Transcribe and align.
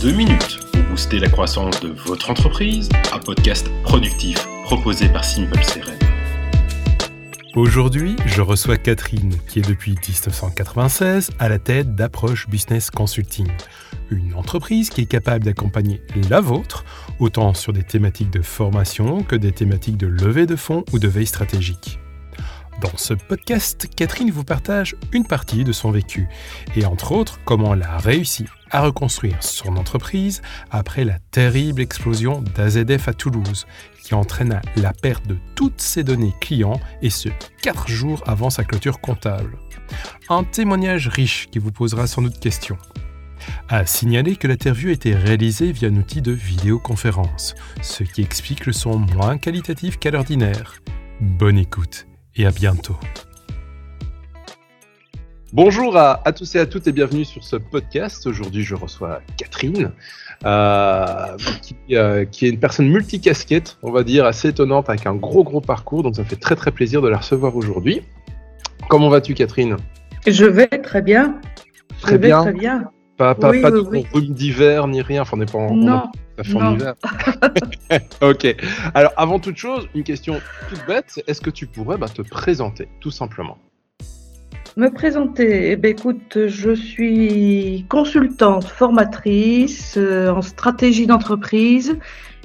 2 0.00 0.12
minutes 0.12 0.60
pour 0.72 0.82
booster 0.84 1.18
la 1.18 1.28
croissance 1.28 1.80
de 1.80 1.88
votre 1.88 2.30
entreprise, 2.30 2.88
un 3.12 3.18
podcast 3.18 3.68
productif 3.82 4.46
proposé 4.62 5.08
par 5.08 5.24
Simple 5.24 5.58
CRM. 5.58 5.98
Aujourd'hui, 7.56 8.14
je 8.24 8.40
reçois 8.40 8.76
Catherine, 8.76 9.34
qui 9.48 9.58
est 9.58 9.68
depuis 9.68 9.92
1996 9.92 11.32
à 11.40 11.48
la 11.48 11.58
tête 11.58 11.96
d'Approche 11.96 12.48
Business 12.48 12.92
Consulting, 12.92 13.48
une 14.12 14.34
entreprise 14.34 14.90
qui 14.90 15.00
est 15.00 15.06
capable 15.06 15.44
d'accompagner 15.44 16.00
la 16.30 16.40
vôtre, 16.40 16.84
autant 17.18 17.52
sur 17.52 17.72
des 17.72 17.82
thématiques 17.82 18.30
de 18.30 18.42
formation 18.42 19.24
que 19.24 19.34
des 19.34 19.50
thématiques 19.50 19.96
de 19.96 20.06
levée 20.06 20.46
de 20.46 20.54
fonds 20.54 20.84
ou 20.92 21.00
de 21.00 21.08
veille 21.08 21.26
stratégique. 21.26 21.98
Dans 22.80 22.96
ce 22.96 23.14
podcast, 23.14 23.88
Catherine 23.96 24.30
vous 24.30 24.44
partage 24.44 24.94
une 25.12 25.26
partie 25.26 25.64
de 25.64 25.72
son 25.72 25.90
vécu 25.90 26.28
et 26.76 26.84
entre 26.84 27.10
autres 27.10 27.40
comment 27.44 27.74
elle 27.74 27.82
a 27.82 27.98
réussi 27.98 28.44
à 28.70 28.80
reconstruire 28.80 29.42
son 29.42 29.76
entreprise 29.76 30.42
après 30.70 31.04
la 31.04 31.18
terrible 31.30 31.80
explosion 31.80 32.42
d'AZF 32.54 33.08
à 33.08 33.14
Toulouse 33.14 33.66
qui 34.02 34.14
entraîna 34.14 34.62
la 34.76 34.92
perte 34.92 35.26
de 35.26 35.36
toutes 35.54 35.80
ses 35.80 36.04
données 36.04 36.34
clients 36.40 36.80
et 37.02 37.10
ce, 37.10 37.28
4 37.62 37.88
jours 37.88 38.22
avant 38.26 38.50
sa 38.50 38.64
clôture 38.64 39.00
comptable. 39.00 39.58
Un 40.28 40.44
témoignage 40.44 41.08
riche 41.08 41.48
qui 41.50 41.58
vous 41.58 41.72
posera 41.72 42.06
sans 42.06 42.22
doute 42.22 42.38
question. 42.38 42.78
À 43.68 43.86
signaler 43.86 44.36
que 44.36 44.46
l'interview 44.46 44.88
a 44.88 44.92
été 44.92 45.14
réalisée 45.14 45.72
via 45.72 45.88
un 45.88 45.96
outil 45.96 46.22
de 46.22 46.32
vidéoconférence, 46.32 47.54
ce 47.82 48.02
qui 48.02 48.22
explique 48.22 48.66
le 48.66 48.72
son 48.72 48.98
moins 48.98 49.38
qualitatif 49.38 49.98
qu'à 49.98 50.10
l'ordinaire. 50.10 50.82
Bonne 51.20 51.58
écoute 51.58 52.06
et 52.36 52.46
à 52.46 52.50
bientôt. 52.50 52.96
Bonjour 55.54 55.96
à, 55.96 56.20
tous 56.32 56.56
et 56.56 56.58
à 56.58 56.66
toutes 56.66 56.88
et 56.88 56.92
bienvenue 56.92 57.24
sur 57.24 57.42
ce 57.42 57.56
podcast. 57.56 58.26
Aujourd'hui, 58.26 58.62
je 58.62 58.74
reçois 58.74 59.22
Catherine, 59.38 59.92
euh, 60.44 61.06
euh, 61.90 62.24
qui, 62.26 62.46
est 62.46 62.50
une 62.50 62.60
personne 62.60 62.86
multicasquette, 62.90 63.78
on 63.82 63.90
va 63.90 64.04
dire, 64.04 64.26
assez 64.26 64.48
étonnante, 64.48 64.90
avec 64.90 65.06
un 65.06 65.14
gros 65.14 65.44
gros 65.44 65.62
parcours. 65.62 66.02
Donc, 66.02 66.16
ça 66.16 66.24
fait 66.24 66.36
très 66.36 66.54
très 66.54 66.70
plaisir 66.70 67.00
de 67.00 67.08
la 67.08 67.16
recevoir 67.16 67.56
aujourd'hui. 67.56 68.02
Comment 68.90 69.08
vas-tu, 69.08 69.32
Catherine? 69.32 69.78
Je 70.26 70.44
vais 70.44 70.66
très 70.66 71.00
bien. 71.00 71.40
Très 72.02 72.18
bien. 72.18 72.42
très 72.42 72.52
bien. 72.52 72.90
Pas, 73.16 73.34
pas, 73.34 73.50
pas 73.50 73.70
de 73.70 73.78
rhume 73.78 74.34
d'hiver 74.34 74.86
ni 74.86 75.00
rien. 75.00 75.22
Enfin, 75.22 75.38
on 75.38 75.40
n'est 75.40 75.46
pas 75.46 75.58
en, 75.58 75.74
non. 75.74 76.02
d'hiver. 76.36 76.94
ok. 78.20 78.54
Alors, 78.92 79.12
avant 79.16 79.38
toute 79.38 79.56
chose, 79.56 79.88
une 79.94 80.04
question 80.04 80.42
toute 80.68 80.86
bête 80.86 81.22
est-ce 81.26 81.40
que 81.40 81.50
tu 81.50 81.66
pourrais 81.66 81.96
bah, 81.96 82.08
te 82.10 82.20
présenter, 82.20 82.86
tout 83.00 83.10
simplement? 83.10 83.56
Me 84.78 84.90
présenter, 84.90 85.72
eh 85.72 85.76
bien, 85.76 85.90
écoute, 85.90 86.46
je 86.46 86.72
suis 86.72 87.84
consultante, 87.88 88.64
formatrice 88.64 89.96
euh, 89.96 90.30
en 90.30 90.40
stratégie 90.40 91.04
d'entreprise, 91.04 91.98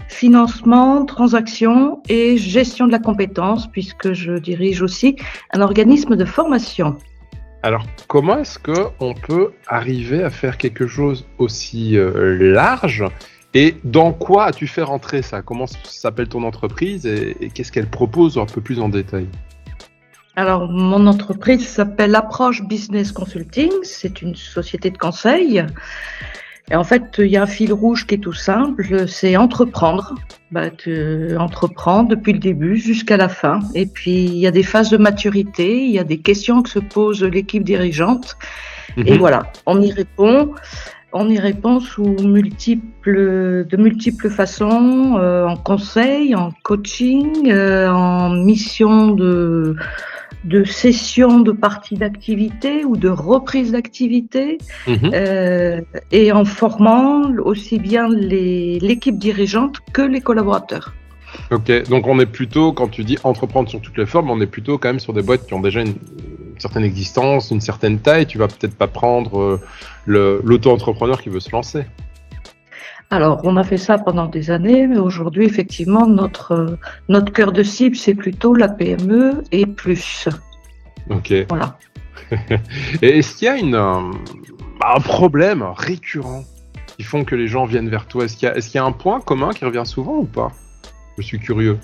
financement, 0.07 1.05
transaction 1.05 2.01
et 2.09 2.35
gestion 2.37 2.87
de 2.87 2.91
la 2.91 2.97
compétence, 2.97 3.71
puisque 3.71 4.13
je 4.13 4.33
dirige 4.33 4.81
aussi 4.81 5.15
un 5.53 5.61
organisme 5.61 6.15
de 6.15 6.25
formation. 6.25 6.97
Alors, 7.61 7.85
comment 8.07 8.39
est-ce 8.39 8.57
que 8.57 8.87
on 8.99 9.13
peut 9.13 9.51
arriver 9.67 10.23
à 10.23 10.31
faire 10.31 10.57
quelque 10.57 10.87
chose 10.87 11.27
aussi 11.37 11.95
euh, 11.97 12.51
large? 12.51 13.05
Et 13.53 13.75
dans 13.83 14.11
quoi 14.11 14.45
as-tu 14.45 14.65
fait 14.65 14.81
rentrer 14.81 15.21
ça? 15.21 15.43
Comment 15.43 15.67
s'appelle 15.67 16.29
ton 16.29 16.41
entreprise 16.41 17.05
et 17.05 17.51
qu'est-ce 17.53 17.71
qu'elle 17.71 17.91
propose 17.91 18.39
un 18.39 18.47
peu 18.47 18.59
plus 18.59 18.79
en 18.79 18.89
détail? 18.89 19.27
Alors, 20.35 20.67
mon 20.67 21.05
entreprise 21.05 21.67
s'appelle 21.67 22.15
Approche 22.15 22.63
Business 22.63 23.11
Consulting. 23.11 23.71
C'est 23.83 24.21
une 24.21 24.35
société 24.35 24.89
de 24.89 24.97
conseil. 24.97 25.63
Et 26.71 26.75
en 26.75 26.83
fait, 26.83 27.03
il 27.19 27.27
y 27.27 27.37
a 27.37 27.43
un 27.43 27.47
fil 27.47 27.71
rouge 27.71 28.07
qui 28.07 28.15
est 28.15 28.19
tout 28.19 28.33
simple, 28.33 29.07
c'est 29.07 29.37
entreprendre. 29.37 30.15
Bah, 30.49 30.71
tu 30.71 31.35
entreprends 31.37 32.03
depuis 32.03 32.33
le 32.33 32.39
début 32.39 32.77
jusqu'à 32.77 33.17
la 33.17 33.29
fin. 33.29 33.59
Et 33.75 33.85
puis, 33.85 34.25
il 34.25 34.37
y 34.37 34.47
a 34.47 34.51
des 34.51 34.63
phases 34.63 34.89
de 34.89 34.97
maturité, 34.97 35.83
il 35.83 35.91
y 35.91 35.99
a 35.99 36.03
des 36.03 36.19
questions 36.19 36.63
que 36.63 36.69
se 36.69 36.79
pose 36.79 37.23
l'équipe 37.23 37.63
dirigeante. 37.63 38.35
Et 38.97 39.13
mhm. 39.13 39.17
voilà, 39.19 39.51
on 39.67 39.81
y 39.81 39.91
répond. 39.91 40.53
On 41.15 41.29
y 41.29 41.37
répond 41.37 41.79
sous 41.79 42.15
multiples, 42.23 43.67
de 43.69 43.77
multiples 43.77 44.31
façons, 44.31 45.17
euh, 45.19 45.45
en 45.45 45.57
conseil, 45.57 46.33
en 46.33 46.49
coaching, 46.63 47.51
euh, 47.51 47.87
en 47.91 48.31
mission 48.31 49.11
de 49.11 49.75
de 50.43 50.63
session 50.63 51.39
de 51.39 51.51
partie 51.51 51.95
d'activité 51.95 52.85
ou 52.85 52.97
de 52.97 53.09
reprise 53.09 53.71
d'activité 53.71 54.57
mhm. 54.87 55.11
euh, 55.13 55.81
et 56.11 56.31
en 56.31 56.45
formant 56.45 57.23
aussi 57.39 57.79
bien 57.79 58.09
l'équipe 58.09 59.17
dirigeante 59.17 59.77
que 59.93 60.01
les 60.01 60.21
collaborateurs. 60.21 60.93
Ok, 61.51 61.89
donc 61.89 62.07
on 62.07 62.19
est 62.19 62.25
plutôt, 62.25 62.73
quand 62.73 62.87
tu 62.87 63.03
dis 63.03 63.17
entreprendre 63.23 63.69
sur 63.69 63.81
toutes 63.81 63.97
les 63.97 64.05
formes, 64.05 64.29
on 64.29 64.39
est 64.41 64.47
plutôt 64.47 64.77
quand 64.77 64.89
même 64.89 64.99
sur 64.99 65.13
des 65.13 65.21
boîtes 65.21 65.45
qui 65.47 65.53
ont 65.53 65.61
déjà 65.61 65.81
une, 65.81 65.95
certaine 66.59 66.83
existence, 66.83 67.51
une 67.51 67.61
certaine 67.61 67.99
taille. 67.99 68.25
Tu 68.27 68.37
vas 68.37 68.47
peut-être 68.47 68.75
pas 68.75 68.87
prendre 68.87 69.39
euh, 69.39 70.41
l'auto-entrepreneur 70.43 71.21
qui 71.21 71.29
veut 71.29 71.39
se 71.39 71.51
lancer. 71.51 71.85
Alors, 73.13 73.41
on 73.43 73.57
a 73.57 73.63
fait 73.63 73.77
ça 73.77 73.99
pendant 73.99 74.25
des 74.25 74.49
années, 74.49 74.87
mais 74.87 74.97
aujourd'hui, 74.97 75.45
effectivement, 75.45 76.07
notre, 76.07 76.79
notre 77.09 77.31
cœur 77.31 77.51
de 77.51 77.61
cible, 77.61 77.95
c'est 77.95 78.15
plutôt 78.15 78.55
la 78.55 78.67
PME 78.67 79.43
et 79.51 79.67
plus. 79.67 80.27
Ok. 81.11 81.31
Voilà. 81.47 81.77
et 83.03 83.19
est-ce 83.19 83.35
qu'il 83.35 83.45
y 83.45 83.49
a 83.49 83.57
une, 83.57 83.75
euh, 83.75 83.99
un 84.83 84.99
problème 84.99 85.61
récurrent 85.61 86.43
qui 86.87 87.03
font 87.03 87.23
que 87.23 87.35
les 87.35 87.47
gens 87.47 87.65
viennent 87.65 87.87
vers 87.87 88.07
toi? 88.07 88.25
Est-ce 88.25 88.35
qu'il 88.35 88.49
y, 88.49 88.77
a 88.79 88.83
un 88.83 88.91
point 88.91 89.19
commun 89.19 89.51
qui 89.51 89.63
revient 89.63 89.85
souvent 89.85 90.17
ou 90.17 90.25
pas? 90.25 90.51
Je 91.19 91.21
suis 91.21 91.37
curieux. 91.37 91.77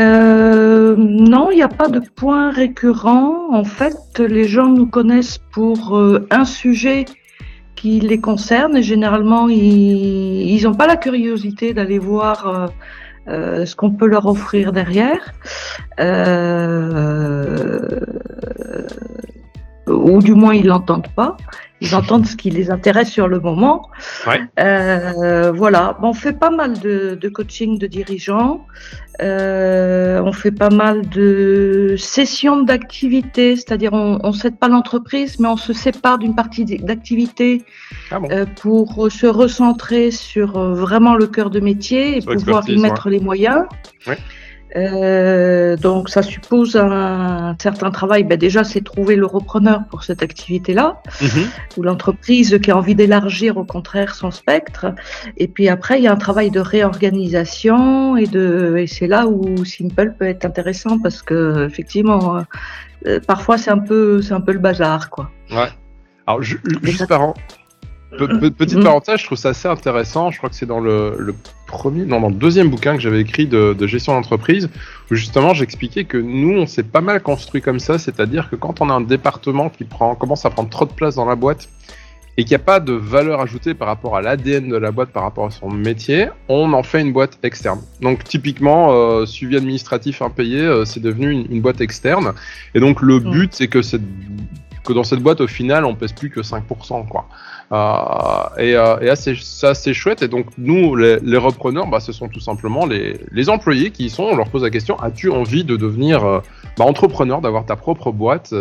Euh, 0.00 0.96
non, 0.98 1.52
il 1.52 1.58
n'y 1.58 1.62
a 1.62 1.68
pas 1.68 1.88
de 1.88 2.00
point 2.00 2.50
récurrent. 2.50 3.52
En 3.52 3.62
fait, 3.62 4.18
les 4.18 4.48
gens 4.48 4.66
nous 4.66 4.86
connaissent 4.86 5.38
pour 5.52 5.96
euh, 5.96 6.26
un 6.32 6.44
sujet 6.44 7.04
qui 7.78 8.00
les 8.00 8.20
concerne 8.20 8.82
généralement 8.82 9.48
ils 9.48 10.60
n'ont 10.64 10.74
pas 10.74 10.88
la 10.88 10.96
curiosité 10.96 11.74
d'aller 11.74 12.00
voir 12.00 12.36
euh, 12.48 12.66
euh, 13.28 13.66
ce 13.66 13.76
qu'on 13.76 13.92
peut 13.92 14.08
leur 14.08 14.26
offrir 14.26 14.72
derrière. 14.72 15.32
Euh, 16.00 17.78
ou 19.88 20.22
du 20.22 20.34
moins 20.34 20.54
ils 20.54 20.66
l'entendent 20.66 21.08
pas. 21.14 21.36
Ils 21.80 21.94
entendent 21.94 22.26
ce 22.26 22.34
qui 22.34 22.50
les 22.50 22.70
intéresse 22.70 23.10
sur 23.10 23.28
le 23.28 23.38
moment. 23.38 23.88
Euh, 24.58 25.52
voilà, 25.52 25.96
on 26.02 26.12
fait 26.12 26.32
pas 26.32 26.50
mal 26.50 26.78
de, 26.80 27.14
de 27.14 27.28
coaching 27.28 27.78
de 27.78 27.86
dirigeants. 27.86 28.66
Euh, 29.22 30.20
on 30.24 30.32
fait 30.32 30.50
pas 30.50 30.70
mal 30.70 31.08
de 31.08 31.94
sessions 31.96 32.62
d'activité, 32.62 33.54
c'est-à-dire 33.54 33.92
on 33.92 34.18
ne 34.24 34.32
cède 34.32 34.58
pas 34.58 34.68
l'entreprise, 34.68 35.38
mais 35.38 35.48
on 35.48 35.56
se 35.56 35.72
sépare 35.72 36.18
d'une 36.18 36.34
partie 36.34 36.64
d'activité 36.64 37.64
ah 38.10 38.18
euh, 38.30 38.44
pour 38.60 39.10
se 39.10 39.26
recentrer 39.26 40.10
sur 40.10 40.58
vraiment 40.74 41.14
le 41.14 41.26
cœur 41.28 41.50
de 41.50 41.60
métier 41.60 42.18
et 42.18 42.22
pouvoir 42.22 42.68
y 42.68 42.76
mettre 42.80 43.08
les 43.08 43.20
moyens. 43.20 43.66
Ouais. 44.06 44.18
Euh, 44.76 45.76
donc 45.76 46.08
ça 46.08 46.22
suppose 46.22 46.76
un, 46.76 47.56
certain 47.60 47.90
travail. 47.90 48.24
Ben 48.24 48.38
déjà, 48.38 48.64
c'est 48.64 48.82
trouver 48.82 49.16
le 49.16 49.26
repreneur 49.26 49.82
pour 49.90 50.04
cette 50.04 50.22
activité-là, 50.22 51.00
mhm. 51.20 51.46
ou 51.76 51.82
l'entreprise 51.82 52.58
qui 52.62 52.70
a 52.70 52.76
envie 52.76 52.94
d'élargir 52.94 53.56
au 53.56 53.64
contraire 53.64 54.14
son 54.14 54.30
spectre. 54.30 54.94
Et 55.36 55.48
puis 55.48 55.68
après, 55.68 55.98
il 55.98 56.04
y 56.04 56.08
a 56.08 56.12
un 56.12 56.16
travail 56.16 56.50
de 56.50 56.60
réorganisation 56.60 58.16
et 58.16 58.26
de 58.26 58.76
et 58.78 58.86
c'est 58.86 59.06
là 59.06 59.26
où 59.26 59.64
Simple 59.64 60.14
peut 60.18 60.26
être 60.26 60.44
intéressant 60.44 60.98
parce 60.98 61.22
que 61.22 61.66
effectivement, 61.66 62.44
euh, 63.06 63.20
parfois 63.26 63.58
c'est 63.58 63.70
un 63.70 63.78
peu 63.78 64.22
c'est 64.22 64.34
un 64.34 64.40
peu 64.40 64.52
le 64.52 64.58
bazar, 64.58 65.10
quoi. 65.10 65.30
Ouais. 65.50 65.68
Alors 66.26 66.42
juste 66.42 67.06
par, 67.06 67.32
petite 68.16 68.78
mm. 68.78 68.84
parenthèse, 68.84 69.20
je 69.20 69.26
trouve 69.26 69.38
ça 69.38 69.50
assez 69.50 69.68
intéressant. 69.68 70.30
Je 70.30 70.38
crois 70.38 70.48
que 70.48 70.56
c'est 70.56 70.66
dans 70.66 70.80
le, 70.80 71.34
premier, 71.66 72.04
non, 72.04 72.20
dans 72.20 72.28
le 72.28 72.34
deuxième 72.34 72.70
bouquin 72.70 72.94
que 72.94 73.00
j'avais 73.00 73.20
écrit 73.20 73.46
de, 73.46 73.86
gestion 73.86 74.14
d'entreprise, 74.14 74.68
où 75.10 75.14
justement 75.14 75.54
j'expliquais 75.54 76.04
que 76.04 76.16
nous, 76.16 76.58
on 76.58 76.66
s'est 76.66 76.82
pas 76.82 77.00
mal 77.00 77.22
construit 77.22 77.60
comme 77.60 77.80
ça, 77.80 77.98
c'est-à-dire 77.98 78.48
que 78.50 78.56
quand 78.56 78.80
on 78.80 78.90
a 78.90 78.94
un 78.94 79.00
département 79.00 79.68
qui 79.68 79.84
prend, 79.84 80.14
commence 80.14 80.44
à 80.44 80.50
prendre 80.50 80.70
trop 80.70 80.86
de 80.86 80.92
place 80.92 81.16
dans 81.16 81.26
la 81.26 81.36
boîte 81.36 81.68
et 82.38 82.44
qu'il 82.44 82.52
n'y 82.52 82.62
a 82.62 82.64
pas 82.64 82.78
de 82.78 82.92
valeur 82.92 83.40
ajoutée 83.40 83.74
par 83.74 83.88
rapport 83.88 84.16
à 84.16 84.22
l'ADN 84.22 84.68
de 84.68 84.76
la 84.76 84.92
boîte, 84.92 85.10
par 85.10 85.24
rapport 85.24 85.46
à 85.46 85.50
son 85.50 85.70
métier, 85.70 86.28
on 86.48 86.72
en 86.72 86.84
fait 86.84 87.00
une 87.00 87.12
boîte 87.12 87.36
externe. 87.42 87.80
Donc 88.00 88.22
typiquement, 88.22 88.92
euh, 88.92 89.26
suivi 89.26 89.56
administratif 89.56 90.22
impayé, 90.22 90.60
euh, 90.60 90.84
c'est 90.84 91.00
devenu 91.00 91.32
une, 91.32 91.60
boîte 91.60 91.80
externe. 91.80 92.32
Et 92.76 92.80
donc 92.80 93.02
le 93.02 93.18
mm. 93.18 93.30
but, 93.30 93.54
c'est 93.54 93.66
que 93.66 93.82
cette 93.82 94.02
que 94.88 94.92
dans 94.94 95.04
cette 95.04 95.20
boîte, 95.20 95.40
au 95.40 95.46
final, 95.46 95.84
on 95.84 95.94
pèse 95.94 96.12
plus 96.12 96.30
que 96.30 96.40
5%. 96.40 97.06
Quoi. 97.08 97.28
Euh, 97.70 98.56
et, 98.58 98.74
euh, 98.76 98.98
et 99.00 99.14
c'est 99.16 99.66
assez 99.66 99.92
chouette. 99.92 100.22
Et 100.22 100.28
donc, 100.28 100.46
nous, 100.56 100.96
les, 100.96 101.36
repreneurs, 101.36 101.86
bah, 101.86 102.00
ce 102.00 102.12
sont 102.12 102.28
tout 102.28 102.40
simplement 102.40 102.86
les, 102.86 103.20
les, 103.30 103.48
employés 103.50 103.90
qui 103.90 104.06
y 104.06 104.10
sont. 104.10 104.24
On 104.24 104.36
leur 104.36 104.48
pose 104.48 104.62
la 104.62 104.70
question 104.70 104.98
as-tu 105.00 105.30
envie 105.30 105.64
de 105.64 105.76
devenir 105.76 106.24
euh, 106.24 106.40
bah, 106.78 106.84
entrepreneur, 106.84 107.40
d'avoir 107.40 107.66
ta 107.66 107.76
propre 107.76 108.10
boîte 108.10 108.54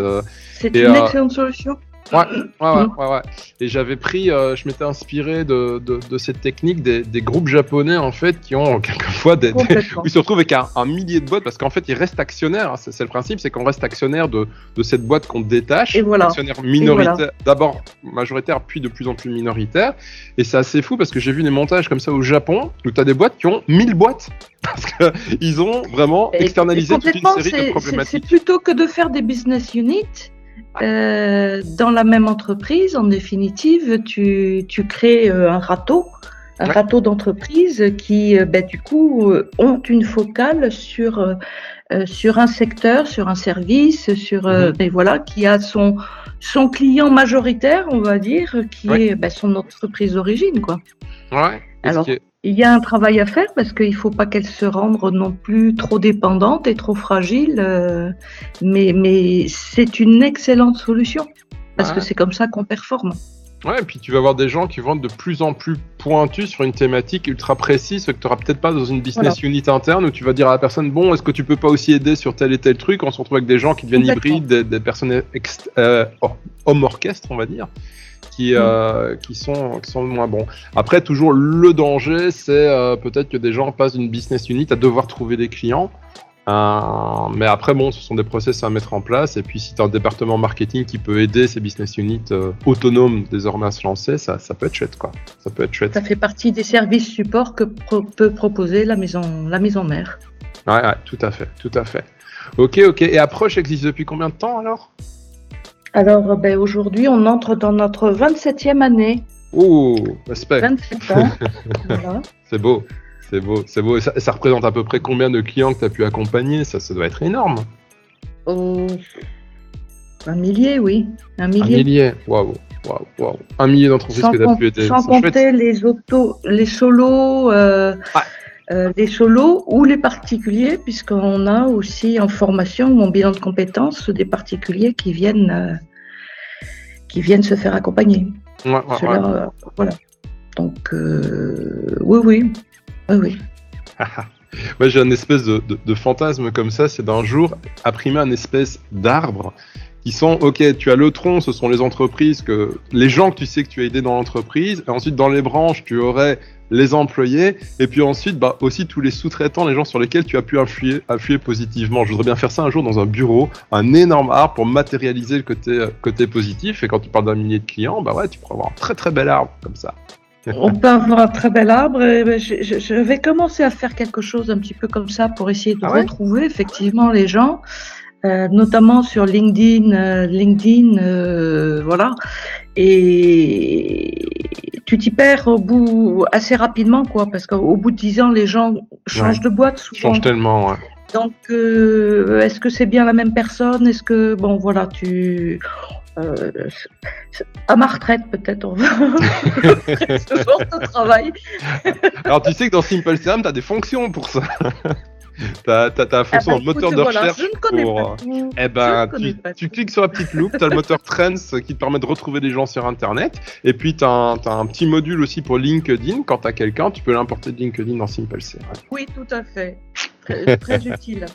C'est 0.53 0.75
une 0.75 0.95
excellente 0.95 1.31
solution. 1.31 1.77
Ouais, 2.11 2.19
ouais, 2.19 2.69
ouais, 2.69 2.85
ouais, 2.97 3.09
ouais. 3.09 3.21
Et 3.59 3.67
j'avais 3.67 3.95
pris, 3.95 4.29
euh, 4.29 4.55
je 4.55 4.67
m'étais 4.67 4.83
inspiré 4.83 5.43
de, 5.43 5.81
de, 5.83 5.99
de, 6.09 6.17
cette 6.17 6.41
technique 6.41 6.81
des, 6.81 7.01
des, 7.01 7.21
groupes 7.21 7.47
japonais 7.47 7.97
en 7.97 8.11
fait 8.11 8.39
qui 8.39 8.55
ont 8.55 8.79
quelquefois 8.81 9.35
des, 9.35 9.51
des 9.51 9.63
où 9.95 10.05
ils 10.05 10.11
se 10.11 10.17
retrouvent 10.17 10.37
avec 10.37 10.51
un, 10.51 10.67
un 10.75 10.85
millier 10.85 11.19
de 11.19 11.25
boîtes 11.25 11.43
parce 11.43 11.57
qu'en 11.57 11.69
fait 11.69 11.83
ils 11.87 11.93
restent 11.93 12.19
actionnaires. 12.19 12.73
Hein. 12.73 12.77
C'est 12.77 13.03
le 13.03 13.09
principe, 13.09 13.39
c'est 13.39 13.49
qu'on 13.49 13.63
reste 13.63 13.83
actionnaire 13.83 14.29
de, 14.29 14.47
de 14.75 14.83
cette 14.83 15.05
boîte 15.05 15.27
qu'on 15.27 15.41
détache. 15.41 15.95
Et 15.95 16.01
voilà. 16.01 16.25
Actionnaire 16.25 16.61
minoritaire, 16.63 17.31
d'abord 17.45 17.81
majoritaire, 18.03 18.61
puis 18.61 18.79
de 18.79 18.87
plus 18.87 19.07
en 19.07 19.15
plus 19.15 19.29
minoritaire. 19.29 19.93
Et 20.37 20.43
c'est 20.43 20.57
assez 20.57 20.81
fou 20.81 20.97
parce 20.97 21.11
que 21.11 21.19
j'ai 21.19 21.31
vu 21.31 21.43
des 21.43 21.49
montages 21.49 21.89
comme 21.89 21.99
ça 21.99 22.11
au 22.11 22.21
Japon 22.21 22.71
où 22.85 22.91
tu 22.91 23.01
as 23.01 23.03
des 23.03 23.13
boîtes 23.13 23.37
qui 23.37 23.47
ont 23.47 23.63
1000 23.67 23.93
boîtes 23.95 24.29
parce 24.61 24.85
qu'ils 24.85 25.61
ont 25.61 25.81
vraiment 25.83 26.31
externalisé 26.33 26.95
toute 26.95 27.15
une 27.15 27.41
série 27.41 27.67
de 27.67 27.71
problématiques. 27.71 28.23
C'est 28.23 28.27
plutôt 28.27 28.59
que 28.59 28.71
de 28.71 28.85
faire 28.87 29.09
des 29.09 29.21
business 29.21 29.73
units 29.73 30.31
euh, 30.81 31.61
dans 31.77 31.89
la 31.89 32.03
même 32.03 32.27
entreprise, 32.27 32.95
en 32.95 33.03
définitive, 33.03 34.03
tu, 34.03 34.65
tu 34.67 34.85
crées 34.85 35.29
euh, 35.29 35.51
un 35.51 35.59
râteau, 35.59 36.07
un 36.59 36.65
râteau 36.65 37.01
d'entreprise 37.01 37.93
qui, 37.97 38.37
euh, 38.37 38.45
ben, 38.45 38.65
du 38.65 38.79
coup, 38.79 39.33
ont 39.57 39.81
une 39.87 40.03
focale 40.03 40.71
sur 40.71 41.37
sur 42.03 42.37
un 42.37 42.47
secteur, 42.47 43.07
sur 43.07 43.29
un 43.29 43.35
service, 43.35 44.13
sur 44.15 44.49
mm 44.49 44.73
et 44.79 44.89
voilà, 44.89 45.19
qui 45.19 45.47
a 45.47 45.59
son 45.59 45.95
son 46.39 46.67
client 46.67 47.09
majoritaire, 47.09 47.85
on 47.89 47.99
va 47.99 48.19
dire, 48.19 48.55
qui 48.69 48.89
est 48.89 49.15
ben, 49.15 49.29
son 49.29 49.55
entreprise 49.55 50.13
d'origine, 50.13 50.59
quoi. 50.61 50.77
Ouais. 51.31 51.61
Alors, 51.83 52.05
il 52.47 52.57
y 52.57 52.63
a 52.63 52.73
un 52.73 52.79
travail 52.79 53.19
à 53.19 53.25
faire 53.25 53.47
parce 53.55 53.73
qu'il 53.73 53.89
ne 53.89 53.95
faut 53.95 54.09
pas 54.09 54.25
qu'elle 54.25 54.45
se 54.45 54.65
rende 54.65 55.13
non 55.13 55.31
plus 55.31 55.75
trop 55.75 55.99
dépendante 55.99 56.65
et 56.65 56.75
trop 56.75 56.95
fragile, 56.95 57.55
euh, 57.59 58.09
mais, 58.61 58.93
mais 58.95 59.47
c'est 59.49 59.99
une 59.99 60.23
excellente 60.23 60.77
solution 60.77 61.27
parce 61.75 61.91
que 61.91 61.99
c'est 61.99 62.15
comme 62.15 62.31
ça 62.31 62.47
qu'on 62.47 62.63
performe. 62.63 63.13
Ouais, 63.65 63.79
et 63.81 63.83
puis 63.83 63.99
tu 63.99 64.11
vas 64.11 64.19
avoir 64.19 64.33
des 64.33 64.49
gens 64.49 64.65
qui 64.65 64.79
vont 64.79 64.95
être 64.95 65.01
de 65.01 65.13
plus 65.13 65.41
en 65.41 65.53
plus 65.53 65.75
pointus 65.97 66.49
sur 66.49 66.63
une 66.63 66.71
thématique 66.71 67.27
ultra 67.27 67.55
précise, 67.55 68.05
ce 68.05 68.11
que 68.11 68.17
tu 68.17 68.25
n'auras 68.25 68.37
peut-être 68.37 68.61
pas 68.61 68.71
dans 68.71 68.85
une 68.85 69.01
business 69.01 69.43
unit 69.43 69.63
interne 69.67 70.05
où 70.05 70.09
tu 70.09 70.23
vas 70.23 70.33
dire 70.33 70.47
à 70.47 70.51
la 70.51 70.57
personne 70.57 70.89
Bon, 70.89 71.13
est-ce 71.13 71.21
que 71.21 71.31
tu 71.31 71.43
peux 71.43 71.55
pas 71.57 71.67
aussi 71.67 71.91
aider 71.91 72.15
sur 72.15 72.35
tel 72.35 72.53
et 72.53 72.57
tel 72.57 72.77
truc? 72.77 73.03
On 73.03 73.11
se 73.11 73.17
retrouve 73.17 73.37
avec 73.37 73.47
des 73.47 73.59
gens 73.59 73.75
qui 73.75 73.87
deviennent 73.87 74.05
hybrides, 74.05 74.47
des, 74.47 74.79
personnes 74.79 75.21
euh, 75.77 76.05
homme 76.65 76.83
orchestre, 76.83 77.27
on 77.29 77.35
va 77.35 77.45
dire 77.45 77.67
qui, 78.37 78.53
euh, 78.53 79.15
qui, 79.15 79.33
sont, 79.33 79.79
qui 79.79 79.89
sont 79.89 80.03
moins 80.03 80.27
bons. 80.27 80.45
Après, 80.75 81.01
toujours 81.01 81.33
le 81.33 81.73
danger, 81.73 82.29
c'est 82.29 82.51
euh, 82.51 82.95
peut-être 82.95 83.29
que 83.29 83.37
des 83.37 83.51
gens 83.51 83.71
passent 83.71 83.93
d'une 83.93 84.11
business 84.11 84.47
unit 84.49 84.67
à 84.69 84.75
devoir 84.75 85.07
trouver 85.07 85.37
des 85.37 85.47
clients. 85.47 85.89
Euh, 86.47 87.33
mais 87.35 87.47
après, 87.47 87.73
bon, 87.73 87.91
ce 87.91 87.99
sont 87.99 88.13
des 88.13 88.23
process 88.23 88.63
à 88.63 88.69
mettre 88.69 88.93
en 88.93 89.01
place. 89.01 89.37
Et 89.37 89.41
puis, 89.41 89.59
si 89.59 89.73
tu 89.73 89.81
as 89.81 89.85
un 89.85 89.87
département 89.87 90.37
marketing 90.37 90.85
qui 90.85 90.99
peut 90.99 91.19
aider 91.19 91.47
ces 91.47 91.59
business 91.59 91.97
units 91.97 92.29
autonomes 92.67 93.23
désormais 93.31 93.65
à 93.65 93.71
se 93.71 93.85
lancer, 93.87 94.19
ça, 94.19 94.37
ça 94.37 94.53
peut 94.53 94.67
être 94.67 94.75
chouette, 94.75 94.97
quoi. 94.97 95.11
Ça 95.39 95.49
peut 95.49 95.63
être 95.63 95.73
chouette. 95.73 95.95
Ça 95.95 96.03
fait 96.03 96.15
partie 96.15 96.51
des 96.51 96.63
services 96.63 97.07
support 97.07 97.55
que 97.55 97.63
peut 97.63 98.29
proposer 98.29 98.85
la 98.85 98.95
maison, 98.95 99.47
la 99.49 99.57
maison 99.57 99.83
mère. 99.83 100.19
Ouais, 100.67 100.75
ouais, 100.75 100.95
tout 101.05 101.17
à 101.21 101.31
fait, 101.31 101.49
tout 101.59 101.71
à 101.73 101.85
fait. 101.85 102.05
Ok, 102.57 102.79
ok. 102.87 103.01
Et 103.01 103.17
Approche 103.17 103.57
existe 103.57 103.83
depuis 103.83 104.05
combien 104.05 104.29
de 104.29 104.35
temps 104.35 104.59
alors? 104.59 104.91
Alors, 105.97 106.37
ben, 106.37 106.59
aujourd'hui, 106.59 107.07
on 107.07 107.25
entre 107.25 107.55
dans 107.55 107.71
notre 107.71 108.11
27e 108.11 108.81
année. 108.81 109.23
Ouh, 109.51 109.95
respect. 110.27 110.59
27 110.59 111.11
ans. 111.11 111.29
C'est 112.49 112.59
beau, 112.59 112.83
c'est 113.29 113.41
beau, 113.41 113.63
c'est 113.65 113.81
beau. 113.81 113.99
ça, 113.99 114.13
ça, 114.17 114.31
représente 114.31 114.63
à 114.63 114.71
peu 114.71 114.85
près 114.85 115.01
combien 115.01 115.29
de 115.29 115.41
clients 115.41 115.73
que 115.73 115.79
tu 115.79 115.85
as 115.85 115.89
pu 115.89 116.05
accompagner? 116.05 116.63
Ça, 116.63 116.79
ça 116.79 116.93
doit 116.93 117.07
être 117.07 117.23
énorme. 117.23 117.57
Oh, 118.45 118.87
un 120.27 120.35
millier, 120.35 120.79
oui. 120.79 121.07
Un 121.39 121.47
millier. 121.47 121.75
Un 121.75 121.77
millier, 121.77 122.11
waouh. 122.27 122.53
Wow, 122.87 123.07
wow. 123.19 123.39
Un 123.59 123.67
millier 123.67 123.89
d'entreprises 123.89 124.21
que 124.21 124.37
tu 124.37 124.47
as 124.47 124.55
pu 124.55 124.67
aider. 124.67 124.87
Sans 124.87 125.03
compter 125.03 125.51
les 125.51 125.83
autos, 125.83 126.37
les 126.45 126.65
solos, 126.65 127.51
euh, 127.51 127.95
euh, 128.71 128.91
les 128.95 129.07
solos 129.07 129.63
ou 129.67 129.83
les 129.83 129.97
particuliers, 129.97 130.77
puisqu'on 130.77 131.47
a 131.47 131.65
aussi 131.65 132.19
en 132.19 132.27
formation 132.27 132.89
ou 132.89 133.01
en 133.01 133.09
bilan 133.09 133.31
de 133.31 133.39
compétences 133.39 134.09
des 134.09 134.25
particuliers 134.25 134.93
qui 134.93 135.11
viennent, 135.11 135.51
euh, 135.51 135.86
qui 137.07 137.21
viennent 137.21 137.43
se 137.43 137.55
faire 137.55 137.73
accompagner. 137.75 138.27
Ouais, 138.65 138.73
ouais, 138.73 138.81
euh, 139.03 139.47
voilà. 139.75 139.91
Donc, 140.55 140.89
oui, 140.91 142.19
oui. 142.23 142.53
Oui, 143.09 143.15
oui. 143.15 143.37
Moi, 144.79 144.89
j'ai 144.89 144.99
un 144.99 145.11
espèce 145.11 145.43
de, 145.43 145.61
de, 145.67 145.77
de, 145.85 145.95
fantasme 145.95 146.51
comme 146.51 146.71
ça, 146.71 146.89
c'est 146.89 147.03
d'un 147.03 147.23
jour 147.23 147.57
imprimer 147.85 148.19
un 148.19 148.31
espèce 148.31 148.79
d'arbre 148.91 149.53
qui 150.03 150.11
sont, 150.11 150.37
ok, 150.41 150.77
tu 150.77 150.89
as 150.89 150.95
le 150.95 151.11
tronc, 151.11 151.41
ce 151.41 151.51
sont 151.51 151.67
les 151.67 151.81
entreprises 151.81 152.41
que, 152.41 152.79
les 152.91 153.09
gens 153.09 153.29
que 153.29 153.35
tu 153.35 153.45
sais 153.45 153.63
que 153.63 153.67
tu 153.67 153.81
as 153.81 153.83
aidés 153.83 154.01
dans 154.01 154.15
l'entreprise, 154.15 154.83
et 154.87 154.89
ensuite 154.89 155.15
dans 155.15 155.27
les 155.27 155.41
branches, 155.41 155.83
tu 155.83 155.97
aurais 155.97 156.39
les 156.69 156.93
employés, 156.93 157.57
et 157.79 157.87
puis 157.87 158.01
ensuite, 158.01 158.37
bah, 158.37 158.57
aussi 158.61 158.87
tous 158.87 159.01
les 159.01 159.11
sous-traitants, 159.11 159.67
les 159.67 159.73
gens 159.73 159.85
sur 159.85 159.99
lesquels 159.99 160.25
tu 160.25 160.37
as 160.37 160.41
pu 160.41 160.59
influer, 160.59 161.01
influer 161.09 161.37
positivement. 161.37 162.03
Je 162.05 162.11
voudrais 162.11 162.25
bien 162.25 162.35
faire 162.35 162.51
ça 162.51 162.63
un 162.63 162.69
jour 162.69 162.83
dans 162.83 162.99
un 162.99 163.05
bureau, 163.05 163.49
un 163.71 163.93
énorme 163.93 164.31
arbre 164.31 164.55
pour 164.55 164.65
matérialiser 164.65 165.37
le 165.37 165.43
côté, 165.43 165.71
euh, 165.71 165.87
côté 166.01 166.27
positif. 166.27 166.83
Et 166.83 166.87
quand 166.87 166.99
tu 166.99 167.09
parles 167.09 167.25
d'un 167.25 167.35
millier 167.35 167.59
de 167.59 167.65
clients, 167.65 168.01
bah 168.01 168.13
ouais, 168.13 168.27
tu 168.27 168.39
pourrais 168.39 168.55
avoir 168.55 168.69
un 168.69 168.75
très 168.75 168.95
très 168.95 169.11
bel 169.11 169.29
arbre 169.29 169.51
comme 169.61 169.75
ça. 169.75 169.93
On 170.55 170.73
peut 170.73 170.87
avoir 170.87 171.19
un 171.19 171.27
très 171.27 171.49
bel 171.49 171.69
arbre. 171.69 172.01
Et 172.01 172.39
je, 172.39 172.79
je, 172.79 172.93
vais 172.93 173.19
commencer 173.19 173.63
à 173.63 173.69
faire 173.69 173.95
quelque 173.95 174.21
chose 174.21 174.49
un 174.49 174.57
petit 174.57 174.73
peu 174.73 174.87
comme 174.87 175.09
ça 175.09 175.27
pour 175.27 175.49
essayer 175.49 175.75
de 175.75 175.81
ah 175.83 175.89
retrouver 175.89 176.45
effectivement 176.45 177.11
les 177.11 177.27
gens. 177.27 177.61
Euh, 178.25 178.47
notamment 178.47 179.03
sur 179.03 179.25
LinkedIn, 179.25 179.91
euh, 179.91 180.25
LinkedIn, 180.25 180.97
euh, 180.97 181.81
voilà. 181.83 182.11
Et 182.75 184.25
tu 184.87 184.97
t'y 184.97 185.11
perds 185.11 185.47
au 185.47 185.59
bout 185.59 186.25
assez 186.31 186.55
rapidement, 186.55 187.03
quoi, 187.03 187.27
parce 187.29 187.45
qu'au 187.45 187.75
bout 187.75 187.91
de 187.91 187.97
dix 187.97 188.21
ans, 188.21 188.31
les 188.31 188.47
gens 188.47 188.73
changent 189.05 189.41
de 189.41 189.49
boîte 189.49 189.77
souvent. 189.79 189.99
Changent 189.99 190.21
tellement, 190.21 190.69
ouais. 190.69 190.77
Donc, 191.13 191.33
est-ce 191.49 192.59
que 192.59 192.69
c'est 192.69 192.85
bien 192.85 193.05
la 193.05 193.13
même 193.13 193.33
personne? 193.33 193.85
Est-ce 193.85 194.01
que, 194.01 194.33
bon, 194.35 194.55
voilà, 194.55 194.87
tu. 194.87 195.59
à 197.67 197.75
ma 197.75 197.85
retraite, 197.85 198.21
peut-être, 198.31 198.63
on 198.63 198.73
va 198.73 198.87
ce 198.87 200.43
genre 200.43 200.79
de 200.79 200.85
travail. 200.87 201.33
Alors, 202.23 202.41
tu 202.41 202.53
sais 202.53 202.67
que 202.67 202.71
dans 202.71 202.81
Simple 202.81 203.17
Sam, 203.17 203.41
tu 203.41 203.47
as 203.49 203.51
des 203.51 203.61
fonctions 203.61 204.09
pour 204.09 204.29
ça. 204.29 204.41
T'as 205.63 205.89
as, 205.89 206.01
as 206.11 206.47
ah 206.47 206.59
moteur 206.63 206.91
de 206.91 207.01
recherche 207.01 207.41
pour. 207.61 208.17
Eh 208.57 208.67
ben, 208.67 209.09
tu, 209.55 209.69
cliques 209.69 209.91
sur 209.91 210.01
la 210.01 210.07
petite 210.07 210.33
loupe, 210.33 210.57
t'as 210.57 210.67
le 210.67 210.75
moteur 210.75 211.01
Trends 211.03 211.59
qui 211.59 211.73
te 211.73 211.79
permet 211.79 211.99
de 211.99 212.05
retrouver 212.05 212.39
des 212.39 212.49
gens 212.49 212.65
sur 212.65 212.85
Internet. 212.85 213.39
Et 213.63 213.73
puis 213.73 213.95
t'as 213.95 214.07
un, 214.07 214.37
as 214.37 214.53
un 214.53 214.65
petit 214.65 214.85
module 214.85 215.21
aussi 215.21 215.41
pour 215.41 215.57
LinkedIn. 215.57 216.23
Quand 216.23 216.39
t'as 216.39 216.51
quelqu'un, 216.51 216.91
tu 216.91 217.03
peux 217.03 217.13
l'importer 217.13 217.51
de 217.51 217.57
LinkedIn 217.57 217.97
dans 217.97 218.07
Simple 218.07 218.39
CRM. 218.39 218.61
Oui, 218.91 219.05
tout 219.13 219.27
à 219.33 219.43
fait. 219.43 219.77
Très, 220.21 220.57
très 220.57 220.85
utile. 220.87 221.25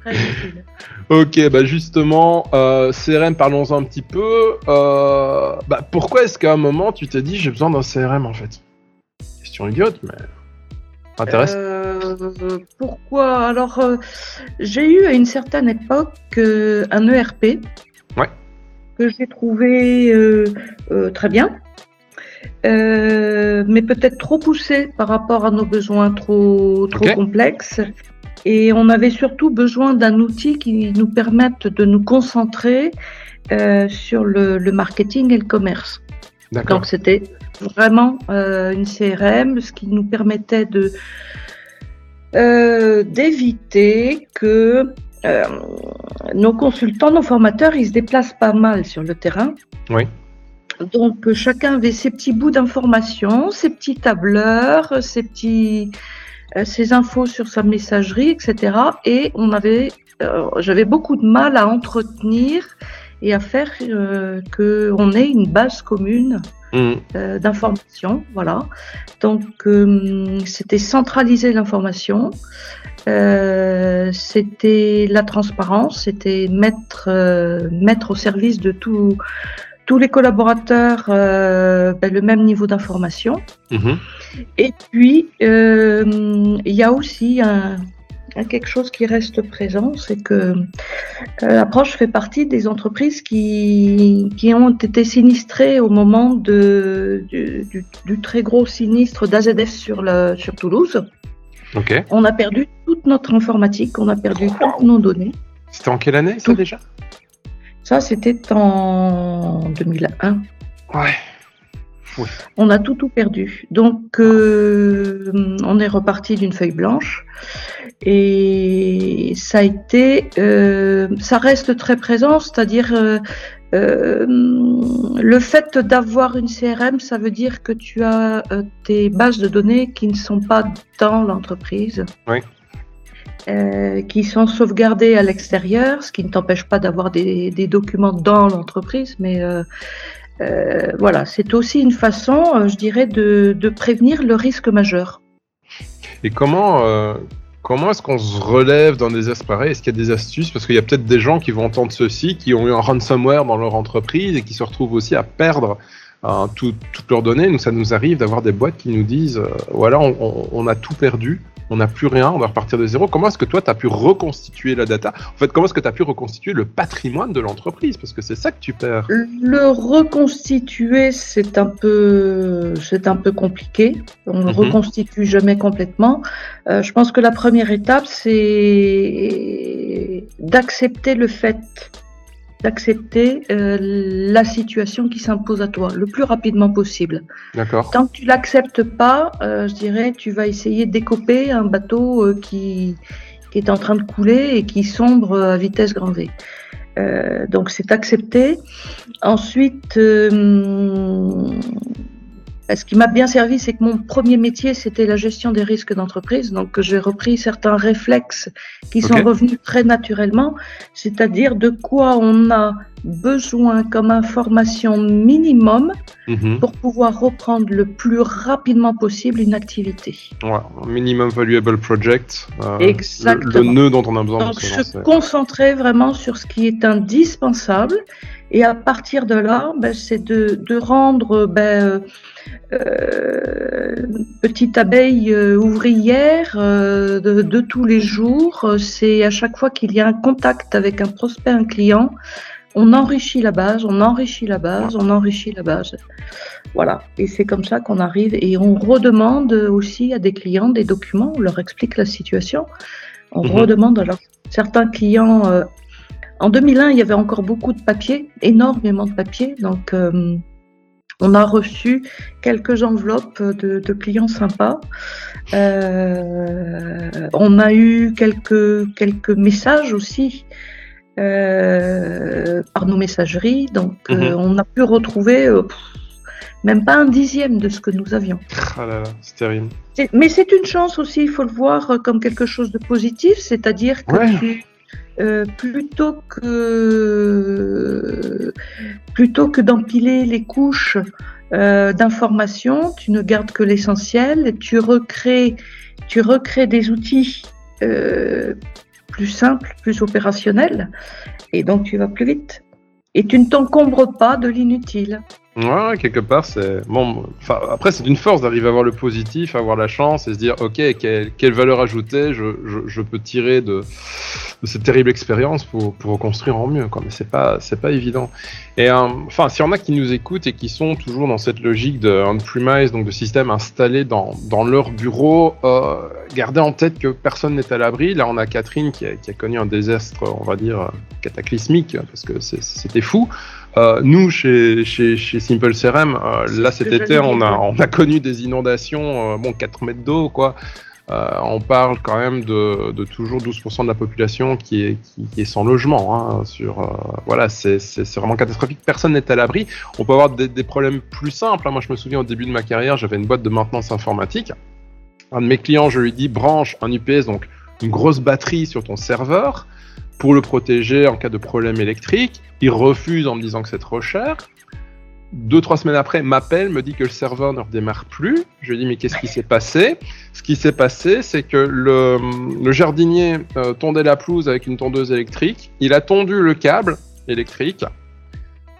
Très 0.00 0.14
utile. 0.14 0.64
Ok, 1.10 1.40
bah 1.48 1.64
justement, 1.64 2.46
euh, 2.52 2.92
CRM, 2.92 3.34
parlons 3.34 3.72
un 3.72 3.82
petit 3.82 4.02
peu. 4.02 4.58
Euh, 4.68 5.56
bah, 5.68 5.80
pourquoi 5.90 6.24
est-ce 6.24 6.38
qu'à 6.38 6.52
un 6.52 6.58
moment 6.58 6.92
tu 6.92 7.08
t'es 7.08 7.22
dit 7.22 7.36
j'ai 7.36 7.50
besoin 7.50 7.70
d'un 7.70 7.80
CRM 7.80 8.26
en 8.26 8.34
fait? 8.34 8.62
Question 9.40 9.68
idiote, 9.68 10.00
mais 10.02 10.18
intéressant. 11.20 11.56
Euh, 11.58 12.58
pourquoi? 12.78 13.46
Alors, 13.46 13.78
euh, 13.78 13.96
j'ai 14.60 14.90
eu 14.90 15.04
à 15.04 15.12
une 15.12 15.24
certaine 15.24 15.68
époque 15.68 16.14
euh, 16.38 16.84
un 16.90 17.08
ERP 17.08 17.60
que 18.98 19.08
j'ai 19.08 19.28
trouvé 19.28 20.12
très 21.14 21.28
bien, 21.28 21.50
mais 22.64 23.82
peut-être 23.82 24.18
trop 24.18 24.40
poussé 24.40 24.88
par 24.98 25.06
rapport 25.06 25.46
à 25.46 25.52
nos 25.52 25.64
besoins 25.64 26.10
trop, 26.10 26.88
trop 26.88 27.06
complexes. 27.14 27.80
Et 28.44 28.72
on 28.72 28.88
avait 28.88 29.10
surtout 29.10 29.50
besoin 29.50 29.94
d'un 29.94 30.18
outil 30.18 30.58
qui 30.58 30.92
nous 30.92 31.06
permette 31.06 31.68
de 31.68 31.84
nous 31.84 32.02
concentrer 32.02 32.90
sur 33.88 34.24
le, 34.24 34.58
le, 34.58 34.72
marketing 34.72 35.32
et 35.32 35.38
le 35.38 35.44
commerce. 35.44 36.02
Donc 36.50 36.84
c'était 36.84 37.22
vraiment 37.60 38.18
une 38.28 38.84
CRM, 38.84 39.60
ce 39.60 39.72
qui 39.72 39.86
nous 39.86 40.04
permettait 40.04 40.66
de 40.66 40.92
euh, 42.34 43.04
d'éviter 43.04 44.28
que 44.34 44.92
euh, 45.24 45.44
nos 46.34 46.52
consultants, 46.52 47.10
nos 47.10 47.22
formateurs, 47.22 47.74
ils 47.74 47.86
se 47.86 47.92
déplacent 47.92 48.36
pas 48.38 48.52
mal 48.52 48.84
sur 48.84 49.02
le 49.02 49.14
terrain. 49.14 49.54
Oui. 49.88 50.02
Donc 50.92 51.32
chacun 51.32 51.76
avait 51.76 51.92
ses 51.92 52.10
petits 52.10 52.34
bouts 52.34 52.50
d'informations, 52.50 53.50
ses 53.50 53.70
petits 53.70 53.96
tableurs, 53.96 55.02
ses 55.02 55.22
petits, 55.22 55.90
euh, 56.58 56.66
ses 56.66 56.92
infos 56.92 57.24
sur 57.24 57.48
sa 57.48 57.62
messagerie, 57.62 58.28
etc. 58.28 58.76
Et 59.06 59.32
on 59.34 59.52
avait, 59.52 59.88
j'avais 60.58 60.84
beaucoup 60.84 61.16
de 61.16 61.26
mal 61.26 61.56
à 61.56 61.66
entretenir 61.66 62.76
et 63.22 63.32
à 63.32 63.40
faire 63.40 63.72
que 64.52 64.94
on 64.98 65.12
ait 65.12 65.28
une 65.28 65.46
base 65.46 65.80
commune 65.80 66.42
Mm. 66.72 66.92
Euh, 67.16 67.38
d'information. 67.38 68.24
Voilà. 68.34 68.66
Donc, 69.20 69.42
euh, 69.66 70.38
c'était 70.44 70.78
centraliser 70.78 71.52
l'information. 71.52 72.30
Euh, 73.08 74.10
c'était 74.12 75.06
la 75.08 75.22
transparence, 75.22 76.04
c'était 76.04 76.46
mettre, 76.50 77.08
mettre 77.72 78.10
au 78.10 78.14
service 78.14 78.58
de 78.58 78.72
tout, 78.72 79.16
tous 79.86 79.98
les 79.98 80.08
collaborateurs 80.08 81.04
ben, 81.06 82.12
le 82.12 82.20
même 82.20 82.44
niveau 82.44 82.66
d'information. 82.66 83.40
Mhm. 83.70 83.98
Et 84.58 84.72
puis, 84.90 85.28
il 85.40 86.60
y 86.74 86.82
a 86.82 86.92
aussi 86.92 87.40
un, 87.40 87.76
quelque 88.44 88.66
chose 88.66 88.90
qui 88.90 89.06
reste 89.06 89.42
présent, 89.42 89.92
c'est 89.96 90.22
que 90.22 90.34
euh, 90.34 90.54
l'approche 91.42 91.96
fait 91.96 92.08
partie 92.08 92.46
des 92.46 92.66
entreprises 92.66 93.22
qui, 93.22 94.30
qui 94.36 94.54
ont 94.54 94.70
été 94.70 95.04
sinistrées 95.04 95.80
au 95.80 95.88
moment 95.88 96.34
de, 96.34 97.24
du, 97.30 98.20
très 98.20 98.42
gros 98.42 98.66
sinistre 98.66 99.26
d'AZF 99.26 99.68
sur, 99.68 100.04
sur 100.36 100.54
Toulouse. 100.54 101.04
On 102.10 102.24
a 102.24 102.32
perdu 102.32 102.68
toute 102.86 103.06
notre 103.06 103.34
informatique, 103.34 103.98
on 103.98 104.08
a 104.08 104.16
perdu 104.16 104.48
toutes 104.48 104.82
nos 104.82 104.98
données. 104.98 105.32
C'était 105.70 105.90
en 105.90 105.98
quelle 105.98 106.16
année 106.16 106.38
ça 106.38 106.54
déjà? 106.54 106.78
Ça, 107.82 108.00
c'était 108.00 108.36
en 108.50 109.70
2001. 109.70 110.42
Ouais. 110.94 111.14
On 112.56 112.70
a 112.70 112.78
tout 112.78 112.94
tout 112.94 113.08
perdu. 113.08 113.66
Donc 113.70 114.20
euh, 114.20 115.32
on 115.64 115.78
est 115.80 115.88
reparti 115.88 116.34
d'une 116.34 116.52
feuille 116.52 116.72
blanche 116.72 117.24
et 118.02 119.32
ça 119.36 119.58
a 119.58 119.62
été, 119.62 120.30
euh, 120.38 121.08
ça 121.20 121.38
reste 121.38 121.76
très 121.76 121.96
présent, 121.96 122.38
c'est-à-dire 122.38 122.92
euh, 122.94 123.18
le 123.72 125.38
fait 125.40 125.76
d'avoir 125.78 126.36
une 126.36 126.48
CRM, 126.48 127.00
ça 127.00 127.18
veut 127.18 127.30
dire 127.30 127.62
que 127.62 127.72
tu 127.72 128.02
as 128.02 128.42
tes 128.84 129.10
bases 129.10 129.38
de 129.38 129.48
données 129.48 129.92
qui 129.92 130.08
ne 130.08 130.14
sont 130.14 130.40
pas 130.40 130.64
dans 130.98 131.22
l'entreprise. 131.22 132.04
qui 134.08 134.24
sont 134.24 134.46
sauvegardées 134.46 135.16
à 135.16 135.22
l'extérieur, 135.22 136.02
ce 136.02 136.12
qui 136.12 136.22
ne 136.22 136.28
t'empêche 136.28 136.64
pas 136.64 136.78
d'avoir 136.78 137.10
des, 137.10 137.66
documents 137.66 138.12
dans 138.12 138.46
l'entreprise, 138.48 139.16
mais 139.18 139.42
euh, 139.42 139.62
voilà, 140.98 141.24
c'est 141.26 141.54
aussi 141.54 141.80
une 141.80 141.92
façon, 141.92 142.44
euh, 142.54 142.68
je 142.68 142.76
dirais, 142.76 143.06
de, 143.06 143.72
prévenir 143.74 144.22
le 144.22 144.34
risque 144.34 144.68
majeur. 144.68 145.20
Et 146.24 146.30
comment, 146.30 146.84
euh, 146.84 147.14
comment 147.62 147.90
est-ce 147.90 148.02
qu'on 148.02 148.18
se 148.18 148.40
relève 148.40 148.96
dans 148.96 149.10
des 149.10 149.32
pareils? 149.46 149.72
Est-ce 149.72 149.82
qu'il 149.82 149.96
y 149.96 149.96
a 149.96 150.04
des 150.04 150.10
astuces? 150.10 150.50
Parce 150.50 150.66
qu'il 150.66 150.74
y 150.74 150.78
a 150.78 150.82
peut-être 150.82 151.04
des 151.04 151.20
gens 151.20 151.38
qui 151.38 151.50
vont 151.50 151.64
entendre 151.64 151.92
ceci, 151.92 152.36
qui 152.36 152.54
ont 152.54 152.66
eu 152.66 152.72
un 152.72 152.80
ransomware 152.80 153.44
dans 153.44 153.56
leur 153.56 153.74
entreprise 153.74 154.36
et 154.36 154.42
qui 154.42 154.54
se 154.54 154.62
retrouvent 154.62 154.94
aussi 154.94 155.14
à 155.14 155.22
perdre 155.22 155.78
toutes 156.56 157.10
leurs 157.10 157.22
données. 157.22 157.48
Nous, 157.48 157.58
ça 157.58 157.70
nous 157.70 157.94
arrive 157.94 158.18
d'avoir 158.18 158.42
des 158.42 158.50
boîtes 158.50 158.76
qui 158.76 158.88
nous 158.88 159.04
disent, 159.04 159.40
voilà, 159.70 160.00
on, 160.00 160.66
a 160.66 160.74
tout 160.74 160.94
perdu 160.94 161.40
on 161.70 161.76
n'a 161.76 161.86
plus 161.86 162.06
rien, 162.06 162.30
on 162.30 162.38
va 162.38 162.48
repartir 162.48 162.78
de 162.78 162.86
zéro. 162.86 163.08
Comment 163.08 163.28
est-ce 163.28 163.38
que 163.38 163.44
toi, 163.44 163.60
tu 163.62 163.70
as 163.70 163.74
pu 163.74 163.86
reconstituer 163.86 164.74
la 164.74 164.86
data? 164.86 165.12
En 165.16 165.36
fait, 165.36 165.52
comment 165.52 165.66
est-ce 165.66 165.74
que 165.74 165.80
tu 165.80 165.88
as 165.88 165.92
pu 165.92 166.02
reconstituer 166.02 166.52
le 166.52 166.64
patrimoine 166.64 167.32
de 167.32 167.40
l'entreprise? 167.40 167.96
Parce 167.96 168.12
que 168.12 168.22
c'est 168.22 168.36
ça 168.36 168.52
que 168.52 168.60
tu 168.60 168.72
perds. 168.72 169.06
Le 169.08 169.68
reconstituer, 169.68 171.12
c'est 171.12 171.58
un 171.58 171.66
peu, 171.66 172.74
c'est 172.82 173.06
un 173.06 173.16
peu 173.16 173.32
compliqué. 173.32 173.96
On 174.26 174.38
ne 174.38 174.44
mhm. 174.44 174.50
reconstitue 174.50 175.24
jamais 175.24 175.58
complètement. 175.58 176.22
Euh, 176.68 176.82
je 176.82 176.92
pense 176.92 177.12
que 177.12 177.20
la 177.20 177.30
première 177.30 177.70
étape, 177.70 178.06
c'est 178.06 179.48
d'accepter 180.38 181.14
le 181.14 181.26
fait 181.26 181.58
d'accepter 182.62 183.42
euh, 183.50 183.78
la 183.80 184.44
situation 184.44 185.08
qui 185.08 185.18
s'impose 185.18 185.62
à 185.62 185.68
toi 185.68 185.88
le 185.94 186.06
plus 186.06 186.24
rapidement 186.24 186.70
possible. 186.70 187.22
D'accord. 187.54 187.90
Tant 187.90 188.06
que 188.06 188.12
tu 188.12 188.24
l'acceptes 188.24 188.82
pas, 188.82 189.30
euh, 189.42 189.68
je 189.68 189.74
dirais, 189.74 190.12
tu 190.16 190.30
vas 190.30 190.46
essayer 190.46 190.86
d'écoper 190.86 191.50
un 191.52 191.64
bateau 191.64 192.26
euh, 192.26 192.38
qui, 192.40 192.96
qui 193.52 193.58
est 193.58 193.70
en 193.70 193.76
train 193.76 193.94
de 193.94 194.02
couler 194.02 194.50
et 194.54 194.64
qui 194.64 194.82
sombre 194.82 195.40
à 195.40 195.56
vitesse 195.56 195.94
grand 195.94 196.12
V. 196.12 196.30
donc 197.48 197.70
c'est 197.70 197.92
accepté. 197.92 198.58
Ensuite, 199.22 199.96
ce 202.76 202.84
qui 202.84 202.96
m'a 202.96 203.06
bien 203.06 203.26
servi, 203.26 203.58
c'est 203.58 203.72
que 203.72 203.82
mon 203.82 203.96
premier 203.96 204.36
métier, 204.36 204.74
c'était 204.74 205.06
la 205.06 205.16
gestion 205.16 205.52
des 205.52 205.62
risques 205.62 205.94
d'entreprise. 205.94 206.52
Donc, 206.52 206.80
j'ai 206.80 206.98
repris 206.98 207.38
certains 207.38 207.76
réflexes 207.76 208.50
qui 208.92 209.00
sont 209.00 209.22
revenus 209.24 209.58
très 209.62 209.84
naturellement, 209.84 210.54
c'est-à-dire 210.92 211.56
de 211.56 211.70
quoi 211.70 212.18
on 212.18 212.50
a 212.50 212.74
besoin 213.04 213.84
comme 213.84 214.10
information 214.10 214.98
minimum 214.98 215.92
mhm. 216.26 216.58
pour 216.58 216.72
pouvoir 216.72 217.18
reprendre 217.18 217.66
le 217.70 217.86
plus 217.86 218.20
rapidement 218.20 218.94
possible 218.94 219.40
une 219.40 219.54
activité. 219.54 220.18
Ouais, 220.42 220.58
minimum 220.86 221.30
valuable 221.30 221.78
project. 221.78 222.48
Euh, 222.62 222.78
Exactement. 222.80 223.52
Le, 223.54 223.62
nœud 223.62 223.90
dont 223.90 224.02
on 224.06 224.16
a 224.16 224.22
besoin. 224.22 224.38
Donc, 224.46 224.60
se 224.60 224.98
concentrer 224.98 225.74
vraiment 225.74 226.12
sur 226.12 226.36
ce 226.36 226.46
qui 226.46 226.66
est 226.66 226.84
indispensable. 226.84 227.96
Et 228.50 228.64
à 228.64 228.74
partir 228.74 229.26
de 229.26 229.34
là, 229.34 229.72
ben, 229.78 229.92
c'est 229.92 230.24
de, 230.24 230.58
de, 230.66 230.76
rendre 230.76 231.46
ben, 231.46 232.02
euh, 232.72 233.94
petite 234.42 234.78
abeille 234.78 235.32
euh, 235.32 235.56
ouvrière 235.56 236.54
euh, 236.56 237.20
de, 237.20 237.60
tous 237.60 237.84
les 237.84 238.00
jours. 238.00 238.74
C'est 238.78 239.24
à 239.24 239.30
chaque 239.30 239.56
fois 239.56 239.70
qu'il 239.70 239.92
y 239.92 240.00
a 240.00 240.06
un 240.06 240.12
contact 240.12 240.74
avec 240.74 241.00
un 241.00 241.06
prospect, 241.06 241.50
un 241.50 241.64
client, 241.64 242.10
on 242.74 242.92
enrichit 242.92 243.42
la 243.42 243.52
base, 243.52 243.84
on 243.84 244.00
enrichit 244.00 244.46
la 244.46 244.58
base, 244.58 244.96
on 244.96 245.10
enrichit 245.10 245.52
la 245.52 245.62
base. 245.62 245.96
Voilà. 246.74 247.02
Et 247.16 247.26
c'est 247.26 247.44
comme 247.44 247.64
ça 247.64 247.80
qu'on 247.80 247.98
arrive 247.98 248.34
et 248.34 248.56
on 248.56 248.74
redemande 248.74 249.52
aussi 249.52 250.14
à 250.14 250.18
des 250.18 250.32
clients 250.32 250.68
des 250.68 250.84
documents, 250.84 251.32
on 251.36 251.40
leur 251.40 251.58
explique 251.58 251.96
la 251.96 252.06
situation. 252.06 252.66
On 253.32 253.44
mhm. 253.44 253.50
redemande 253.50 253.98
alors 253.98 254.18
certains 254.50 254.86
clients. 254.86 255.42
En 256.40 256.50
2001, 256.50 256.90
il 256.90 256.98
y 256.98 257.02
avait 257.02 257.14
encore 257.14 257.42
beaucoup 257.42 257.72
de 257.72 257.82
papier, 257.82 258.30
énormément 258.42 259.06
de 259.06 259.12
papier. 259.12 259.54
Donc, 259.60 259.92
on 261.20 261.34
a 261.34 261.44
reçu 261.44 262.04
quelques 262.42 262.82
enveloppes 262.82 263.42
de, 263.42 263.92
clients 263.92 264.28
sympas. 264.28 264.80
Euh, 265.52 267.28
on 267.32 267.58
a 267.58 267.72
eu 267.72 268.14
quelques, 268.16 268.94
quelques 268.94 269.30
messages 269.30 269.92
aussi 269.92 270.44
euh, 271.18 272.62
par 272.72 272.86
nos 272.86 272.96
messageries. 272.96 273.66
Donc, 273.66 273.96
euh, 274.10 274.30
mhm. 274.30 274.34
on 274.38 274.58
a 274.58 274.64
pu 274.64 274.82
retrouver 274.82 275.50
même 276.62 276.84
pas 276.84 276.96
un 276.96 277.06
dixième 277.06 277.58
de 277.58 277.68
ce 277.68 277.80
que 277.80 277.90
nous 277.90 278.14
avions. 278.14 278.38
Ah 278.76 278.86
là 278.86 279.00
là, 279.00 279.10
c'est 279.20 279.36
terrible. 279.36 279.68
Mais 280.12 280.28
c'est 280.28 280.52
une 280.52 280.64
chance 280.64 281.00
aussi, 281.00 281.22
il 281.22 281.28
faut 281.28 281.42
le 281.42 281.50
voir 281.50 281.98
comme 282.04 282.20
quelque 282.20 282.46
chose 282.46 282.70
de 282.70 282.78
positif, 282.78 283.38
c'est-à-dire 283.38 284.04
que 284.04 284.38
tu 284.38 284.64
euh, 285.20 285.44
plutôt 285.56 286.22
que 289.48 289.60
d'empiler 289.60 290.24
les 290.24 290.44
couches 290.44 290.98
euh, 291.52 291.92
d'informations, 291.92 292.92
tu 292.98 293.10
ne 293.10 293.22
gardes 293.22 293.50
que 293.52 293.62
l'essentiel, 293.62 294.56
tu 294.58 294.78
recrées 294.78 295.56
tu 296.06 296.20
recrées 296.20 296.66
des 296.66 296.90
outils 296.90 297.42
euh, 297.82 298.54
plus 299.08 299.26
simples, 299.26 299.74
plus 299.82 300.02
opérationnels, 300.02 300.90
et 301.52 301.62
donc 301.62 301.84
tu 301.84 301.96
vas 301.98 302.08
plus 302.08 302.24
vite. 302.24 302.62
Et 303.14 303.24
tu 303.24 303.38
ne 303.38 303.46
t'encombres 303.46 304.16
pas 304.16 304.36
de 304.36 304.48
l'inutile. 304.48 305.22
Ouais, 305.58 305.96
quelque 305.98 306.20
part, 306.20 306.44
c'est. 306.44 306.86
Bon, 306.86 307.24
après, 307.48 307.90
c'est 307.90 308.06
une 308.06 308.16
force 308.16 308.40
d'arriver 308.40 308.68
à 308.68 308.70
voir 308.70 308.84
le 308.84 308.92
positif, 308.92 309.56
à 309.56 309.58
avoir 309.58 309.74
la 309.74 309.88
chance 309.88 310.28
et 310.28 310.34
se 310.34 310.38
dire, 310.38 310.54
ok, 310.60 310.80
quelle, 310.98 311.52
valeur 311.52 311.80
ajoutée 311.80 312.32
je, 312.32 312.44
je, 312.86 313.02
peux 313.02 313.18
tirer 313.18 313.60
de, 313.60 313.80
cette 314.62 314.84
terrible 314.84 315.10
expérience 315.10 315.64
pour, 315.64 315.94
pour 315.94 316.12
reconstruire 316.12 316.56
en 316.56 316.68
mieux, 316.68 316.86
quoi. 316.86 317.02
Mais 317.04 317.10
c'est 317.10 317.28
pas, 317.28 317.58
pas 317.82 317.90
évident. 317.90 318.30
Et 318.76 318.88
euh, 318.88 319.08
enfin, 319.26 319.48
s'il 319.48 319.64
y 319.64 319.68
en 319.68 319.72
a 319.72 319.78
qui 319.78 319.90
nous 319.90 320.12
écoutent 320.12 320.46
et 320.46 320.52
qui 320.52 320.68
sont 320.68 320.94
toujours 320.94 321.26
dans 321.26 321.38
cette 321.38 321.58
logique 321.58 321.98
de 321.98 322.22
on-premise, 322.24 322.92
donc 322.92 323.04
de 323.04 323.10
système 323.10 323.50
installé 323.50 324.04
dans, 324.04 324.36
dans 324.48 324.62
leur 324.62 324.92
bureau, 324.92 325.56
euh, 325.64 325.96
gardez 326.36 326.60
en 326.60 326.72
tête 326.72 327.00
que 327.00 327.08
personne 327.08 327.56
n'est 327.56 327.72
à 327.72 327.78
l'abri. 327.78 328.14
Là, 328.14 328.28
on 328.28 328.36
a 328.36 328.46
Catherine 328.46 328.92
qui 328.92 329.06
a, 329.06 329.16
connu 329.36 329.58
un 329.58 329.66
désastre, 329.66 330.22
on 330.40 330.44
va 330.44 330.54
dire, 330.54 330.92
cataclysmique, 331.20 331.96
parce 331.96 332.22
que 332.22 332.38
c'était 332.38 333.00
fou. 333.00 333.28
Euh, 333.78 334.00
nous, 334.02 334.28
chez, 334.28 334.84
chez, 334.84 335.16
chez 335.16 335.38
Simple 335.38 335.72
CRM, 335.72 336.18
euh, 336.20 336.46
là 336.60 336.72
cet 336.72 336.92
été, 336.92 337.20
on 337.20 337.40
a, 337.40 337.52
on 337.52 337.78
a 337.78 337.86
connu 337.86 338.18
des 338.18 338.42
inondations, 338.42 339.34
euh, 339.34 339.36
bon, 339.36 339.52
4 339.52 339.84
mètres 339.84 340.02
d'eau, 340.02 340.28
quoi. 340.30 340.56
on 341.08 341.60
parle 341.60 341.98
quand 342.02 342.18
même 342.18 342.44
de, 342.44 342.90
de 342.90 343.04
toujours 343.04 343.40
12% 343.40 343.82
de 343.82 343.86
la 343.86 343.94
population 343.94 344.56
qui 344.56 344.82
est, 344.82 344.96
qui, 345.32 345.42
est 345.42 345.44
sans 345.44 345.62
logement. 345.62 346.02
Hein, 346.16 346.44
sur, 346.44 346.74
voilà, 347.24 347.48
c'est 347.48 347.78
vraiment 348.16 348.34
catastrophique. 348.34 348.80
Personne 348.84 349.12
n'est 349.12 349.30
à 349.30 349.36
l'abri. 349.36 349.68
On 349.98 350.04
peut 350.04 350.12
avoir 350.12 350.30
des, 350.30 350.48
des, 350.48 350.64
problèmes 350.64 351.00
plus 351.00 351.30
simples. 351.30 351.68
Hein. 351.68 351.70
Moi, 351.70 351.80
je 351.80 351.92
me 351.92 351.96
souviens 351.96 352.18
au 352.18 352.24
début 352.24 352.46
de 352.46 352.50
ma 352.50 352.62
carrière, 352.62 352.96
j'avais 352.96 353.16
une 353.16 353.26
boîte 353.26 353.42
de 353.42 353.50
maintenance 353.50 353.92
informatique. 353.92 354.50
Un 355.30 355.40
de 355.40 355.46
mes 355.46 355.58
clients, 355.58 355.88
je 355.88 356.00
lui 356.00 356.12
dis 356.12 356.26
branche 356.26 356.76
un 356.80 356.90
UPS, 356.90 357.26
donc 357.26 357.48
une 357.80 357.90
grosse 357.90 358.18
batterie 358.18 358.66
sur 358.66 358.82
ton 358.82 358.96
serveur 358.96 359.68
pour 360.18 360.34
le 360.34 360.40
protéger 360.40 361.06
en 361.06 361.16
cas 361.16 361.28
de 361.28 361.38
problème 361.38 361.80
électrique. 361.80 362.42
Il 362.60 362.70
refuse 362.70 363.26
en 363.26 363.36
me 363.36 363.42
disant 363.42 363.62
que 363.62 363.68
c'est 363.68 363.78
trop 363.78 364.00
cher. 364.00 364.36
Deux, 365.32 365.60
trois 365.60 365.76
semaines 365.76 365.96
après, 365.96 366.22
m'appelle, 366.22 366.70
me 366.70 366.82
dit 366.82 366.94
que 366.94 367.04
le 367.04 367.10
serveur 367.10 367.52
ne 367.52 367.60
redémarre 367.60 368.06
plus. 368.06 368.44
Je 368.62 368.72
lui 368.72 368.78
dis, 368.78 368.86
mais 368.86 368.96
qu'est-ce 368.96 369.18
qui 369.18 369.26
s'est 369.26 369.42
passé? 369.42 369.98
Ce 370.32 370.42
qui 370.42 370.56
s'est 370.56 370.72
passé, 370.72 371.20
c'est 371.22 371.42
que 371.42 371.58
le, 371.58 372.72
jardinier 372.72 373.36
euh, 373.56 373.74
tondait 373.74 374.02
la 374.02 374.16
pelouse 374.16 374.48
avec 374.48 374.66
une 374.66 374.78
tondeuse 374.78 375.12
électrique. 375.12 375.70
Il 375.80 375.92
a 375.92 376.00
tondu 376.00 376.40
le 376.40 376.54
câble 376.54 376.96
électrique. 377.28 377.84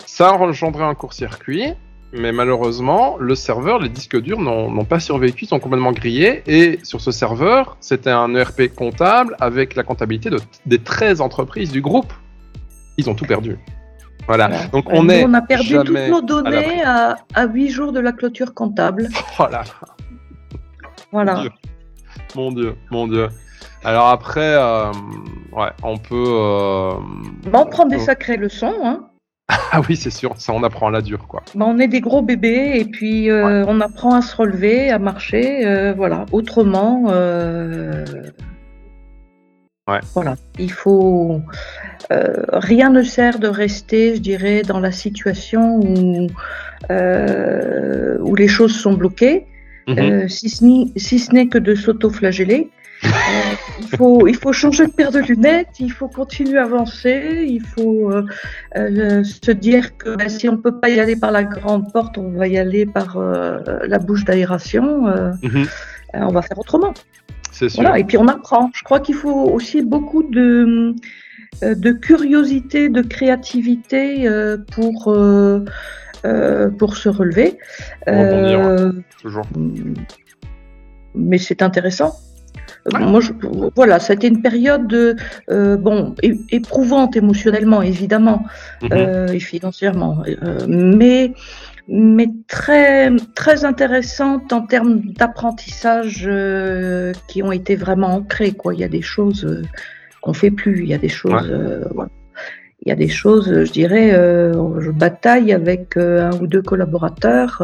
Ça 0.07 0.31
a 0.31 0.33
engendré 0.33 0.85
un 0.85 0.95
court-circuit, 0.95 1.75
mais 2.13 2.33
malheureusement, 2.33 3.17
le 3.19 3.35
serveur, 3.35 3.79
les 3.79 3.89
disques 3.89 4.19
durs 4.21 4.41
n'ont 4.41 4.85
pas 4.85 4.99
survécu, 4.99 5.45
sont 5.45 5.61
complètement 5.61 5.93
grillés. 5.93 6.43
Et 6.47 6.79
sur 6.83 7.01
ce 7.01 7.11
serveur, 7.11 7.77
c'était 7.81 8.11
un 8.11 8.35
ERP 8.35 8.75
comptable 8.75 9.37
avec 9.41 9.75
la 9.75 9.83
comptabilité 9.83 10.31
de, 10.31 10.39
des 10.65 10.79
13 10.79 11.21
entreprises 11.21 11.71
du 11.71 11.83
groupe. 11.83 12.13
Ils 12.97 13.11
ont 13.11 13.15
tout 13.15 13.27
perdu. 13.27 13.59
Voilà. 14.27 14.67
Donc 14.73 14.87
on 14.91 15.09
est. 15.09 15.25
On 15.25 15.35
a 15.35 15.43
perdu 15.43 15.77
toutes 15.85 16.09
nos 16.09 16.21
données 16.21 16.83
à, 16.83 17.17
à, 17.35 17.47
8 17.47 17.69
jours 17.71 17.93
de 17.93 18.01
la 18.01 18.13
clôture 18.13 18.55
comptable. 18.55 19.09
Voilà. 19.37 19.63
Voilà. 21.13 21.45
Mon 22.35 22.53
Dieu, 22.53 22.75
mon 22.91 23.07
Dieu. 23.07 23.29
Alors 23.85 24.09
après, 24.09 24.55
euh, 24.55 24.91
ouais, 25.53 25.71
on 25.83 25.97
peut. 25.97 26.25
Euh, 26.29 26.95
on 27.53 27.67
prend 27.67 27.87
des 27.87 27.99
sacrées 27.99 28.37
leçons, 28.37 28.75
hein. 28.83 29.09
Ah 29.71 29.83
oui, 29.87 29.97
c'est 29.97 30.11
sûr, 30.11 30.35
ça 30.39 30.53
on 30.53 30.63
apprend 30.63 30.89
à 30.89 30.91
la 30.91 31.03
dure, 31.03 31.27
quoi. 31.29 31.43
Bah, 31.55 31.67
on 31.69 31.79
est 31.79 31.89
des 31.89 32.01
gros 32.01 32.23
bébés 32.23 32.73
et 32.77 32.85
puis 32.85 33.31
euh, 33.31 33.65
on 33.67 33.81
apprend 33.81 34.15
à 34.15 34.23
se 34.23 34.35
relever, 34.35 34.91
à 34.91 34.99
marcher, 34.99 35.93
voilà. 35.95 36.25
Autrement, 36.33 37.05
ouais. 39.89 40.01
voilà, 40.15 40.37
il 40.59 40.73
faut. 40.73 41.43
rien 42.11 42.91
ne 42.91 43.03
sert 43.03 43.39
de 43.39 43.49
rester, 43.49 44.17
je 44.17 44.21
dirais, 44.21 44.63
dans 44.63 44.81
la 44.81 44.93
situation 44.93 45.81
où 45.81 46.29
où 46.91 48.35
les 48.35 48.49
choses 48.49 48.75
sont 48.75 48.95
bloquées. 48.95 49.47
Mhm. 49.87 50.29
si 50.29 50.49
ce 50.49 51.33
n'est 51.33 51.49
que 51.49 51.59
de 51.59 51.75
s'auto-flageller. 51.75 52.71
Euh, 53.05 53.09
il, 53.81 53.97
faut, 53.97 54.27
il 54.27 54.37
faut 54.37 54.53
changer 54.53 54.87
de 54.87 54.93
paire 54.93 55.13
de 55.13 55.21
lunettes, 55.21 55.79
il 55.79 55.93
faut 55.93 56.09
continuer 56.09 56.59
à 56.59 56.65
avancer, 56.65 57.47
il 57.49 57.63
faut 57.63 58.11
euh, 58.11 58.27
euh, 58.77 59.23
se 59.25 59.53
dire 59.53 59.97
que 59.97 60.17
ben, 60.17 60.29
si 60.29 60.49
on 60.49 60.53
ne 60.53 60.57
peut 60.57 60.81
pas 60.81 60.89
y 60.89 60.99
aller 60.99 61.17
par 61.17 61.31
la 61.31 61.45
grande 61.45 61.93
porte, 61.93 62.19
on 62.19 62.31
va 62.31 62.49
y 62.49 62.59
aller 62.59 62.87
par 62.87 63.19
la 63.19 63.99
bouche 63.99 64.25
d'aération. 64.25 65.07
Mhm. 65.43 65.67
On 66.15 66.33
va 66.33 66.43
faire 66.43 66.59
autrement. 66.59 66.95
Voilà, 67.75 67.99
et 67.99 68.05
puis 68.05 68.17
on 68.19 68.29
apprend. 68.29 68.71
Je 68.75 68.85
crois 68.85 69.01
qu'il 69.01 69.15
faut 69.15 69.51
aussi 69.51 69.83
beaucoup 69.83 70.23
de, 70.23 70.95
de 71.63 71.91
curiosité, 71.93 72.89
de 72.89 73.03
créativité 73.03 74.29
pour, 74.73 75.15
pour 76.79 76.97
se 76.97 77.09
relever. 77.09 77.59
Toujours. 79.21 79.47
Mais 81.15 81.39
c'est 81.39 81.63
intéressant. 81.63 82.15
Moi, 82.99 83.21
je, 83.21 83.33
voilà, 83.75 83.99
c'était 83.99 84.29
une 84.29 84.43
période 84.43 85.17
euh, 85.51 85.77
bon 85.77 86.15
éprouvante 86.51 87.17
émotionnellement 87.17 87.83
évidemment 87.83 88.45
mhm. 88.83 88.89
euh, 88.93 89.27
et 89.29 89.41
financièrement, 89.41 90.23
euh, 90.27 90.59
mais 90.69 91.33
mais 91.91 92.29
très 92.49 93.11
très 93.35 93.65
intéressante 93.65 94.53
en 94.53 94.63
termes 94.63 95.01
d'apprentissage 95.01 96.29
qui 97.29 97.43
ont 97.43 97.53
été 97.53 97.77
vraiment 97.77 98.15
ancrés. 98.17 98.53
Quoi, 98.53 98.75
il 98.75 98.81
y 98.81 98.85
a 98.85 98.89
des 98.89 99.03
choses 99.03 99.65
qu'on 100.21 100.35
fait 100.35 100.51
plus, 100.51 100.83
il 100.83 100.89
y 100.89 100.95
a 100.95 100.99
des 100.99 101.09
choses. 101.09 101.51
Voilà. 101.95 102.11
Il 102.89 102.91
y 102.91 102.93
a 102.93 102.97
des 102.97 103.09
choses, 103.09 103.65
je 103.67 103.71
dirais, 103.71 104.13
je 104.13 104.91
bataille 104.91 105.53
avec 105.53 105.99
un 105.99 106.31
ou 106.41 106.47
deux 106.47 106.63
collaborateurs 106.63 107.63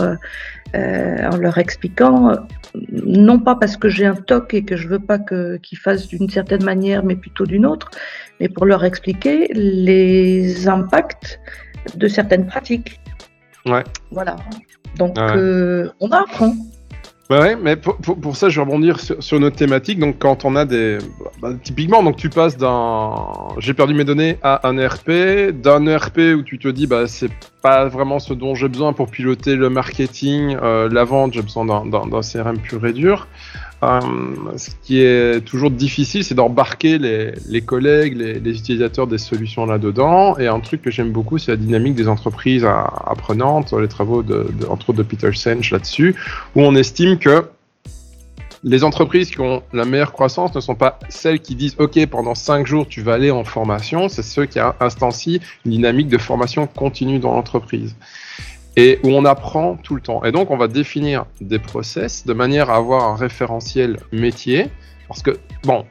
en 0.75 1.37
leur 1.39 1.57
expliquant 1.57 2.37
non 2.75 3.39
pas 3.39 3.55
parce 3.55 3.77
que 3.77 3.89
j'ai 3.89 4.07
un 4.07 4.15
toc 4.15 4.55
et 4.55 4.65
que 4.65 4.77
je 4.77 4.89
veux 4.89 4.99
pas 4.99 5.19
qu'ils 5.19 5.79
fassent 5.79 6.09
d'une 6.09 6.29
certaine 6.29 6.65
manière, 6.65 7.05
mais 7.05 7.17
plutôt 7.17 7.47
d'une 7.47 7.67
autre, 7.67 7.91
mais 8.41 8.49
pour 8.49 8.67
leur 8.67 8.85
expliquer 8.85 9.49
les 9.55 10.69
impacts 10.69 11.41
de 11.97 12.09
certaines 12.09 12.47
pratiques. 12.47 13.01
Ouais. 13.67 13.85
Voilà. 14.11 14.37
Donc, 14.99 15.19
euh, 15.19 15.91
on 16.01 16.11
apprend. 16.11 16.55
Bah 17.31 17.41
ouais, 17.41 17.57
mais 17.57 17.77
pour, 17.77 17.97
pour, 17.97 18.37
ça, 18.37 18.51
je 18.51 18.57
vais 18.61 18.67
rebondir 18.67 19.01
sur, 19.01 19.41
notre 19.41 19.57
thématique. 19.57 19.99
Donc, 19.99 20.19
quand 20.19 20.45
on 20.45 20.57
a 20.57 20.67
des. 20.67 20.99
Bah, 21.41 21.53
typiquement, 21.63 22.03
donc 22.03 22.17
tu 22.17 22.29
passes 22.29 22.59
d'un. 22.59 23.33
J'ai 23.59 23.73
perdu 23.73 23.95
mes 23.95 24.05
données 24.05 24.39
à 24.43 24.69
un 24.69 24.77
ERP, 24.77 25.51
d'un 25.53 25.87
ERP 25.87 26.19
où 26.37 26.43
tu 26.43 26.59
te 26.59 26.69
dis, 26.69 26.87
bah, 26.87 27.07
c'est 27.07 27.31
pas 27.63 27.87
vraiment 27.87 28.19
ce 28.19 28.35
dont 28.35 28.55
j'ai 28.55 28.69
besoin 28.69 28.93
pour 28.93 29.11
piloter 29.11 29.57
le 29.57 29.71
marketing, 29.71 30.59
euh, 30.63 30.91
la 30.93 31.05
vente, 31.05 31.33
j'ai 31.33 31.41
besoin 31.41 31.65
d'un 31.65 32.21
CRM 32.21 32.59
pur 32.59 32.85
et 32.85 32.93
dur. 32.93 33.27
Euh, 33.85 34.01
ce 34.57 34.71
qui 34.83 35.01
est 35.01 35.45
toujours 35.45 35.71
difficile, 35.71 36.25
c'est 36.25 36.35
d'embarquer 36.35 36.99
les, 36.99 37.61
collègues, 37.61 38.17
les, 38.17 38.59
utilisateurs 38.59 39.07
des 39.07 39.19
solutions 39.19 39.67
là-dedans. 39.67 40.39
Et 40.39 40.47
un 40.47 40.61
truc 40.61 40.83
que 40.83 40.91
j'aime 40.91 41.13
beaucoup, 41.13 41.39
c'est 41.39 41.53
la 41.53 41.57
dynamique 41.57 41.95
des 41.95 42.09
entreprises 42.09 42.65
apprenantes, 42.65 43.73
les 43.73 43.89
travaux 43.89 44.23
de, 44.23 44.47
entre 44.69 44.91
autres 44.91 44.99
de 44.99 45.03
Peter 45.03 45.33
Senge 45.33 45.71
là-dessus, 45.71 46.15
où 46.55 46.63
on 46.63 46.75
estime 46.75 47.19
que 47.19 47.45
les 48.63 48.83
entreprises 48.83 49.31
qui 49.31 49.41
ont 49.41 49.63
la 49.75 49.85
meilleure 49.85 50.13
croissance 50.13 50.55
ne 50.55 50.61
sont 50.61 50.75
pas 50.75 50.99
celles 51.11 51.41
qui 51.41 51.55
disent 51.55 51.77
OK, 51.79 52.07
pendant 52.07 52.35
5 52.35 52.67
jours, 52.67 52.89
tu 52.89 53.03
vas 53.03 53.13
aller 53.15 53.31
en 53.31 53.45
formation, 53.45 54.09
c'est 54.09 54.23
ceux 54.23 54.47
qui 54.47 54.59
instancient 54.81 55.41
une 55.67 55.73
dynamique 55.73 56.09
de 56.09 56.17
formation 56.17 56.67
continue 56.67 57.19
dans 57.19 57.35
l'entreprise 57.35 57.95
et 58.77 58.99
où 59.03 59.09
on 59.11 59.25
apprend 59.25 59.77
tout 59.77 59.95
le 59.95 60.01
temps. 60.01 60.25
Et 60.25 60.33
donc, 60.33 60.51
on 60.51 60.57
va 60.57 60.69
définir 60.69 61.27
des 61.41 61.59
process 61.59 62.27
de 62.27 62.33
manière 62.33 62.71
à 62.71 62.77
avoir 62.77 63.05
un 63.05 63.17
référentiel 63.17 63.99
métier. 64.13 64.69
Parce 65.09 65.23
que, 65.23 65.39
bon, 65.63 65.85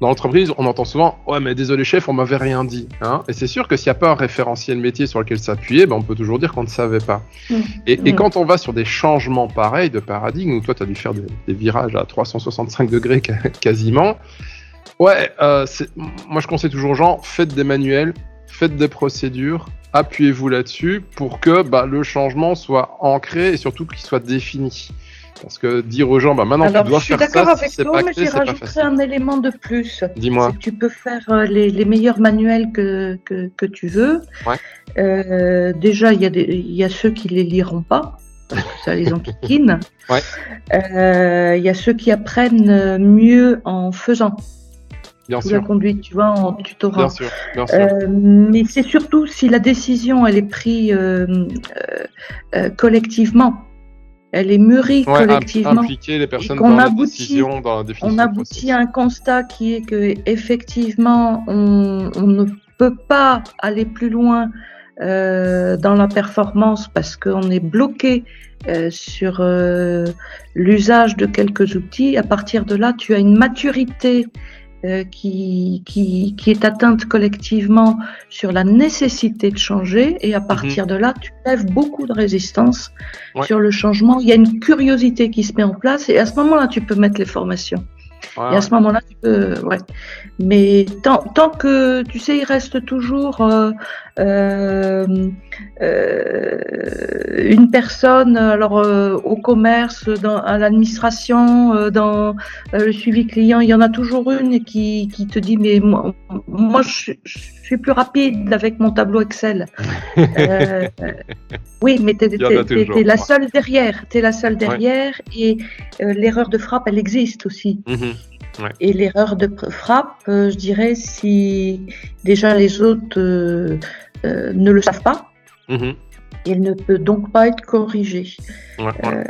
dans 0.00 0.08
l'entreprise, 0.08 0.52
on 0.58 0.66
entend 0.66 0.84
souvent 0.84 1.18
Ouais, 1.26 1.40
mais 1.40 1.54
désolé, 1.54 1.84
chef, 1.84 2.08
on 2.08 2.12
m'avait 2.12 2.36
rien 2.36 2.64
dit. 2.64 2.88
Hein 3.00 3.22
et 3.28 3.32
c'est 3.32 3.46
sûr 3.46 3.68
que 3.68 3.76
s'il 3.76 3.90
n'y 3.90 3.96
a 3.96 3.98
pas 3.98 4.10
un 4.10 4.14
référentiel 4.14 4.78
métier 4.78 5.06
sur 5.06 5.20
lequel 5.20 5.38
s'appuyer, 5.38 5.86
ben, 5.86 5.96
on 5.96 6.02
peut 6.02 6.14
toujours 6.14 6.38
dire 6.38 6.52
qu'on 6.52 6.64
ne 6.64 6.68
savait 6.68 6.98
pas. 6.98 7.22
Mmh. 7.50 7.54
Et, 7.86 7.92
et, 7.92 8.12
mmh. 8.12 8.16
quand 8.16 8.36
on 8.36 8.44
va 8.44 8.58
sur 8.58 8.72
des 8.72 8.84
changements 8.84 9.48
pareils 9.48 9.90
de 9.90 10.00
paradigme, 10.00 10.52
où 10.52 10.60
toi, 10.60 10.74
tu 10.74 10.82
as 10.82 10.86
dû 10.86 10.94
faire 10.94 11.14
des, 11.14 11.54
virages 11.54 11.94
à 11.94 12.04
365 12.04 12.90
degrés 12.90 13.20
quasiment, 13.60 14.16
ouais, 14.98 15.30
euh, 15.40 15.66
moi, 16.28 16.40
je 16.40 16.46
conseille 16.46 16.70
toujours 16.70 16.92
aux 16.92 16.96
gens 16.96 17.20
faites 17.22 17.54
des 17.54 17.64
manuels, 17.64 18.14
faites 18.46 18.76
des 18.76 18.88
procédures, 18.88 19.66
appuyez-vous 19.94 20.48
là-dessus 20.48 21.02
pour 21.16 21.40
que 21.40 21.62
bah, 21.62 21.86
le 21.86 22.02
changement 22.02 22.54
soit 22.54 22.98
ancré 23.00 23.54
et 23.54 23.56
surtout 23.56 23.86
qu'il 23.86 24.00
soit 24.00 24.20
défini. 24.20 24.90
Parce 25.40 25.58
que 25.58 25.80
dire 25.80 26.10
aux 26.10 26.20
gens, 26.20 26.34
bah, 26.34 26.44
maintenant 26.44 26.82
tu 26.82 26.88
dois 26.88 27.00
faire 27.00 27.20
ça, 27.28 27.52
avec 27.52 27.70
si 27.70 27.82
toi, 27.82 28.02
mais 28.04 28.12
j'ai 28.16 28.28
rajouté 28.28 28.80
un 28.80 28.98
élément 28.98 29.36
de 29.36 29.50
plus. 29.50 30.04
Dis-moi. 30.16 30.52
Tu 30.60 30.72
peux 30.72 30.88
faire 30.88 31.22
euh, 31.28 31.44
les, 31.44 31.70
les, 31.70 31.84
meilleurs 31.84 32.20
manuels 32.20 32.70
que, 32.72 33.18
que, 33.24 33.50
que 33.56 33.66
tu 33.66 33.88
veux. 33.88 34.20
Ouais. 34.46 34.56
Euh, 34.98 35.72
déjà, 35.72 36.12
il 36.12 36.22
y, 36.22 36.76
y, 36.76 36.84
a 36.84 36.88
ceux 36.88 37.10
qui 37.10 37.28
les 37.28 37.44
liront 37.44 37.82
pas. 37.82 38.18
Parce 38.48 38.62
que 38.62 38.68
ça 38.84 38.94
les 38.94 39.12
enquiquine. 39.12 39.80
ouais. 40.10 40.20
Euh, 40.72 41.56
il 41.56 41.64
y 41.64 41.68
a 41.68 41.74
ceux 41.74 41.94
qui 41.94 42.10
apprennent 42.10 42.98
mieux 42.98 43.60
en 43.64 43.90
faisant. 43.90 44.36
Bien 45.28 45.38
la 45.50 45.60
conduite, 45.60 46.02
tu 46.02 46.14
vois, 46.14 46.30
en 46.30 46.52
tutorat. 46.52 46.96
Bien 46.98 47.08
sûr, 47.08 47.26
bien 47.54 47.66
sûr. 47.66 47.78
Euh, 47.78 48.06
mais 48.08 48.64
c'est 48.68 48.82
surtout 48.82 49.26
si 49.26 49.48
la 49.48 49.58
décision, 49.58 50.26
elle 50.26 50.36
est 50.36 50.42
prise 50.42 50.92
euh, 50.92 51.26
euh, 51.28 52.04
euh 52.54 52.70
collectivement, 52.70 53.54
elle 54.32 54.50
est 54.50 54.58
mûrie 54.58 55.04
ouais, 55.06 55.26
collectivement. 55.26 55.80
Impliquer 55.80 56.18
les 56.18 56.26
personnes 56.26 56.58
dans 56.58 56.76
la 56.76 56.90
décision, 56.90 57.60
dans 57.60 57.78
la 57.78 57.84
définition. 57.84 58.14
On 58.14 58.18
aboutit 58.18 58.70
à 58.70 58.78
un 58.78 58.86
constat 58.86 59.44
qui 59.44 59.74
est 59.74 59.82
que 59.82 60.14
effectivement, 60.26 61.44
on, 61.46 62.10
on 62.16 62.26
ne 62.26 62.44
peut 62.78 62.96
pas 63.08 63.42
aller 63.60 63.86
plus 63.86 64.10
loin 64.10 64.50
euh, 65.00 65.76
dans 65.76 65.94
la 65.94 66.06
performance 66.06 66.86
parce 66.86 67.16
qu'on 67.16 67.50
est 67.50 67.58
bloqué 67.58 68.22
euh, 68.68 68.90
sur 68.90 69.38
euh, 69.40 70.04
l'usage 70.54 71.16
de 71.16 71.26
quelques 71.26 71.74
outils. 71.74 72.16
À 72.16 72.22
partir 72.22 72.64
de 72.64 72.76
là, 72.76 72.92
tu 72.96 73.12
as 73.12 73.18
une 73.18 73.36
maturité 73.36 74.26
qui, 75.10 75.82
qui, 75.86 76.34
qui, 76.36 76.50
est 76.50 76.64
atteinte 76.64 77.06
collectivement 77.06 77.98
sur 78.28 78.52
la 78.52 78.64
nécessité 78.64 79.50
de 79.50 79.58
changer 79.58 80.16
et 80.20 80.34
à 80.34 80.40
mhm. 80.40 80.46
partir 80.46 80.86
de 80.86 80.94
là, 80.94 81.14
tu 81.20 81.32
lèves 81.46 81.66
beaucoup 81.72 82.06
de 82.06 82.12
résistance 82.12 82.92
sur 83.42 83.60
le 83.60 83.70
changement. 83.70 84.20
Il 84.20 84.28
y 84.28 84.32
a 84.32 84.36
une 84.36 84.60
curiosité 84.60 85.30
qui 85.30 85.42
se 85.42 85.52
met 85.54 85.62
en 85.62 85.74
place 85.74 86.08
et 86.08 86.18
à 86.18 86.26
ce 86.26 86.34
moment-là, 86.36 86.68
tu 86.68 86.80
peux 86.80 86.94
mettre 86.94 87.18
les 87.18 87.24
formations. 87.24 87.84
Et 88.36 88.56
à 88.56 88.60
ce 88.60 88.70
moment-là, 88.70 89.00
tu 89.08 89.16
peux, 89.16 89.60
ouais. 89.60 89.78
Mais 90.38 90.86
tant, 91.02 91.18
tant, 91.18 91.50
que, 91.50 92.02
tu 92.02 92.18
sais, 92.18 92.38
il 92.38 92.44
reste 92.44 92.84
toujours 92.84 93.40
euh, 93.40 93.70
euh, 93.70 93.70
euh 93.70 93.72
une 97.36 97.70
personne, 97.70 98.36
alors 98.36 98.78
euh, 98.78 99.14
au 99.24 99.36
commerce, 99.36 100.08
dans, 100.08 100.38
à 100.38 100.58
l'administration, 100.58 101.74
euh, 101.74 101.90
dans 101.90 102.36
le 102.72 102.92
suivi 102.92 103.26
client, 103.26 103.60
il 103.60 103.68
y 103.68 103.74
en 103.74 103.80
a 103.80 103.88
toujours 103.88 104.30
une 104.30 104.62
qui, 104.62 105.08
qui 105.08 105.26
te 105.26 105.38
dit, 105.38 105.56
mais 105.56 105.80
moi, 105.80 106.14
moi 106.46 106.82
je, 106.82 107.12
je, 107.24 107.38
suis 107.62 107.76
plus 107.76 107.92
rapide 107.92 108.52
avec 108.52 108.78
mon 108.78 108.90
tableau 108.90 109.20
Excel. 109.20 109.66
oui, 111.82 111.98
mais 112.02 112.14
tu 112.14 112.26
es, 112.26 113.02
la 113.02 113.16
seule 113.16 113.48
derrière. 113.50 114.04
Tu 114.10 114.18
es 114.18 114.20
la 114.20 114.32
seule 114.32 114.56
derrière 114.56 115.20
et 115.36 115.56
l'erreur 115.98 116.48
de 116.48 116.58
frappe, 116.58 116.84
elle 116.86 116.98
existe 116.98 117.46
aussi. 117.46 117.80
Mhm. 117.86 118.12
Et 118.80 118.92
l'erreur 118.92 119.36
de 119.36 119.48
frappe, 119.70 120.22
je 120.26 120.54
dirais, 120.54 120.94
si 120.94 121.80
déjà 122.22 122.54
les 122.54 122.80
autres 122.82 123.18
euh, 123.18 123.78
ne 124.24 124.70
le 124.70 124.82
savent 124.82 125.02
pas, 125.02 125.30
Mhm. 125.68 125.94
Il 126.46 126.60
ne 126.60 126.74
peut 126.74 126.98
donc 126.98 127.32
pas 127.32 127.48
être 127.48 127.62
corrigé. 127.62 128.36
Euh, 128.78 129.24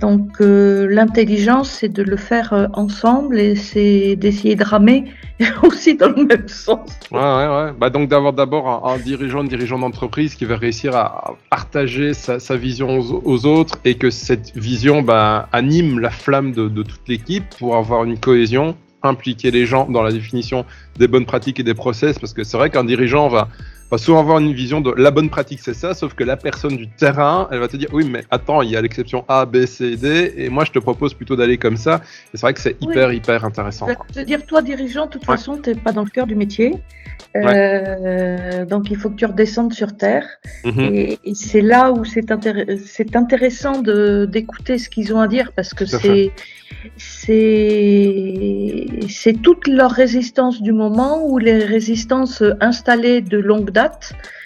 donc 0.00 0.40
euh, 0.40 0.88
l'intelligence, 0.90 1.70
c'est 1.70 1.88
de 1.88 2.02
le 2.02 2.16
faire 2.16 2.52
euh, 2.52 2.66
ensemble 2.72 3.38
et 3.38 3.54
c'est 3.54 4.16
d'essayer 4.16 4.56
de 4.56 4.64
ramer 4.64 5.04
aussi 5.62 5.96
dans 5.96 6.08
le 6.08 6.24
même 6.24 6.48
sens. 6.48 6.90
Ouais, 7.12 7.20
ouais, 7.20 7.46
ouais. 7.46 7.72
Bah, 7.78 7.90
donc 7.90 8.08
d'avoir 8.08 8.32
d'abord 8.32 8.88
un, 8.88 8.98
dirigeant, 8.98 9.42
une 9.42 9.48
dirigeant 9.48 9.78
d'entreprise 9.78 10.34
qui 10.34 10.44
va 10.44 10.56
réussir 10.56 10.96
à 10.96 11.34
partager 11.50 12.14
sa, 12.14 12.56
vision 12.56 12.98
aux, 12.98 13.46
autres 13.46 13.78
et 13.84 13.94
que 13.94 14.10
cette 14.10 14.56
vision 14.56 15.02
bah, 15.02 15.48
anime 15.52 16.00
la 16.00 16.10
flamme 16.10 16.50
de, 16.50 16.68
de 16.68 16.82
toute 16.82 17.06
l'équipe 17.06 17.44
pour 17.58 17.76
avoir 17.76 18.02
une 18.02 18.18
cohésion 18.18 18.74
impliquer 19.02 19.50
les 19.50 19.66
gens 19.66 19.88
dans 19.88 20.02
la 20.02 20.12
définition 20.12 20.64
des 20.98 21.08
bonnes 21.08 21.24
pratiques 21.26 21.58
et 21.60 21.62
des 21.62 21.74
process, 21.74 22.18
parce 22.18 22.34
que 22.34 22.44
c'est 22.44 22.58
vrai 22.58 22.68
qu'un 22.68 22.84
dirigeant 22.84 23.28
va, 23.28 23.48
va 23.90 23.98
souvent 23.98 24.20
avoir 24.20 24.38
une 24.38 24.52
vision 24.52 24.80
de 24.80 24.92
la 24.96 25.10
bonne 25.10 25.30
pratique, 25.30 25.60
c'est 25.62 25.74
ça, 25.74 25.94
sauf 25.94 26.14
que 26.14 26.24
la 26.24 26.36
personne 26.36 26.76
du 26.76 26.88
terrain, 26.88 27.48
elle 27.50 27.58
va 27.58 27.68
te 27.68 27.76
dire, 27.76 27.88
oui, 27.92 28.08
mais 28.08 28.24
attends, 28.30 28.62
il 28.62 28.70
y 28.70 28.76
a 28.76 28.82
l'exception 28.82 29.24
A, 29.28 29.46
B, 29.46 29.66
C, 29.66 29.96
D, 29.96 30.32
et 30.36 30.48
moi 30.48 30.64
je 30.64 30.70
te 30.70 30.78
propose 30.78 31.14
plutôt 31.14 31.36
d'aller 31.36 31.58
comme 31.58 31.76
ça. 31.76 32.00
Et 32.32 32.36
c'est 32.36 32.42
vrai 32.42 32.54
que 32.54 32.60
c'est 32.60 32.76
hyper, 32.80 33.12
hyper 33.12 33.44
intéressant. 33.44 33.88
Je 34.14 34.20
veux 34.20 34.24
dire, 34.24 34.44
toi, 34.46 34.62
dirigeant, 34.62 35.06
de 35.06 35.10
toute 35.10 35.24
façon, 35.24 35.56
tu 35.56 35.70
n'es 35.70 35.76
pas 35.76 35.92
dans 35.92 36.04
le 36.04 36.10
cœur 36.10 36.26
du 36.26 36.36
métier. 36.36 36.74
Euh, 37.36 38.64
donc 38.64 38.90
il 38.90 38.96
faut 38.96 39.10
que 39.10 39.14
tu 39.14 39.26
redescendes 39.26 39.72
sur 39.72 39.96
Terre. 39.96 40.26
Mhm. 40.64 40.80
Et, 40.80 41.18
c'est 41.34 41.60
là 41.60 41.92
où 41.92 42.04
c'est 42.04 43.16
intéressant 43.16 43.82
d'écouter 43.82 44.78
ce 44.78 44.88
qu'ils 44.88 45.14
ont 45.14 45.20
à 45.20 45.28
dire, 45.28 45.52
parce 45.54 45.74
que 45.74 45.84
c'est 45.84 46.32
c'est 46.96 48.86
toute 49.42 49.68
leur 49.68 49.90
résistance 49.90 50.62
du 50.62 50.72
moment 50.72 51.26
ou 51.26 51.38
les 51.38 51.64
résistances 51.64 52.42
installées 52.60 53.20
de 53.20 53.38
longue 53.38 53.70
date, 53.70 53.79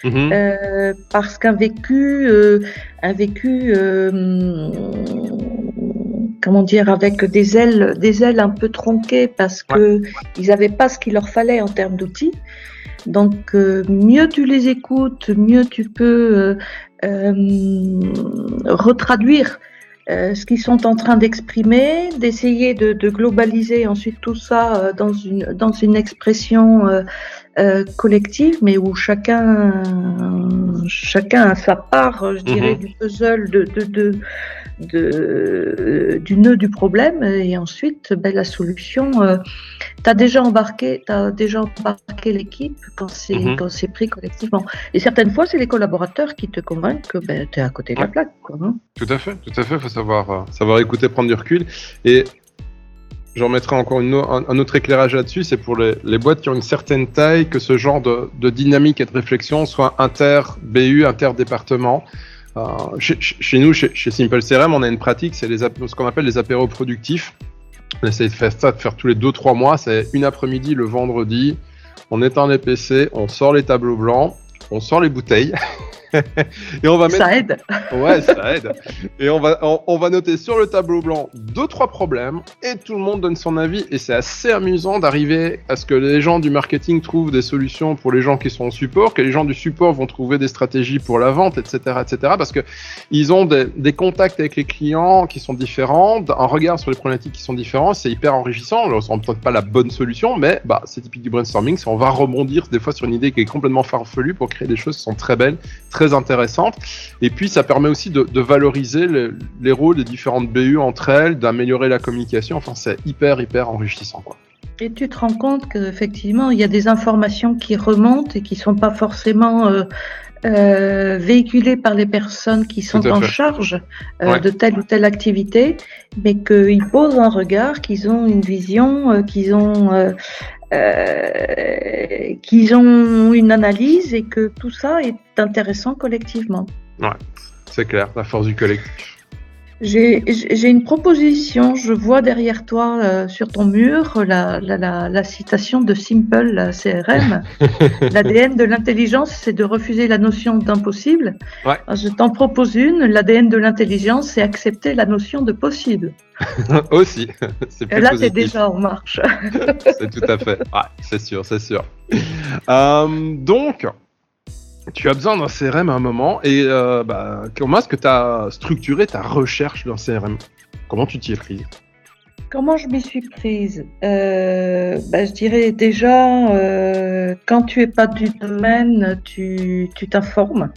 mhm. 0.03 0.31
euh, 0.31 0.93
parce 1.11 1.37
qu'un 1.37 1.53
vécu, 1.53 2.27
euh, 2.27 2.59
un 3.01 3.13
vécu, 3.13 3.73
euh, 3.75 4.69
comment 6.41 6.63
dire, 6.63 6.89
avec 6.89 7.23
des 7.25 7.57
ailes, 7.57 7.95
des 7.97 8.23
ailes 8.23 8.39
un 8.39 8.49
peu 8.49 8.69
tronquées 8.69 9.27
parce 9.27 9.63
que 9.63 10.01
ils 10.37 10.47
n'avaient 10.47 10.69
pas 10.69 10.89
ce 10.89 10.99
qu'il 10.99 11.13
leur 11.13 11.29
fallait 11.29 11.61
en 11.61 11.67
termes 11.67 11.95
d'outils. 11.95 12.33
Donc, 13.05 13.53
mieux 13.53 14.27
tu 14.29 14.45
les 14.45 14.67
écoutes, 14.67 15.29
mieux 15.29 15.65
tu 15.65 15.89
peux 15.89 16.57
retraduire 18.65 19.59
euh, 20.07 20.35
ce 20.35 20.45
qu'ils 20.45 20.61
sont 20.61 20.85
en 20.85 20.95
train 20.95 21.17
d'exprimer, 21.17 22.09
d'essayer 22.19 22.75
de, 22.75 22.93
de, 22.93 23.09
globaliser 23.09 23.87
ensuite 23.87 24.21
tout 24.21 24.35
ça 24.35 24.75
euh, 24.75 24.93
dans 24.93 25.13
une 25.13 25.45
dans 25.53 25.71
une 25.71 25.95
expression 25.95 26.83
euh, 27.57 27.65
euh, 27.65 27.83
collective, 27.97 28.57
mais 28.61 28.77
où 28.77 28.95
chacun 28.95 29.83
chacun 30.87 31.49
a 31.49 31.55
sa 31.55 31.75
part, 31.75 32.35
je 32.37 32.43
dirais, 32.43 32.73
mhm. 32.73 32.79
du 32.79 32.87
puzzle 32.99 33.49
de, 33.49 33.63
de, 33.63 33.83
de, 33.85 34.11
de, 34.79 36.21
du 36.23 36.37
nœud 36.37 36.57
du 36.57 36.69
problème, 36.69 37.23
et 37.23 37.57
ensuite 37.57 38.13
ben, 38.13 38.33
la 38.35 38.43
solution. 38.43 39.11
tu 40.03 40.09
as 40.09 40.13
déjà 40.13 40.43
embarqué, 40.43 41.03
as 41.07 41.31
déjà 41.31 41.63
embarqué 41.63 42.33
l'équipe 42.33 42.77
quand 42.95 43.09
c'est 43.09 43.55
c'est 43.69 43.91
pris 43.91 44.07
collectivement. 44.07 44.65
Et 44.93 44.99
certaines 44.99 45.31
fois, 45.31 45.45
c'est 45.45 45.57
les 45.57 45.67
collaborateurs 45.67 46.35
qui 46.35 46.47
te 46.47 46.59
convainquent 46.59 47.07
que 47.07 47.17
ben, 47.17 47.47
tu 47.51 47.59
es 47.59 47.63
à 47.63 47.69
côté 47.69 47.95
de 47.95 48.01
la 48.01 48.07
plaque. 48.07 48.33
Quoi, 48.43 48.57
hein. 48.61 48.75
Tout 48.95 49.07
à 49.09 49.17
fait, 49.17 49.35
tout 49.35 49.59
à 49.59 49.63
fait. 49.63 49.79
Faut 49.79 49.89
savoir, 49.89 50.29
euh, 50.29 50.41
savoir 50.51 50.79
écouter, 50.79 51.09
prendre 51.09 51.29
du 51.29 51.35
recul. 51.35 51.65
Et 52.03 52.25
j'en 53.35 53.49
mettrai 53.49 53.75
encore 53.75 53.99
un, 53.99 54.59
autre 54.59 54.75
éclairage 54.75 55.15
là-dessus, 55.15 55.43
c'est 55.43 55.57
pour 55.57 55.77
les, 55.77 56.17
boîtes 56.17 56.41
qui 56.41 56.49
ont 56.49 56.55
une 56.55 56.61
certaine 56.61 57.07
taille, 57.07 57.47
que 57.47 57.59
ce 57.59 57.77
genre 57.77 58.01
de, 58.01 58.49
dynamique 58.49 59.01
et 59.01 59.05
de 59.05 59.11
réflexion 59.11 59.65
soit 59.65 59.95
inter-BU, 59.99 61.05
inter-département. 61.05 62.03
Euh, 62.57 62.67
chez, 62.99 63.59
nous, 63.59 63.73
chez, 63.73 63.91
chez, 63.93 64.11
Simple 64.11 64.41
CRM, 64.41 64.73
on 64.73 64.81
a 64.81 64.87
une 64.87 64.97
pratique, 64.97 65.35
c'est 65.35 65.47
ce 65.57 65.95
qu'on 65.95 66.07
appelle 66.07 66.25
les 66.25 66.37
apéros 66.37 66.67
productifs. 66.67 67.33
On 68.01 68.07
essaie 68.07 68.27
de 68.27 68.33
faire 68.33 68.51
ça, 68.51 68.71
de 68.71 68.81
faire 68.81 68.95
tous 68.95 69.07
les 69.07 69.15
2-3 69.15 69.55
mois. 69.55 69.77
C'est 69.77 70.07
une 70.13 70.23
après-midi 70.23 70.73
le 70.73 70.85
vendredi. 70.85 71.57
On 72.11 72.21
éteint 72.21 72.47
les 72.47 72.57
PC, 72.57 73.09
on 73.13 73.27
sort 73.27 73.53
les 73.53 73.63
tableaux 73.63 73.97
blancs, 73.97 74.35
on 74.71 74.79
sort 74.79 75.01
les 75.01 75.09
bouteilles. 75.09 75.53
et 76.83 76.87
on 76.87 76.97
va 76.97 77.07
mettre... 77.07 77.17
Ça 77.17 77.37
aide. 77.37 77.57
Ouais, 77.93 78.21
ça 78.21 78.55
aide. 78.55 78.71
Et 79.19 79.29
on 79.29 79.39
va, 79.39 79.59
on, 79.61 79.97
va 79.97 80.09
noter 80.09 80.37
sur 80.37 80.57
le 80.57 80.67
tableau 80.67 81.01
blanc 81.01 81.29
deux, 81.33 81.67
trois 81.67 81.87
problèmes 81.87 82.41
et 82.63 82.77
tout 82.77 82.93
le 82.93 82.99
monde 82.99 83.21
donne 83.21 83.35
son 83.35 83.57
avis. 83.57 83.85
Et 83.91 83.97
c'est 83.97 84.13
assez 84.13 84.51
amusant 84.51 84.99
d'arriver 84.99 85.59
à 85.69 85.75
ce 85.75 85.85
que 85.85 85.95
les 85.95 86.21
gens 86.21 86.39
du 86.39 86.49
marketing 86.49 87.01
trouvent 87.01 87.31
des 87.31 87.41
solutions 87.41 87.95
pour 87.95 88.11
les 88.11 88.21
gens 88.21 88.37
qui 88.37 88.49
sont 88.49 88.65
au 88.65 88.71
support, 88.71 89.13
que 89.13 89.21
les 89.21 89.31
gens 89.31 89.45
du 89.45 89.53
support 89.53 89.93
vont 89.93 90.07
trouver 90.07 90.37
des 90.37 90.47
stratégies 90.47 90.99
pour 90.99 91.19
la 91.19 91.31
vente, 91.31 91.57
etc., 91.57 91.77
etc. 92.01 92.17
Parce 92.37 92.51
que 92.51 92.61
ils 93.11 93.33
ont 93.33 93.45
des, 93.45 93.65
des 93.75 93.93
contacts 93.93 94.39
avec 94.39 94.55
les 94.55 94.63
clients 94.63 95.27
qui 95.27 95.39
sont 95.39 95.53
différents, 95.53 96.23
un 96.29 96.45
regard 96.45 96.79
sur 96.79 96.91
les 96.91 96.97
problématiques 96.97 97.33
qui 97.33 97.41
sont 97.41 97.53
différents. 97.53 97.93
C'est 97.93 98.11
hyper 98.11 98.33
enrichissant. 98.33 98.85
On 99.09 99.17
ne 99.17 99.21
peut-être 99.21 99.39
pas 99.39 99.51
la 99.51 99.61
bonne 99.61 99.89
solution, 99.89 100.37
mais 100.37 100.61
bah, 100.65 100.81
c'est 100.85 101.01
typique 101.01 101.21
du 101.21 101.29
brainstorming. 101.29 101.77
On 101.85 101.97
va 101.97 102.09
rebondir 102.09 102.67
des 102.71 102.79
fois 102.79 102.93
sur 102.93 103.05
une 103.05 103.13
idée 103.13 103.31
qui 103.31 103.41
est 103.41 103.45
complètement 103.45 103.83
farfelue 103.83 104.33
pour 104.33 104.49
créer 104.49 104.67
des 104.67 104.75
choses 104.75 104.97
qui 104.97 105.03
sont 105.03 105.15
très 105.15 105.35
belles, 105.35 105.57
très 105.89 106.04
intéressante. 106.13 106.75
Et 107.21 107.29
puis, 107.29 107.49
ça 107.49 107.63
permet 107.63 107.89
aussi 107.89 108.09
de, 108.09 108.39
valoriser 108.39 109.07
les, 109.61 109.71
rôles 109.71 109.97
des 109.97 110.03
différentes 110.03 110.51
BU 110.51 110.77
entre 110.77 111.09
elles, 111.09 111.37
d'améliorer 111.39 111.89
la 111.89 111.99
communication. 111.99 112.57
Enfin, 112.57 112.75
c'est 112.75 112.97
hyper, 113.05 113.41
hyper 113.41 113.69
enrichissant. 113.69 114.21
Quoi. 114.23 114.37
Et 114.79 114.91
tu 114.91 115.07
te 115.07 115.17
rends 115.17 115.33
compte 115.33 115.69
qu'effectivement, 115.69 116.51
il 116.51 116.59
y 116.59 116.63
a 116.63 116.67
des 116.67 116.87
informations 116.87 117.55
qui 117.55 117.75
remontent 117.77 118.31
et 118.35 118.41
qui 118.41 118.55
sont 118.55 118.75
pas 118.75 118.91
forcément 118.91 119.67
euh, 119.67 119.83
euh, 120.45 121.17
véhiculées 121.17 121.77
par 121.77 121.93
les 121.93 122.05
personnes 122.05 122.67
qui 122.67 122.81
sont 122.81 123.07
en 123.07 123.21
charge 123.21 123.81
euh, 124.21 124.37
de 124.39 124.49
telle 124.49 124.77
ou 124.77 124.83
telle 124.83 125.05
activité, 125.05 125.77
mais 126.21 126.35
qu'ils 126.35 126.85
posent 126.91 127.17
un 127.17 127.29
regard, 127.29 127.79
qu'ils 127.79 128.09
ont 128.09 128.27
une 128.27 128.41
vision, 128.41 129.23
qu'ils 129.23 129.55
ont 129.55 130.13
euh, 130.73 132.35
qu'ils 132.41 132.75
ont 132.75 133.33
une 133.33 133.51
analyse 133.51 134.13
et 134.13 134.23
que 134.23 134.47
tout 134.59 134.71
ça 134.71 135.01
est 135.01 135.15
intéressant 135.37 135.95
collectivement. 135.95 136.65
Ouais, 136.99 137.09
c'est 137.65 137.85
clair, 137.85 138.09
la 138.15 138.23
force 138.23 138.47
du 138.47 138.55
collectif. 138.55 139.14
J'ai 139.81 140.69
une 140.69 140.83
proposition, 140.83 141.75
je 141.75 141.91
vois 141.91 142.21
derrière 142.21 142.65
toi 142.65 142.99
euh, 143.03 143.27
sur 143.27 143.49
ton 143.49 143.65
mur 143.65 144.23
la, 144.25 144.61
la, 144.61 144.77
la, 144.77 145.09
la, 145.09 145.23
citation 145.23 145.81
de 145.81 145.93
Simple, 145.93 146.51
la 146.53 146.71
CRM. 146.71 147.43
L'ADN 148.13 148.55
de 148.57 148.63
l'intelligence, 148.63 149.31
c'est 149.31 149.51
de 149.51 149.65
refuser 149.65 150.07
la 150.07 150.17
notion 150.17 150.57
d'impossible. 150.57 151.37
Ouais. 151.65 151.77
Je 151.93 152.07
t'en 152.07 152.29
propose 152.29 152.75
une, 152.75 152.99
l'ADN 152.99 153.49
de 153.49 153.57
l'intelligence, 153.57 154.29
c'est 154.29 154.41
accepter 154.41 154.93
la 154.93 155.05
notion 155.05 155.41
de 155.41 155.51
possible. 155.51 156.13
Aussi. 156.91 157.27
Et 157.91 157.99
là, 157.99 158.11
c'est 158.17 158.29
déjà 158.29 158.69
en 158.69 158.79
marche. 158.79 159.19
c'est 159.83 160.09
tout 160.09 160.25
à 160.31 160.37
fait. 160.37 160.59
Ouais, 160.73 160.81
c'est 161.01 161.19
sûr, 161.19 161.45
c'est 161.45 161.59
sûr. 161.59 161.83
Euh, 162.69 163.35
donc, 163.35 163.85
tu 164.93 165.09
as 165.09 165.13
besoin 165.13 165.37
d'un 165.37 165.47
CRM 165.47 165.89
à 165.89 165.93
un 165.93 165.99
moment. 165.99 166.41
Et 166.43 166.63
euh, 166.63 167.03
bah, 167.03 167.43
comment 167.57 167.79
est-ce 167.79 167.87
que 167.87 167.95
tu 167.95 168.07
as 168.07 168.47
structuré 168.51 169.07
ta 169.07 169.21
recherche 169.21 169.85
d'un 169.85 169.95
CRM 169.95 170.37
Comment 170.87 171.05
tu 171.05 171.19
t'y 171.19 171.33
es 171.33 171.35
prise? 171.35 171.63
Comment 172.51 172.77
je 172.77 172.87
m'y 172.87 173.01
suis 173.01 173.21
prise? 173.21 173.85
Euh, 174.03 174.99
bah, 175.09 175.25
Je 175.25 175.31
dirais 175.31 175.71
déjà, 175.71 176.47
euh, 176.51 177.35
quand 177.47 177.63
tu 177.63 177.81
es 177.81 177.87
pas 177.87 178.07
du 178.07 178.29
domaine, 178.29 179.19
tu 179.25 179.89
t'informes. 180.09 180.71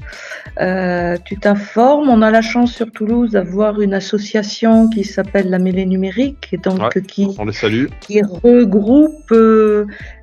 tu 1.24 1.38
t'informes. 1.38 2.08
On 2.08 2.22
a 2.22 2.30
la 2.30 2.40
chance 2.42 2.72
sur 2.72 2.90
Toulouse 2.90 3.32
d'avoir 3.32 3.80
une 3.80 3.94
association 3.94 4.88
qui 4.88 5.04
s'appelle 5.04 5.50
la 5.50 5.58
Mêlée 5.58 5.86
Numérique, 5.86 6.56
donc 6.64 7.00
qui, 7.02 7.28
qui 8.00 8.22
regroupe 8.22 9.32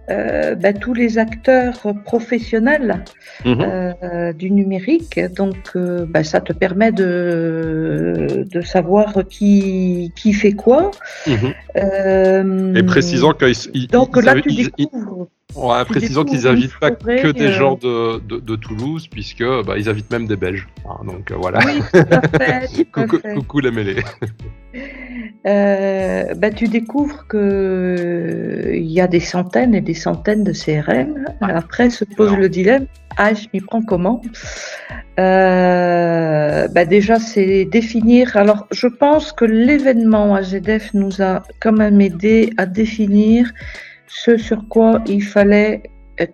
euh, 0.09 0.53
bah, 0.53 0.73
tous 0.73 0.93
les 0.93 1.17
acteurs 1.17 1.93
professionnels 2.03 3.03
mhm. 3.43 3.57
euh, 3.59 4.33
du 4.33 4.51
numérique. 4.51 5.19
Donc, 5.35 5.71
euh, 5.75 6.05
bah, 6.07 6.23
ça 6.23 6.41
te 6.41 6.53
permet 6.53 6.91
de, 6.91 8.45
de 8.49 8.61
savoir 8.61 9.13
qui, 9.29 10.11
qui 10.15 10.33
fait 10.33 10.53
quoi. 10.53 10.91
Mhm. 11.25 12.75
Et 12.77 12.83
précisant 12.83 13.33
qu'ils 13.33 13.87
donc 13.87 14.21
là, 14.23 14.39
tu 14.39 14.53
découvres. 14.53 15.27
Ouais, 15.55 15.85
précisant 15.85 16.25
qu'ils 16.25 16.43
n'invitent 16.43 16.79
pas 16.79 16.91
que 16.91 17.31
des 17.31 17.53
gens 17.53 17.75
de, 17.75 18.19
de, 18.19 18.39
de 18.39 18.55
Toulouse, 18.57 19.07
puisque 19.07 19.43
bah, 19.65 19.75
ils 19.77 19.89
invitent 19.89 20.11
même 20.11 20.27
des 20.27 20.35
Belges. 20.35 20.67
Hein, 20.85 21.05
donc 21.05 21.31
voilà. 21.31 21.59
Oui, 21.65 21.81
tout 21.91 22.07
à 22.11 22.67
fait. 22.67 22.83
coucou, 22.91 23.19
coucou 23.35 23.59
la 23.61 23.71
mêlée. 23.71 24.03
Euh, 25.45 26.33
bah, 26.35 26.51
tu 26.51 26.67
découvres 26.67 27.27
que 27.27 28.71
il 28.73 28.91
y 28.91 29.01
a 29.01 29.07
des 29.07 29.19
centaines 29.19 29.75
et 29.75 29.81
des 29.81 29.93
centaines 29.93 30.43
de 30.43 30.53
CRM. 30.53 31.25
Après 31.41 31.89
se 31.89 32.05
pose 32.05 32.35
le 32.35 32.49
dilemme 32.49 32.87
ah 33.17 33.33
je 33.33 33.47
m'y 33.53 33.61
prends 33.61 33.81
comment? 33.81 34.21
Euh, 35.19 36.67
bah, 36.67 36.85
déjà 36.85 37.19
c'est 37.19 37.65
définir. 37.65 38.35
Alors 38.35 38.67
je 38.71 38.87
pense 38.87 39.31
que 39.31 39.45
l'événement 39.45 40.35
AGDF 40.35 40.93
nous 40.93 41.21
a 41.21 41.43
quand 41.61 41.71
même 41.71 42.01
aidé 42.01 42.51
à 42.57 42.65
définir 42.65 43.51
ce 44.07 44.37
sur 44.37 44.67
quoi 44.67 45.01
il 45.07 45.23
fallait 45.23 45.83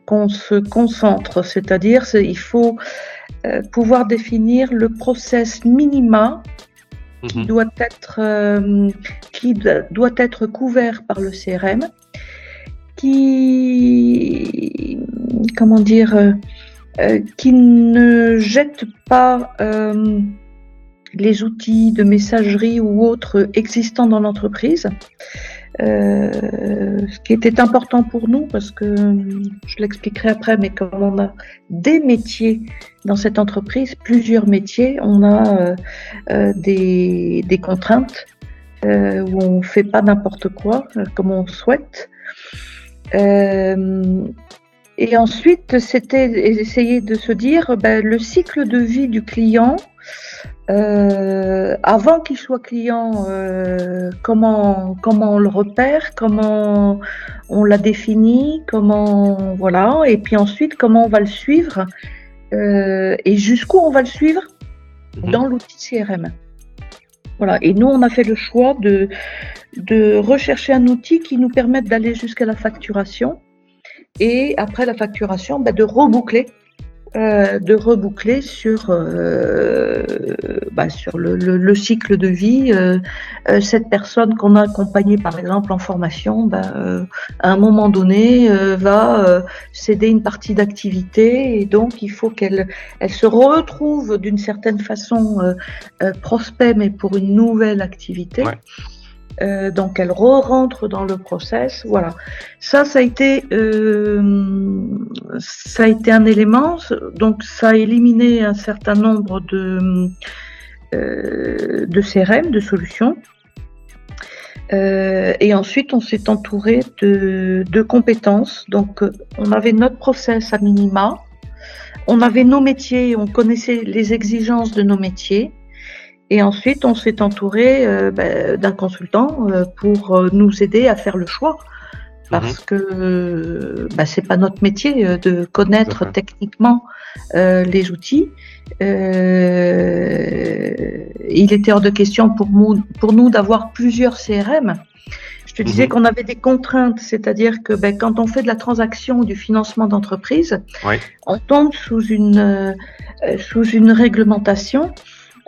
qu'on 0.06 0.30
se 0.30 0.56
concentre, 0.56 1.44
c'est-à-dire 1.44 2.06
il 2.14 2.38
faut 2.38 2.78
euh, 3.46 3.62
pouvoir 3.72 4.06
définir 4.06 4.72
le 4.72 4.90
process 4.90 5.66
minima 5.66 6.44
qui 7.28 7.40
mhm. 7.40 7.46
doit 7.46 7.74
être 7.80 8.20
euh, 8.20 8.90
qui 9.32 9.54
doit 9.92 10.12
être 10.18 10.46
couvert 10.46 11.04
par 11.08 11.20
le 11.20 11.32
CRM, 11.32 11.88
qui 12.96 14.98
comment 15.56 15.80
dire 15.80 16.36
euh, 17.00 17.20
qui 17.38 17.54
ne 17.54 18.38
jette 18.38 18.86
pas 19.08 19.56
les 21.14 21.44
outils 21.44 21.92
de 21.92 22.04
messagerie 22.04 22.80
ou 22.80 23.04
autres 23.04 23.50
existants 23.54 24.08
dans 24.08 24.20
l'entreprise. 24.20 24.88
Euh, 25.80 27.00
ce 27.10 27.20
qui 27.22 27.34
était 27.34 27.62
important 27.62 28.04
pour 28.04 28.28
nous, 28.28 28.46
parce 28.46 28.72
que 28.72 28.96
je 29.66 29.76
l'expliquerai 29.80 30.30
après, 30.30 30.58
mais 30.58 30.70
comme 30.70 31.02
on 31.02 31.20
a 31.20 31.34
des 31.70 32.00
métiers 32.00 32.62
dans 33.06 33.16
cette 33.16 33.40
entreprise, 33.40 33.96
plusieurs 33.96 34.48
métiers, 34.48 35.00
on 35.02 35.24
a 35.24 35.62
euh, 35.62 35.76
euh, 36.30 36.54
des, 36.56 37.44
des, 37.48 37.58
contraintes 37.58 38.26
où 38.84 39.44
on 39.44 39.62
fait 39.62 39.84
pas 39.84 40.02
n'importe 40.02 40.50
quoi 40.50 40.88
comme 41.16 41.32
on 41.32 41.48
souhaite. 41.48 42.10
et 43.14 45.18
ensuite, 45.18 45.80
c'était 45.80 46.50
essayer 46.60 47.00
de 47.00 47.16
se 47.16 47.32
dire 47.32 47.78
ben, 47.78 48.04
le 48.04 48.18
cycle 48.18 48.68
de 48.68 48.80
vie 48.80 49.08
du 49.08 49.24
client 49.24 49.78
euh, 50.70 51.76
avant 51.84 52.20
qu'il 52.20 52.38
soit 52.38 52.60
client, 52.60 53.26
euh, 53.28 54.12
comment 54.22 54.96
comment 55.02 55.34
on 55.34 55.40
le 55.40 55.50
repère, 55.50 56.14
comment 56.16 57.00
on 57.50 57.64
l'a 57.64 57.78
défini, 57.78 58.62
comment 58.68 59.56
voilà, 59.56 60.02
et 60.06 60.18
puis 60.18 60.38
ensuite 60.38 60.76
comment 60.76 61.06
on 61.06 61.10
va 61.10 61.20
le 61.20 61.26
suivre 61.26 61.88
euh, 62.54 63.18
et 63.26 63.38
jusqu'où 63.38 63.80
on 63.80 63.92
va 63.92 64.02
le 64.02 64.08
suivre 64.08 64.44
mhm. 65.18 65.32
dans 65.32 65.48
l'outil 65.48 65.78
CRM. 65.78 66.32
Voilà. 67.38 67.58
Et 67.64 67.74
nous, 67.74 67.88
on 67.88 68.04
a 68.04 68.10
fait 68.10 68.24
le 68.24 68.36
choix 68.36 68.76
de 68.80 69.10
de 69.78 70.16
rechercher 70.18 70.74
un 70.74 70.86
outil 70.88 71.22
qui 71.22 71.38
nous 71.38 71.50
permette 71.50 71.86
d'aller 71.86 72.14
jusqu'à 72.14 72.46
la 72.46 72.56
facturation 72.56 73.40
et 74.20 74.54
après 74.58 74.86
la 74.86 74.94
facturation, 74.94 75.60
bah, 75.60 75.72
de 75.72 75.84
reboucler 75.84 76.46
euh, 77.18 77.60
de 77.60 77.76
reboucler 77.76 78.42
sur, 78.42 78.86
euh, 78.90 80.04
bah, 80.72 80.90
sur 80.90 81.18
le, 81.18 81.36
le, 81.36 81.76
cycle 81.76 82.16
de 82.16 82.30
vie. 82.30 82.72
Euh, 82.74 83.00
euh, 83.50 83.60
cette 83.60 83.90
personne 83.90 84.36
qu'on 84.36 84.56
a 84.56 84.62
accompagnée, 84.62 85.18
par 85.18 85.38
exemple, 85.38 85.74
en 85.74 85.78
formation, 85.78 86.48
bah, 86.48 86.62
à 87.40 87.52
un 87.52 87.58
moment 87.58 87.90
donné, 87.90 88.48
va 88.78 89.44
céder 89.74 90.08
une 90.08 90.24
partie 90.24 90.56
d'activité 90.56 91.60
et 91.60 91.66
donc 91.66 92.02
il 92.02 92.10
faut 92.10 92.30
qu'elle 92.30 92.70
elle 93.00 93.10
se 93.10 93.26
retrouve 93.26 94.18
d'une 94.18 94.38
certaine 94.38 94.80
façon 94.80 95.56
prospect, 96.22 96.76
mais 96.76 96.90
pour 96.90 97.18
une 97.18 97.36
nouvelle 97.36 97.82
activité. 97.82 98.46
Euh, 99.42 99.72
donc 99.72 100.00
elle 100.00 100.12
re-rentre 100.12 100.88
dans 100.88 101.04
le 101.04 101.18
process. 101.18 101.86
Voilà. 101.88 102.14
Ça, 102.60 102.86
ça 102.86 103.00
a 103.00 103.02
été, 103.02 103.44
euh, 103.52 104.88
ça 105.40 105.84
a 105.84 105.88
été 105.88 106.12
un 106.12 106.26
élément. 106.26 106.78
Donc 107.16 107.44
ça 107.44 107.70
a 107.70 107.76
éliminé 107.76 108.44
un 108.44 108.54
certain 108.54 108.94
nombre 108.94 109.40
de 109.42 110.10
euh, 110.94 111.86
de 111.86 112.02
CRM, 112.02 112.52
de 112.52 112.60
solutions. 112.60 113.16
et 114.72 115.54
ensuite, 115.54 115.94
on 115.94 116.00
s'est 116.00 116.30
entouré 116.30 116.82
de, 117.02 117.64
de 117.70 117.82
compétences. 117.82 118.66
Donc, 118.70 119.04
on 119.38 119.52
avait 119.52 119.74
notre 119.74 119.98
process 119.98 120.54
à 120.54 120.60
minima. 120.60 121.18
On 122.08 122.22
avait 122.22 122.46
nos 122.46 122.62
métiers, 122.62 123.16
on 123.18 123.28
connaissait 123.28 123.82
les 123.84 124.14
exigences 124.14 124.72
de 124.72 124.82
nos 124.82 124.98
métiers. 124.98 125.52
Et 126.32 126.42
ensuite, 126.42 126.86
on 126.86 126.96
s'est 126.96 127.22
entouré 127.22 127.86
euh, 127.86 128.10
ben, 128.10 128.56
d'un 128.56 128.72
consultant 128.72 129.50
euh, 129.50 129.66
pour 129.76 130.16
euh, 130.16 130.30
nous 130.32 130.64
aider 130.64 130.88
à 130.88 130.96
faire 130.96 131.18
le 131.18 131.26
choix. 131.26 131.58
Parce 132.30 132.60
mhm. 132.60 132.66
que 132.66 133.90
ben, 133.98 134.06
c'est 134.06 134.26
pas 134.26 134.38
notre 134.38 134.64
métier 134.64 135.18
de 135.18 135.44
connaître 135.44 136.10
techniquement 136.10 136.86
les 137.34 137.92
outils. 137.92 138.30
il 138.80 138.86
était 141.52 141.74
hors 141.74 141.82
de 141.82 141.90
question 141.90 142.30
pour 142.30 142.48
nous, 142.48 142.82
pour 143.02 143.12
nous 143.12 143.30
d'avoir 143.30 143.74
plusieurs 143.74 144.18
CRM. 144.18 144.76
Je 145.46 145.54
te 145.54 145.62
disais 145.62 145.84
mhm. 145.84 145.90
qu'on 145.90 146.06
avait 146.06 146.24
des 146.24 146.36
contraintes, 146.36 147.02
c'est-à-dire 147.02 147.62
que 147.62 147.74
ben, 147.74 147.98
quand 147.98 148.18
on 148.18 148.28
fait 148.28 148.44
de 148.44 148.48
la 148.48 148.56
transaction 148.56 149.26
du 149.26 149.36
financement 149.36 149.88
d'entreprise, 149.88 150.62
on 151.28 151.38
tombe 151.38 151.74
sous 151.74 152.00
une, 152.00 152.74
sous 153.40 153.66
une 153.66 153.92
réglementation 153.92 154.94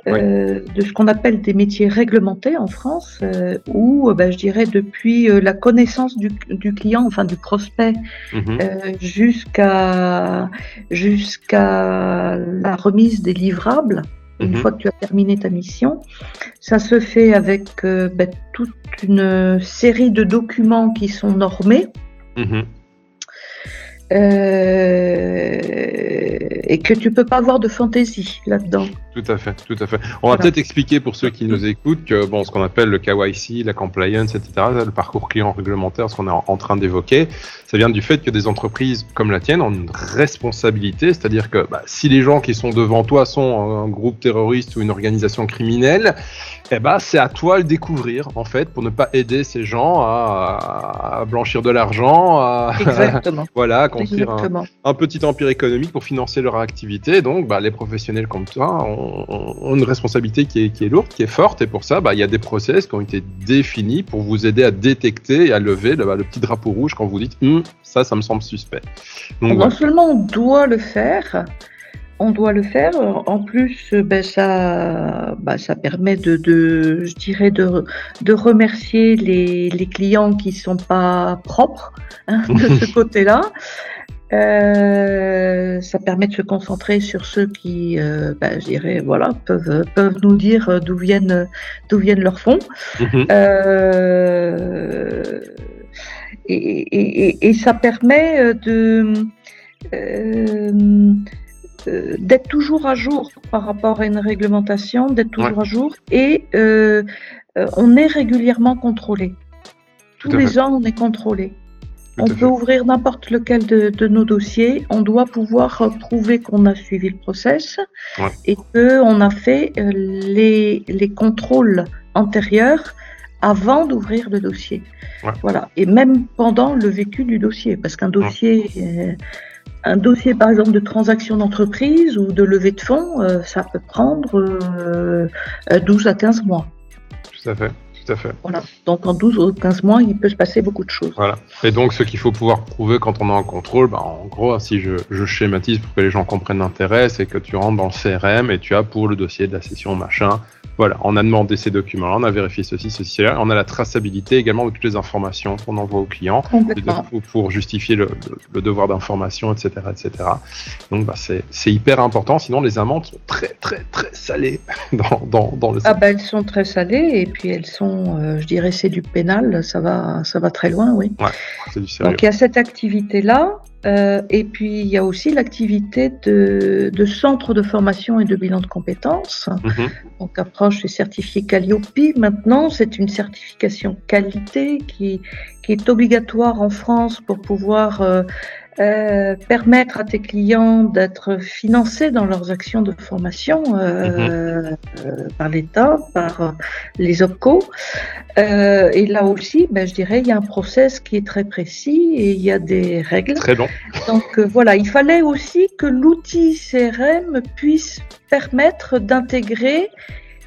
euh, 0.07 0.59
de 0.75 0.81
ce 0.81 0.91
qu'on 0.91 1.07
appelle 1.07 1.41
des 1.41 1.53
métiers 1.53 1.87
réglementés 1.87 2.57
en 2.57 2.67
France, 2.67 3.19
euh, 3.21 3.57
où 3.67 4.09
euh, 4.09 4.13
ben, 4.13 4.31
je 4.31 4.37
dirais 4.37 4.65
depuis 4.65 5.27
la 5.27 5.53
connaissance 5.53 6.17
du, 6.17 6.29
du, 6.49 6.73
client, 6.73 7.03
enfin 7.05 7.23
du 7.23 7.37
prospect, 7.37 7.93
mhm. 8.33 8.59
jusqu'à 8.99 10.49
jusqu'à 10.91 12.35
la 12.37 12.75
remise 12.75 13.21
des 13.21 13.33
livrables. 13.33 14.01
Une 14.39 14.49
mhm. 14.49 14.55
fois 14.57 14.71
que 14.71 14.77
tu 14.77 14.87
as 14.87 14.91
terminé 14.91 15.37
ta 15.37 15.49
mission, 15.49 16.01
ça 16.59 16.79
se 16.79 16.99
fait 16.99 17.33
avec 17.33 17.69
ben, 17.83 18.29
toute 18.53 18.73
une 19.03 19.59
série 19.61 20.11
de 20.11 20.23
documents 20.23 20.91
qui 20.91 21.07
sont 21.07 21.31
normés. 21.31 21.87
Mhm. 22.35 22.65
Euh, 24.11 25.59
et 26.65 26.79
que 26.79 26.93
tu 26.93 27.11
peux 27.11 27.25
pas 27.25 27.37
avoir 27.37 27.59
de 27.59 27.67
fantaisie 27.67 28.41
là-dedans. 28.45 28.87
Tout 29.13 29.23
à 29.27 29.37
fait, 29.37 29.55
tout 29.67 29.75
à 29.79 29.85
fait. 29.85 29.99
On 30.23 30.29
va 30.29 30.37
peut-être 30.37 30.57
expliquer 30.57 30.99
pour 30.99 31.15
ceux 31.15 31.29
qui 31.29 31.45
nous 31.45 31.65
écoutent 31.65 32.03
que 32.05 32.25
bon, 32.25 32.43
ce 32.43 32.51
qu'on 32.51 32.63
appelle 32.63 32.89
le 32.89 32.97
KYC, 32.97 33.63
la 33.65 33.73
compliance, 33.73 34.33
etc., 34.33 34.51
le 34.85 34.91
parcours 34.91 35.29
client 35.29 35.51
réglementaire, 35.51 36.09
ce 36.09 36.15
qu'on 36.15 36.27
est 36.27 36.31
en 36.31 36.57
train 36.57 36.77
d'évoquer, 36.77 37.27
ça 37.73 37.79
vient 37.79 37.89
du 37.89 38.03
fait 38.03 38.19
que 38.19 38.29
des 38.29 38.45
entreprises 38.45 39.07
comme 39.15 39.31
la 39.31 39.39
tienne 39.39 39.59
ont 39.59 39.71
une 39.71 39.89
responsabilité, 39.91 41.07
c'est-à-dire 41.07 41.49
que 41.49 41.67
bah, 41.69 41.81
si 41.87 42.07
les 42.07 42.21
gens 42.21 42.39
qui 42.39 42.53
sont 42.53 42.69
devant 42.69 43.03
toi 43.03 43.25
sont 43.25 43.83
un 43.83 43.89
groupe 43.89 44.19
terroriste 44.19 44.75
ou 44.75 44.81
une 44.81 44.91
organisation 44.91 45.47
criminelle, 45.47 46.13
eh 46.69 46.79
ben, 46.79 46.99
c'est 46.99 47.17
à 47.17 47.29
toi 47.29 47.63
de 47.63 47.67
découvrir, 47.67 48.29
en 48.35 48.45
fait, 48.45 48.69
pour 48.69 48.83
ne 48.83 48.91
pas 48.91 49.09
aider 49.13 49.43
ces 49.43 49.63
gens 49.63 50.01
à, 50.01 51.25
blanchir 51.27 51.63
de 51.63 51.71
l'argent, 51.71 52.37
à 52.37 52.73
voilà, 53.55 53.89
un, 53.95 54.93
petit 54.93 55.23
empire 55.25 55.49
économique 55.49 55.91
pour 55.91 56.03
financer 56.03 56.41
leur 56.41 56.55
activité. 56.55 57.21
Donc, 57.21 57.47
bah, 57.47 57.59
les 57.59 57.71
professionnels 57.71 58.27
comme 58.27 58.45
toi 58.45 58.85
ont, 58.85 59.75
une 59.75 59.83
responsabilité 59.83 60.45
qui 60.45 60.65
est, 60.65 60.69
qui 60.69 60.85
est, 60.85 60.89
lourde, 60.89 61.07
qui 61.07 61.23
est 61.23 61.27
forte, 61.27 61.61
et 61.61 61.67
pour 61.67 61.83
ça, 61.83 62.01
bah, 62.01 62.13
il 62.13 62.19
y 62.19 62.23
a 62.23 62.27
des 62.27 62.39
process 62.39 62.87
qui 62.87 62.95
ont 62.95 63.01
été 63.01 63.23
définis 63.45 64.03
pour 64.03 64.21
vous 64.21 64.45
aider 64.45 64.63
à 64.63 64.71
détecter 64.71 65.47
et 65.47 65.53
à 65.53 65.59
lever 65.59 65.95
le, 65.95 66.05
bah, 66.05 66.17
petit 66.17 66.39
drapeau 66.39 66.71
rouge 66.71 66.93
quand 66.93 67.05
vous 67.05 67.19
dites 67.19 67.37
hum, 67.41 67.63
ça, 67.83 68.03
ça 68.03 68.15
me 68.15 68.21
semble 68.21 68.41
suspect. 68.41 68.81
non 69.41 69.69
seulement 69.69 70.11
on 70.11 70.25
doit 70.25 70.67
le 70.67 70.77
faire, 70.77 71.45
on 72.19 72.31
doit 72.31 72.53
le 72.53 72.63
faire. 72.63 72.93
En 73.27 73.39
plus, 73.39 73.93
ben, 73.93 74.23
ça, 74.23 75.35
ben, 75.39 75.57
ça 75.57 75.75
permet 75.75 76.15
de, 76.15 76.37
de, 76.37 77.05
je 77.05 77.15
dirais, 77.15 77.51
de, 77.51 77.83
de 78.21 78.33
remercier 78.33 79.15
les, 79.15 79.69
les 79.69 79.85
clients 79.85 80.33
qui 80.33 80.51
sont 80.51 80.77
pas 80.77 81.39
propres 81.43 81.93
hein, 82.27 82.43
de 82.49 82.75
ce 82.75 82.85
côté-là. 82.93 83.41
Euh, 84.33 85.79
ça 85.81 85.99
permet 85.99 86.27
de 86.27 86.33
se 86.33 86.41
concentrer 86.41 86.99
sur 86.99 87.25
ceux 87.25 87.47
qui, 87.47 87.99
euh, 87.99 88.33
ben, 88.39 88.59
je 88.59 88.65
dirais, 88.65 89.01
voilà, 89.05 89.29
peuvent, 89.45 89.83
peuvent 89.93 90.17
nous 90.23 90.37
dire 90.37 90.81
d'où 90.81 90.97
viennent, 90.97 91.47
d'où 91.89 91.99
viennent 91.99 92.21
leurs 92.21 92.39
fonds. 92.39 92.59
Mhm. 92.99 93.27
Euh, 93.31 95.41
et, 96.47 96.55
et, 96.55 97.49
et, 97.49 97.53
ça 97.53 97.73
permet 97.73 98.53
de 98.55 99.13
euh, 101.87 102.15
d'être 102.19 102.47
toujours 102.47 102.85
à 102.85 102.95
jour 102.95 103.31
par 103.51 103.65
rapport 103.65 104.01
à 104.01 104.05
une 104.05 104.17
réglementation, 104.17 105.07
d'être 105.07 105.31
toujours 105.31 105.59
à 105.59 105.63
jour, 105.63 105.95
et 106.11 106.45
euh, 106.55 107.03
euh, 107.57 107.67
on 107.77 107.95
est 107.95 108.07
régulièrement 108.07 108.75
contrôlé. 108.75 109.33
Tous 110.19 110.31
les 110.31 110.57
ans, 110.57 110.71
on 110.71 110.83
est 110.83 110.97
contrôlé. 110.97 111.53
on 112.17 112.25
peut 112.25 112.45
ouvrir 112.45 112.85
n'importe 112.85 113.29
lequel 113.29 113.65
de, 113.65 114.07
nos 114.07 114.23
dossiers. 114.23 114.85
On 114.89 115.01
doit 115.01 115.25
pouvoir 115.25 115.91
prouver 115.99 116.39
qu'on 116.39 116.65
a 116.65 116.75
suivi 116.75 117.09
le 117.09 117.17
process 117.17 117.77
et 118.45 118.55
qu'on 118.55 119.19
a 119.19 119.29
fait 119.29 119.73
les, 119.75 120.85
les, 120.87 121.09
contrôles 121.09 121.83
antérieurs 122.13 122.95
avant 123.41 123.85
d'ouvrir 123.85 124.29
le 124.29 124.39
dossier. 124.39 124.81
Voilà. 125.41 125.69
Et 125.75 125.85
même 125.85 126.25
pendant 126.37 126.73
le 126.73 126.87
vécu 126.87 127.25
du 127.25 127.37
dossier, 127.37 127.75
parce 127.75 127.97
qu'un 127.97 128.09
dossier, 128.09 128.69
un 129.83 129.97
dossier, 129.97 130.33
par 130.33 130.49
exemple, 130.49 130.71
de 130.71 130.79
transaction 130.79 131.37
d'entreprise 131.37 132.17
ou 132.17 132.31
de 132.31 132.43
levée 132.43 132.71
de 132.71 132.81
fonds, 132.81 133.21
euh, 133.21 133.41
ça 133.43 133.63
peut 133.63 133.81
prendre 133.85 134.31
12 134.31 136.07
euh, 136.07 136.09
à 136.09 136.13
15 136.13 136.43
mois. 136.43 136.65
Tout 137.23 137.49
à 137.49 137.55
fait. 137.55 137.71
Tout 138.05 138.11
à 138.11 138.15
fait. 138.15 138.31
Voilà. 138.43 138.61
Donc 138.85 139.05
en 139.05 139.13
12 139.13 139.37
ou 139.37 139.53
15 139.53 139.83
mois, 139.83 140.01
il 140.01 140.17
peut 140.17 140.29
se 140.29 140.35
passer 140.35 140.61
beaucoup 140.61 140.83
de 140.83 140.89
choses. 140.89 141.13
Voilà. 141.15 141.35
Et 141.63 141.71
donc 141.71 141.93
ce 141.93 142.03
qu'il 142.03 142.19
faut 142.19 142.31
pouvoir 142.31 142.65
prouver 142.65 142.99
quand 142.99 143.21
on 143.21 143.29
est 143.29 143.33
en 143.33 143.43
contrôle, 143.43 143.87
bah, 143.87 143.99
en 143.99 144.25
gros, 144.25 144.57
si 144.59 144.81
je, 144.81 144.97
je, 145.09 145.25
schématise 145.25 145.79
pour 145.79 145.93
que 145.95 146.01
les 146.01 146.09
gens 146.09 146.25
comprennent 146.25 146.59
l'intérêt, 146.59 147.07
c'est 147.07 147.25
que 147.25 147.37
tu 147.37 147.55
rentres 147.55 147.77
dans 147.77 147.87
le 147.87 147.91
CRM 147.91 148.51
et 148.51 148.59
tu 148.59 148.75
as 148.75 148.83
pour 148.83 149.07
le 149.07 149.15
dossier 149.15 149.47
de 149.47 149.53
la 149.53 149.61
session 149.61 149.95
machin 149.95 150.41
voilà, 150.77 150.97
on 151.01 151.15
a 151.17 151.23
demandé 151.23 151.55
ces 151.55 151.69
documents-là, 151.69 152.15
on 152.17 152.23
a 152.23 152.31
vérifié 152.31 152.63
ceci, 152.63 152.89
ceci, 152.89 153.21
là. 153.21 153.37
On 153.39 153.49
a 153.49 153.55
la 153.55 153.63
traçabilité 153.63 154.37
également 154.37 154.65
de 154.65 154.71
toutes 154.71 154.83
les 154.83 154.95
informations 154.95 155.55
qu'on 155.57 155.77
envoie 155.77 155.99
aux 155.99 156.05
clients 156.05 156.43
pour, 157.31 157.51
justifier 157.51 157.95
le, 157.95 158.09
devoir 158.55 158.87
d'information, 158.87 159.53
etc., 159.53 159.69
etc. 159.91 160.11
Donc, 160.89 161.05
bah, 161.05 161.13
c'est 161.15 161.71
hyper 161.71 161.99
important. 161.99 162.39
Sinon, 162.39 162.61
les 162.61 162.79
amendes 162.79 163.05
sont 163.05 163.19
très, 163.27 163.55
très, 163.61 163.85
très 163.91 164.09
salées 164.13 164.61
dans, 164.93 165.21
dans, 165.27 165.53
dans 165.55 165.71
le. 165.71 165.79
Ah 165.83 165.93
bah, 165.93 166.09
elles 166.09 166.19
sont 166.19 166.43
très 166.43 166.65
salées 166.65 167.11
et 167.13 167.25
puis 167.27 167.49
elles 167.49 167.65
sont, 167.65 168.17
euh, 168.17 168.39
je 168.39 168.47
dirais, 168.47 168.71
c'est 168.71 168.89
du 168.89 169.01
pénal. 169.01 169.63
Ça 169.63 169.79
va, 169.79 170.23
ça 170.23 170.39
va 170.39 170.49
très 170.49 170.69
loin, 170.69 170.93
oui. 170.93 171.11
Ouais, 171.19 171.27
c'est 171.71 171.81
du 171.81 171.87
sérieux. 171.87 172.11
Donc, 172.11 172.21
il 172.21 172.25
y 172.25 172.29
a 172.29 172.31
cette 172.31 172.57
activité-là. 172.57 173.59
Euh, 173.85 174.21
et 174.29 174.43
puis, 174.43 174.81
il 174.81 174.87
y 174.87 174.97
a 174.97 175.03
aussi 175.03 175.31
l'activité 175.31 176.09
de, 176.23 176.89
de 176.93 177.05
centre 177.05 177.53
de 177.53 177.61
formation 177.61 178.19
et 178.19 178.25
de 178.25 178.35
bilan 178.35 178.61
de 178.61 178.67
compétences. 178.67 179.49
Mhm. 179.63 179.89
Donc, 180.19 180.39
approche 180.39 180.81
du 180.81 180.87
certifié 180.87 181.45
Calliope. 181.45 181.99
Maintenant, 182.15 182.69
c'est 182.69 182.97
une 182.97 183.07
certification 183.07 183.97
qualité 184.07 184.79
qui, 184.87 185.21
qui 185.63 185.71
est 185.73 185.89
obligatoire 185.89 186.61
en 186.61 186.69
France 186.69 187.21
pour 187.21 187.41
pouvoir 187.41 188.01
euh, 188.01 188.23
euh, 188.79 189.35
permettre 189.35 189.99
à 189.99 190.03
tes 190.03 190.19
clients 190.19 190.83
d'être 190.83 191.37
financés 191.37 192.09
dans 192.09 192.25
leurs 192.25 192.49
actions 192.49 192.81
de 192.81 192.91
formation 192.91 193.63
euh, 193.75 194.09
mhm. 194.09 194.77
euh 195.05 195.27
par 195.37 195.49
l'État, 195.49 195.97
par 196.13 196.55
les 196.97 197.21
OPCO. 197.21 197.63
Euh, 198.37 198.89
et 198.93 199.05
là 199.05 199.25
aussi, 199.25 199.67
ben, 199.69 199.87
je 199.87 199.93
dirais, 199.93 200.19
il 200.19 200.27
y 200.27 200.31
a 200.31 200.37
un 200.37 200.41
process 200.41 200.99
qui 200.99 201.17
est 201.17 201.25
très 201.25 201.43
précis 201.43 202.13
et 202.15 202.31
il 202.31 202.41
y 202.41 202.51
a 202.51 202.59
des 202.59 203.01
règles. 203.01 203.35
Très 203.35 203.55
bon. 203.55 203.67
Donc 204.07 204.39
voilà, 204.39 204.75
il 204.75 204.87
fallait 204.87 205.21
aussi 205.21 205.67
que 205.77 205.85
l'outil 205.85 206.57
CRM 206.57 207.41
puisse 207.55 207.99
permettre 208.29 208.99
d'intégrer 208.99 209.89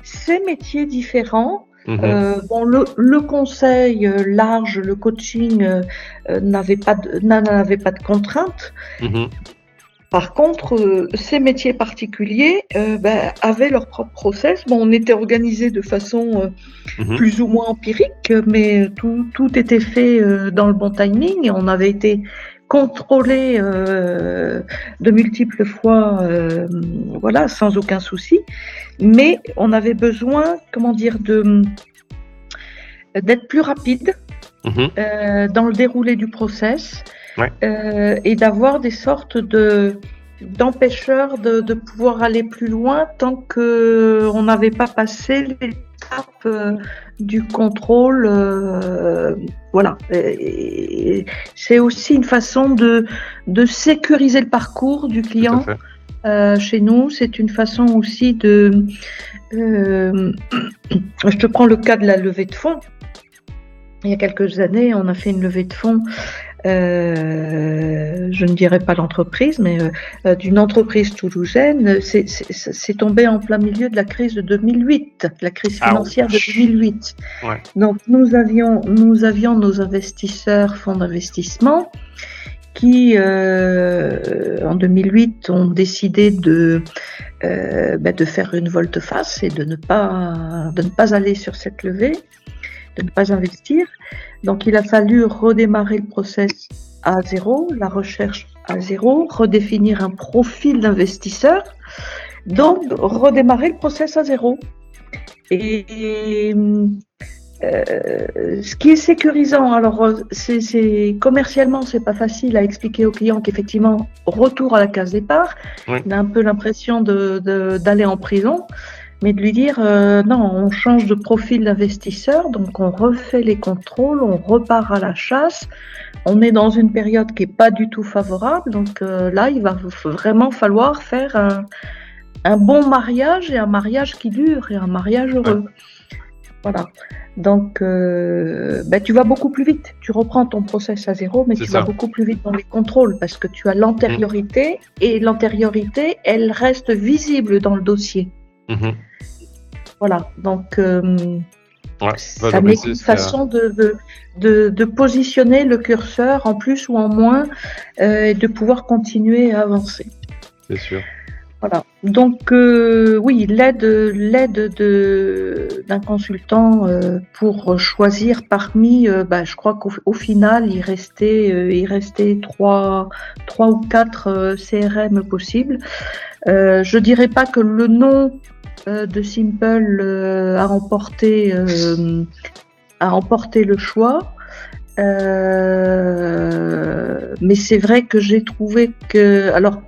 ces 0.03 0.41
métiers 0.41 0.87
différents 0.87 1.67
Mhm. 1.87 2.01
Euh, 2.03 2.35
bon, 2.49 2.65
le, 2.65 2.85
le, 2.97 3.21
conseil 3.21 4.07
euh, 4.07 4.25
large, 4.27 4.79
le 4.79 4.95
coaching 4.97 5.63
euh, 5.63 5.83
euh 6.29 6.41
n'avait 6.41 6.77
pas 6.77 6.97
n'avait 7.23 7.77
pas 7.77 7.93
de 7.93 8.03
contraintes. 8.03 8.73
Mhm. 9.01 9.29
Par 10.11 10.35
contre, 10.35 11.09
ces 11.15 11.41
métiers 11.41 11.75
particuliers 11.75 12.63
ben, 12.73 13.33
avaient 13.43 13.69
leur 13.69 13.89
propre 13.89 14.13
process. 14.13 14.65
Bon, 14.67 14.79
on 14.81 14.93
était 14.93 15.13
organisé 15.13 15.71
de 15.73 15.83
façon 15.83 16.53
mhm. 16.99 17.17
plus 17.17 17.41
ou 17.41 17.49
moins 17.49 17.67
empirique, 17.67 18.33
mais 18.47 18.89
tout, 18.95 19.27
tout 19.35 19.59
était 19.59 19.81
fait 19.81 20.21
dans 20.53 20.69
le 20.69 20.75
bon 20.75 20.91
timing 20.91 21.45
et 21.45 21.51
on 21.51 21.67
avait 21.67 21.91
été 21.91 22.23
contrôlé 22.69 23.59
de 23.59 25.11
multiples 25.11 25.65
fois, 25.65 26.21
voilà, 27.21 27.49
sans 27.49 27.77
aucun 27.77 28.01
souci 28.01 28.41
mais 29.01 29.41
on 29.57 29.73
avait 29.73 29.95
besoin, 29.95 30.57
comment 30.73 30.93
dire, 30.93 31.19
de 31.19 31.63
d'être 33.23 33.49
plus 33.49 33.61
rapide 33.61 34.15
mhm. 34.65 34.91
euh, 34.99 35.49
dans 35.49 35.65
le 35.65 35.73
déroulé 35.73 36.17
du 36.17 36.29
process 36.29 37.03
euh, 37.63 38.17
et 38.25 38.37
d'avoir 38.37 38.81
des 38.81 38.91
sortes 38.91 39.39
de 39.39 39.99
d'empêcheurs 40.43 41.39
de, 41.39 41.61
de, 41.63 41.73
pouvoir 41.73 42.23
aller 42.23 42.43
plus 42.43 42.67
loin 42.67 43.07
tant 43.17 43.37
que 43.37 44.29
on 44.35 44.43
n'avait 44.43 44.71
pas 44.71 44.87
passé 44.87 45.57
l'étape 45.63 45.86
euh, 46.47 46.77
du 47.21 47.43
contrôle. 47.43 48.27
Euh, 48.27 49.35
voilà. 49.73 49.97
C'est 51.55 51.79
aussi 51.79 52.15
une 52.15 52.25
façon 52.25 52.71
de, 52.71 53.07
de 53.47 53.67
sécuriser 53.67 54.41
le 54.41 54.49
parcours 54.49 55.09
du 55.09 55.23
client. 55.23 55.65
Euh, 56.27 56.59
chez 56.59 56.81
nous. 56.81 57.09
C'est 57.09 57.39
une 57.39 57.49
façon 57.49 57.87
aussi 57.95 58.35
de... 58.35 58.85
Euh, 59.53 60.33
je 61.25 61.37
te 61.37 61.47
prends 61.47 61.67
le 61.67 61.77
cas 61.77 61.97
de 61.97 62.05
la 62.05 62.17
levée 62.17 62.47
de 62.47 62.55
fonds. 62.55 62.81
Il 64.03 64.11
y 64.11 64.13
a 64.13 64.17
quelques 64.17 64.59
années, 64.59 64.93
on 64.93 65.07
a 65.07 65.15
fait 65.15 65.31
une 65.31 65.41
levée 65.41 65.65
de 65.65 65.73
fonds 65.73 66.03
euh, 66.67 68.29
je 68.31 68.45
ne 68.45 68.53
dirais 68.55 68.79
pas 68.79 68.95
l'entreprise, 68.95 69.59
mais 69.59 69.79
d'une 70.39 70.59
entreprise 70.59 71.15
toulousaine. 71.15 72.01
C'est 72.01 72.97
tombé 72.97 73.27
en 73.27 73.39
plein 73.39 73.59
milieu 73.59 73.89
de 73.89 73.97
la 73.97 74.05
crise 74.05 74.35
de 74.35 74.43
2008, 74.43 75.29
la 75.41 75.51
crise 75.51 75.79
ah 75.81 75.91
financière 75.91 76.27
de 76.27 76.39
2008. 76.55 77.17
Donc 77.77 77.97
nous 78.09 78.35
avions, 78.35 78.81
nous 78.87 79.25
avions 79.25 79.57
nos 79.59 79.81
investisseurs, 79.81 80.77
fonds 80.77 80.97
d'investissement, 80.97 81.91
qui, 82.77 83.15
euh, 83.17 84.59
en 84.69 84.75
2008, 84.75 85.51
ont 85.51 85.67
décidé 85.67 86.31
de, 86.31 86.83
euh, 87.43 87.97
bah, 87.97 88.13
de 88.13 88.25
faire 88.25 88.55
une 88.55 88.69
volte-face 88.69 89.43
et 89.43 89.49
de 89.49 89.65
ne, 89.65 89.77
pas, 89.77 90.71
de 90.75 90.83
ne 90.83 90.89
pas 90.91 91.15
aller 91.15 91.35
sur 91.35 91.57
cette 91.57 91.83
levée, 91.83 92.13
de 92.97 93.03
ne 93.03 93.11
pas 93.11 93.33
investir. 93.33 93.87
Donc, 94.45 94.67
il 94.67 94.77
a 94.77 94.83
fallu 94.83 95.25
redémarrer 95.25 95.99
le 95.99 96.07
process 96.07 96.69
à 97.03 97.23
zéro, 97.23 97.69
la 97.77 97.89
recherche 97.89 98.47
à 98.69 98.81
zéro, 98.81 99.27
redéfinir 99.31 100.03
un 100.03 100.11
profil 100.11 100.81
d'investisseur, 100.81 101.63
donc 102.47 102.79
redémarrer 102.99 103.71
le 103.71 103.77
process 103.77 104.17
à 104.17 104.25
zéro. 104.25 104.59
Et 105.51 106.53
euh, 107.65 108.63
ce 108.63 108.77
qui 108.77 108.91
est 108.91 108.97
sécurisant, 108.97 109.73
alors 109.73 110.11
c'est 110.31 111.17
commercialement 111.21 111.83
c'est 111.83 112.05
pas 112.05 112.13
facile 112.13 112.57
à 112.57 112.63
expliquer 112.63 113.07
aux 113.07 113.13
clients 113.13 113.41
qu'effectivement 113.41 114.09
retour 114.27 114.75
à 114.75 114.81
la 114.81 114.89
case 114.89 115.13
départ, 115.13 115.55
on 115.89 116.11
a 116.11 116.17
un 116.17 116.25
peu 116.27 116.43
l'impression 116.43 117.01
d'aller 117.01 118.05
de, 118.05 118.07
en 118.07 118.17
prison, 118.17 118.67
mais 119.23 119.33
de 119.33 119.41
lui 119.41 119.53
dire 119.53 119.77
euh, 119.79 120.23
non, 120.23 120.51
on 120.53 120.71
change 120.71 121.07
de 121.07 121.15
profil 121.15 121.65
d'investisseur, 121.65 122.51
donc 122.51 122.79
on 122.81 122.91
refait 122.91 123.43
les 123.43 123.57
contrôles, 123.57 124.23
on 124.23 124.37
repart 124.37 124.91
à 124.91 125.01
la 125.01 125.15
chasse, 125.15 125.69
on 126.27 126.43
est 126.43 126.53
dans 126.53 126.71
une 126.71 126.93
période 126.93 127.33
qui 127.33 127.45
est 127.45 127.55
pas 127.55 127.71
du 127.71 127.89
tout 127.89 128.03
favorable, 128.03 128.71
donc 128.71 129.01
là 129.01 129.51
il 129.51 129.63
va 129.63 129.77
vraiment 130.05 130.51
falloir 130.51 131.03
faire 131.03 131.35
un, 131.37 131.65
un, 132.45 132.57
bon 132.57 132.87
mariage 132.87 133.51
et 133.51 133.59
un 133.59 133.67
mariage 133.67 134.17
qui 134.17 134.31
dure 134.31 134.71
et 134.71 134.77
un 134.77 134.87
mariage 134.87 135.35
heureux. 135.35 135.65
Voilà. 136.63 136.85
Donc, 137.37 137.83
euh, 137.83 138.83
ben, 138.87 139.03
tu 139.03 139.13
vas 139.13 139.25
beaucoup 139.25 139.51
plus 139.51 139.65
vite. 139.65 139.95
Tu 140.01 140.11
reprends 140.11 140.47
ton 140.47 140.63
process 140.63 141.07
à 141.09 141.15
zéro, 141.15 141.45
mais 141.47 141.55
tu 141.55 141.65
vas 141.65 141.83
beaucoup 141.83 142.09
plus 142.09 142.25
vite 142.25 142.43
dans 142.43 142.53
les 142.53 142.63
contrôles 142.63 143.19
parce 143.21 143.37
que 143.37 143.47
tu 143.47 143.69
as 143.69 143.75
l'antériorité 143.75 144.81
et 145.01 145.21
l'antériorité, 145.21 146.17
elle 146.25 146.51
reste 146.51 146.91
visible 146.91 147.61
dans 147.61 147.77
le 147.77 147.83
dossier. 147.83 148.31
Mhm. 148.69 148.95
Voilà. 149.99 150.31
Donc, 150.39 150.79
euh, 150.79 151.41
ça 152.17 152.61
met 152.61 152.75
une 152.85 152.97
façon 152.97 153.47
de, 153.47 153.75
de, 154.39 154.69
de, 154.69 154.85
positionner 154.85 155.65
le 155.65 155.79
curseur 155.79 156.47
en 156.47 156.55
plus 156.55 156.89
ou 156.89 156.97
en 156.97 157.09
moins 157.09 157.45
euh, 158.01 158.27
et 158.27 158.35
de 158.35 158.47
pouvoir 158.47 158.85
continuer 158.85 159.55
à 159.55 159.63
avancer. 159.63 160.07
C'est 160.69 160.79
sûr. 160.79 161.03
Voilà. 161.61 161.85
Donc 162.03 162.53
euh, 162.53 163.17
oui, 163.17 163.47
l'aide 163.47 163.83
l'aide 163.83 164.75
d'un 165.89 166.01
consultant 166.01 166.87
euh, 166.87 167.19
pour 167.33 167.79
choisir 167.81 168.43
parmi, 168.49 169.09
euh, 169.09 169.25
bah, 169.25 169.45
je 169.45 169.57
crois 169.57 169.75
qu'au 169.75 170.13
final 170.13 170.71
il 170.71 170.83
restait 170.83 171.49
il 171.75 171.87
restait 171.87 172.39
trois 172.43 173.09
trois 173.47 173.69
ou 173.69 173.81
quatre 173.81 174.55
CRM 174.57 175.25
possibles. 175.25 175.79
je 176.47 176.99
dirais 176.99 177.29
pas 177.29 177.47
que 177.47 177.61
le 177.61 177.87
nom 177.87 178.39
de 178.87 179.23
Simple 179.23 180.01
a 180.57 180.67
remporté 180.67 181.53
a 183.01 183.09
remporté 183.09 183.65
le 183.65 183.77
choix. 183.77 184.35
mais 187.41 187.55
c'est 187.55 187.79
vrai 187.79 188.03
que 188.03 188.21
j'ai 188.21 188.43
trouvé 188.45 188.93
que 189.09 189.51
alors 189.53 189.83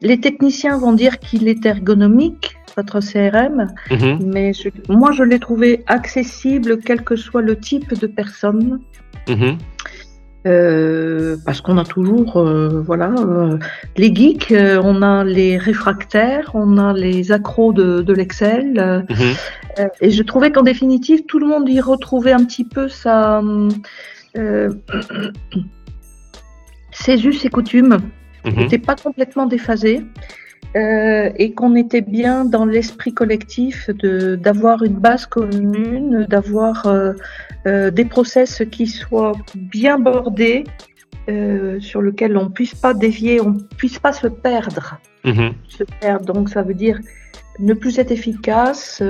les 0.00 0.20
techniciens 0.20 0.78
vont 0.78 0.92
dire 0.92 1.18
qu'il 1.18 1.48
est 1.48 1.66
ergonomique, 1.66 2.56
votre 2.76 3.00
CRM, 3.00 3.66
mhm. 3.90 4.30
mais 4.32 4.52
moi 4.88 5.10
je 5.12 5.24
l'ai 5.24 5.40
trouvé 5.40 5.82
accessible 5.86 6.78
quel 6.78 7.02
que 7.02 7.16
soit 7.16 7.42
le 7.42 7.58
type 7.58 7.94
de 7.94 8.06
personne. 8.06 8.80
Mhm. 9.28 9.58
Euh, 10.46 11.36
parce 11.44 11.60
qu'on 11.60 11.78
a 11.78 11.84
toujours, 11.84 12.36
euh, 12.36 12.80
voilà, 12.86 13.12
euh, 13.18 13.58
les 13.96 14.14
geeks, 14.14 14.54
on 14.56 15.02
a 15.02 15.24
les 15.24 15.58
réfractaires, 15.58 16.52
on 16.54 16.78
a 16.78 16.92
les 16.92 17.32
accros 17.32 17.72
de, 17.72 18.12
l'Excel, 18.12 19.04
mhm. 19.10 19.88
et 20.00 20.10
je 20.10 20.22
trouvais 20.22 20.52
qu'en 20.52 20.62
définitive, 20.62 21.24
tout 21.26 21.40
le 21.40 21.46
monde 21.46 21.68
y 21.68 21.80
retrouvait 21.80 22.32
un 22.32 22.44
petit 22.44 22.64
peu 22.64 22.88
sa, 22.88 23.42
ses 26.92 27.26
us 27.26 27.44
et 27.44 27.50
coutumes 27.50 27.98
n'était 28.44 28.78
mhm. 28.78 28.84
pas 28.84 28.94
complètement 28.94 29.46
déphasé. 29.46 30.04
euh, 30.76 31.30
et 31.36 31.52
qu'on 31.52 31.74
était 31.76 32.02
bien 32.02 32.44
dans 32.44 32.66
l'esprit 32.66 33.14
collectif 33.14 33.88
de 33.90 34.36
d'avoir 34.36 34.82
une 34.82 34.98
base 34.98 35.26
commune, 35.26 36.26
d'avoir 36.28 36.86
euh, 36.86 37.14
euh, 37.66 37.90
des 37.90 38.04
process 38.04 38.62
qui 38.70 38.86
soient 38.86 39.32
bien 39.54 39.98
bordés, 39.98 40.64
sur 41.80 42.00
lesquels 42.00 42.38
on 42.38 42.48
puisse 42.48 42.74
pas 42.74 42.94
dévier, 42.94 43.38
on 43.38 43.52
puisse 43.76 43.98
pas 43.98 44.14
se 44.14 44.28
perdre. 44.28 44.98
Mhm. 45.26 45.52
Se 45.68 45.84
perdre. 46.00 46.32
Donc 46.32 46.48
ça 46.48 46.62
veut 46.62 46.72
dire 46.72 46.98
ne 47.58 47.74
plus 47.74 47.98
être 47.98 48.10
efficace, 48.10 49.02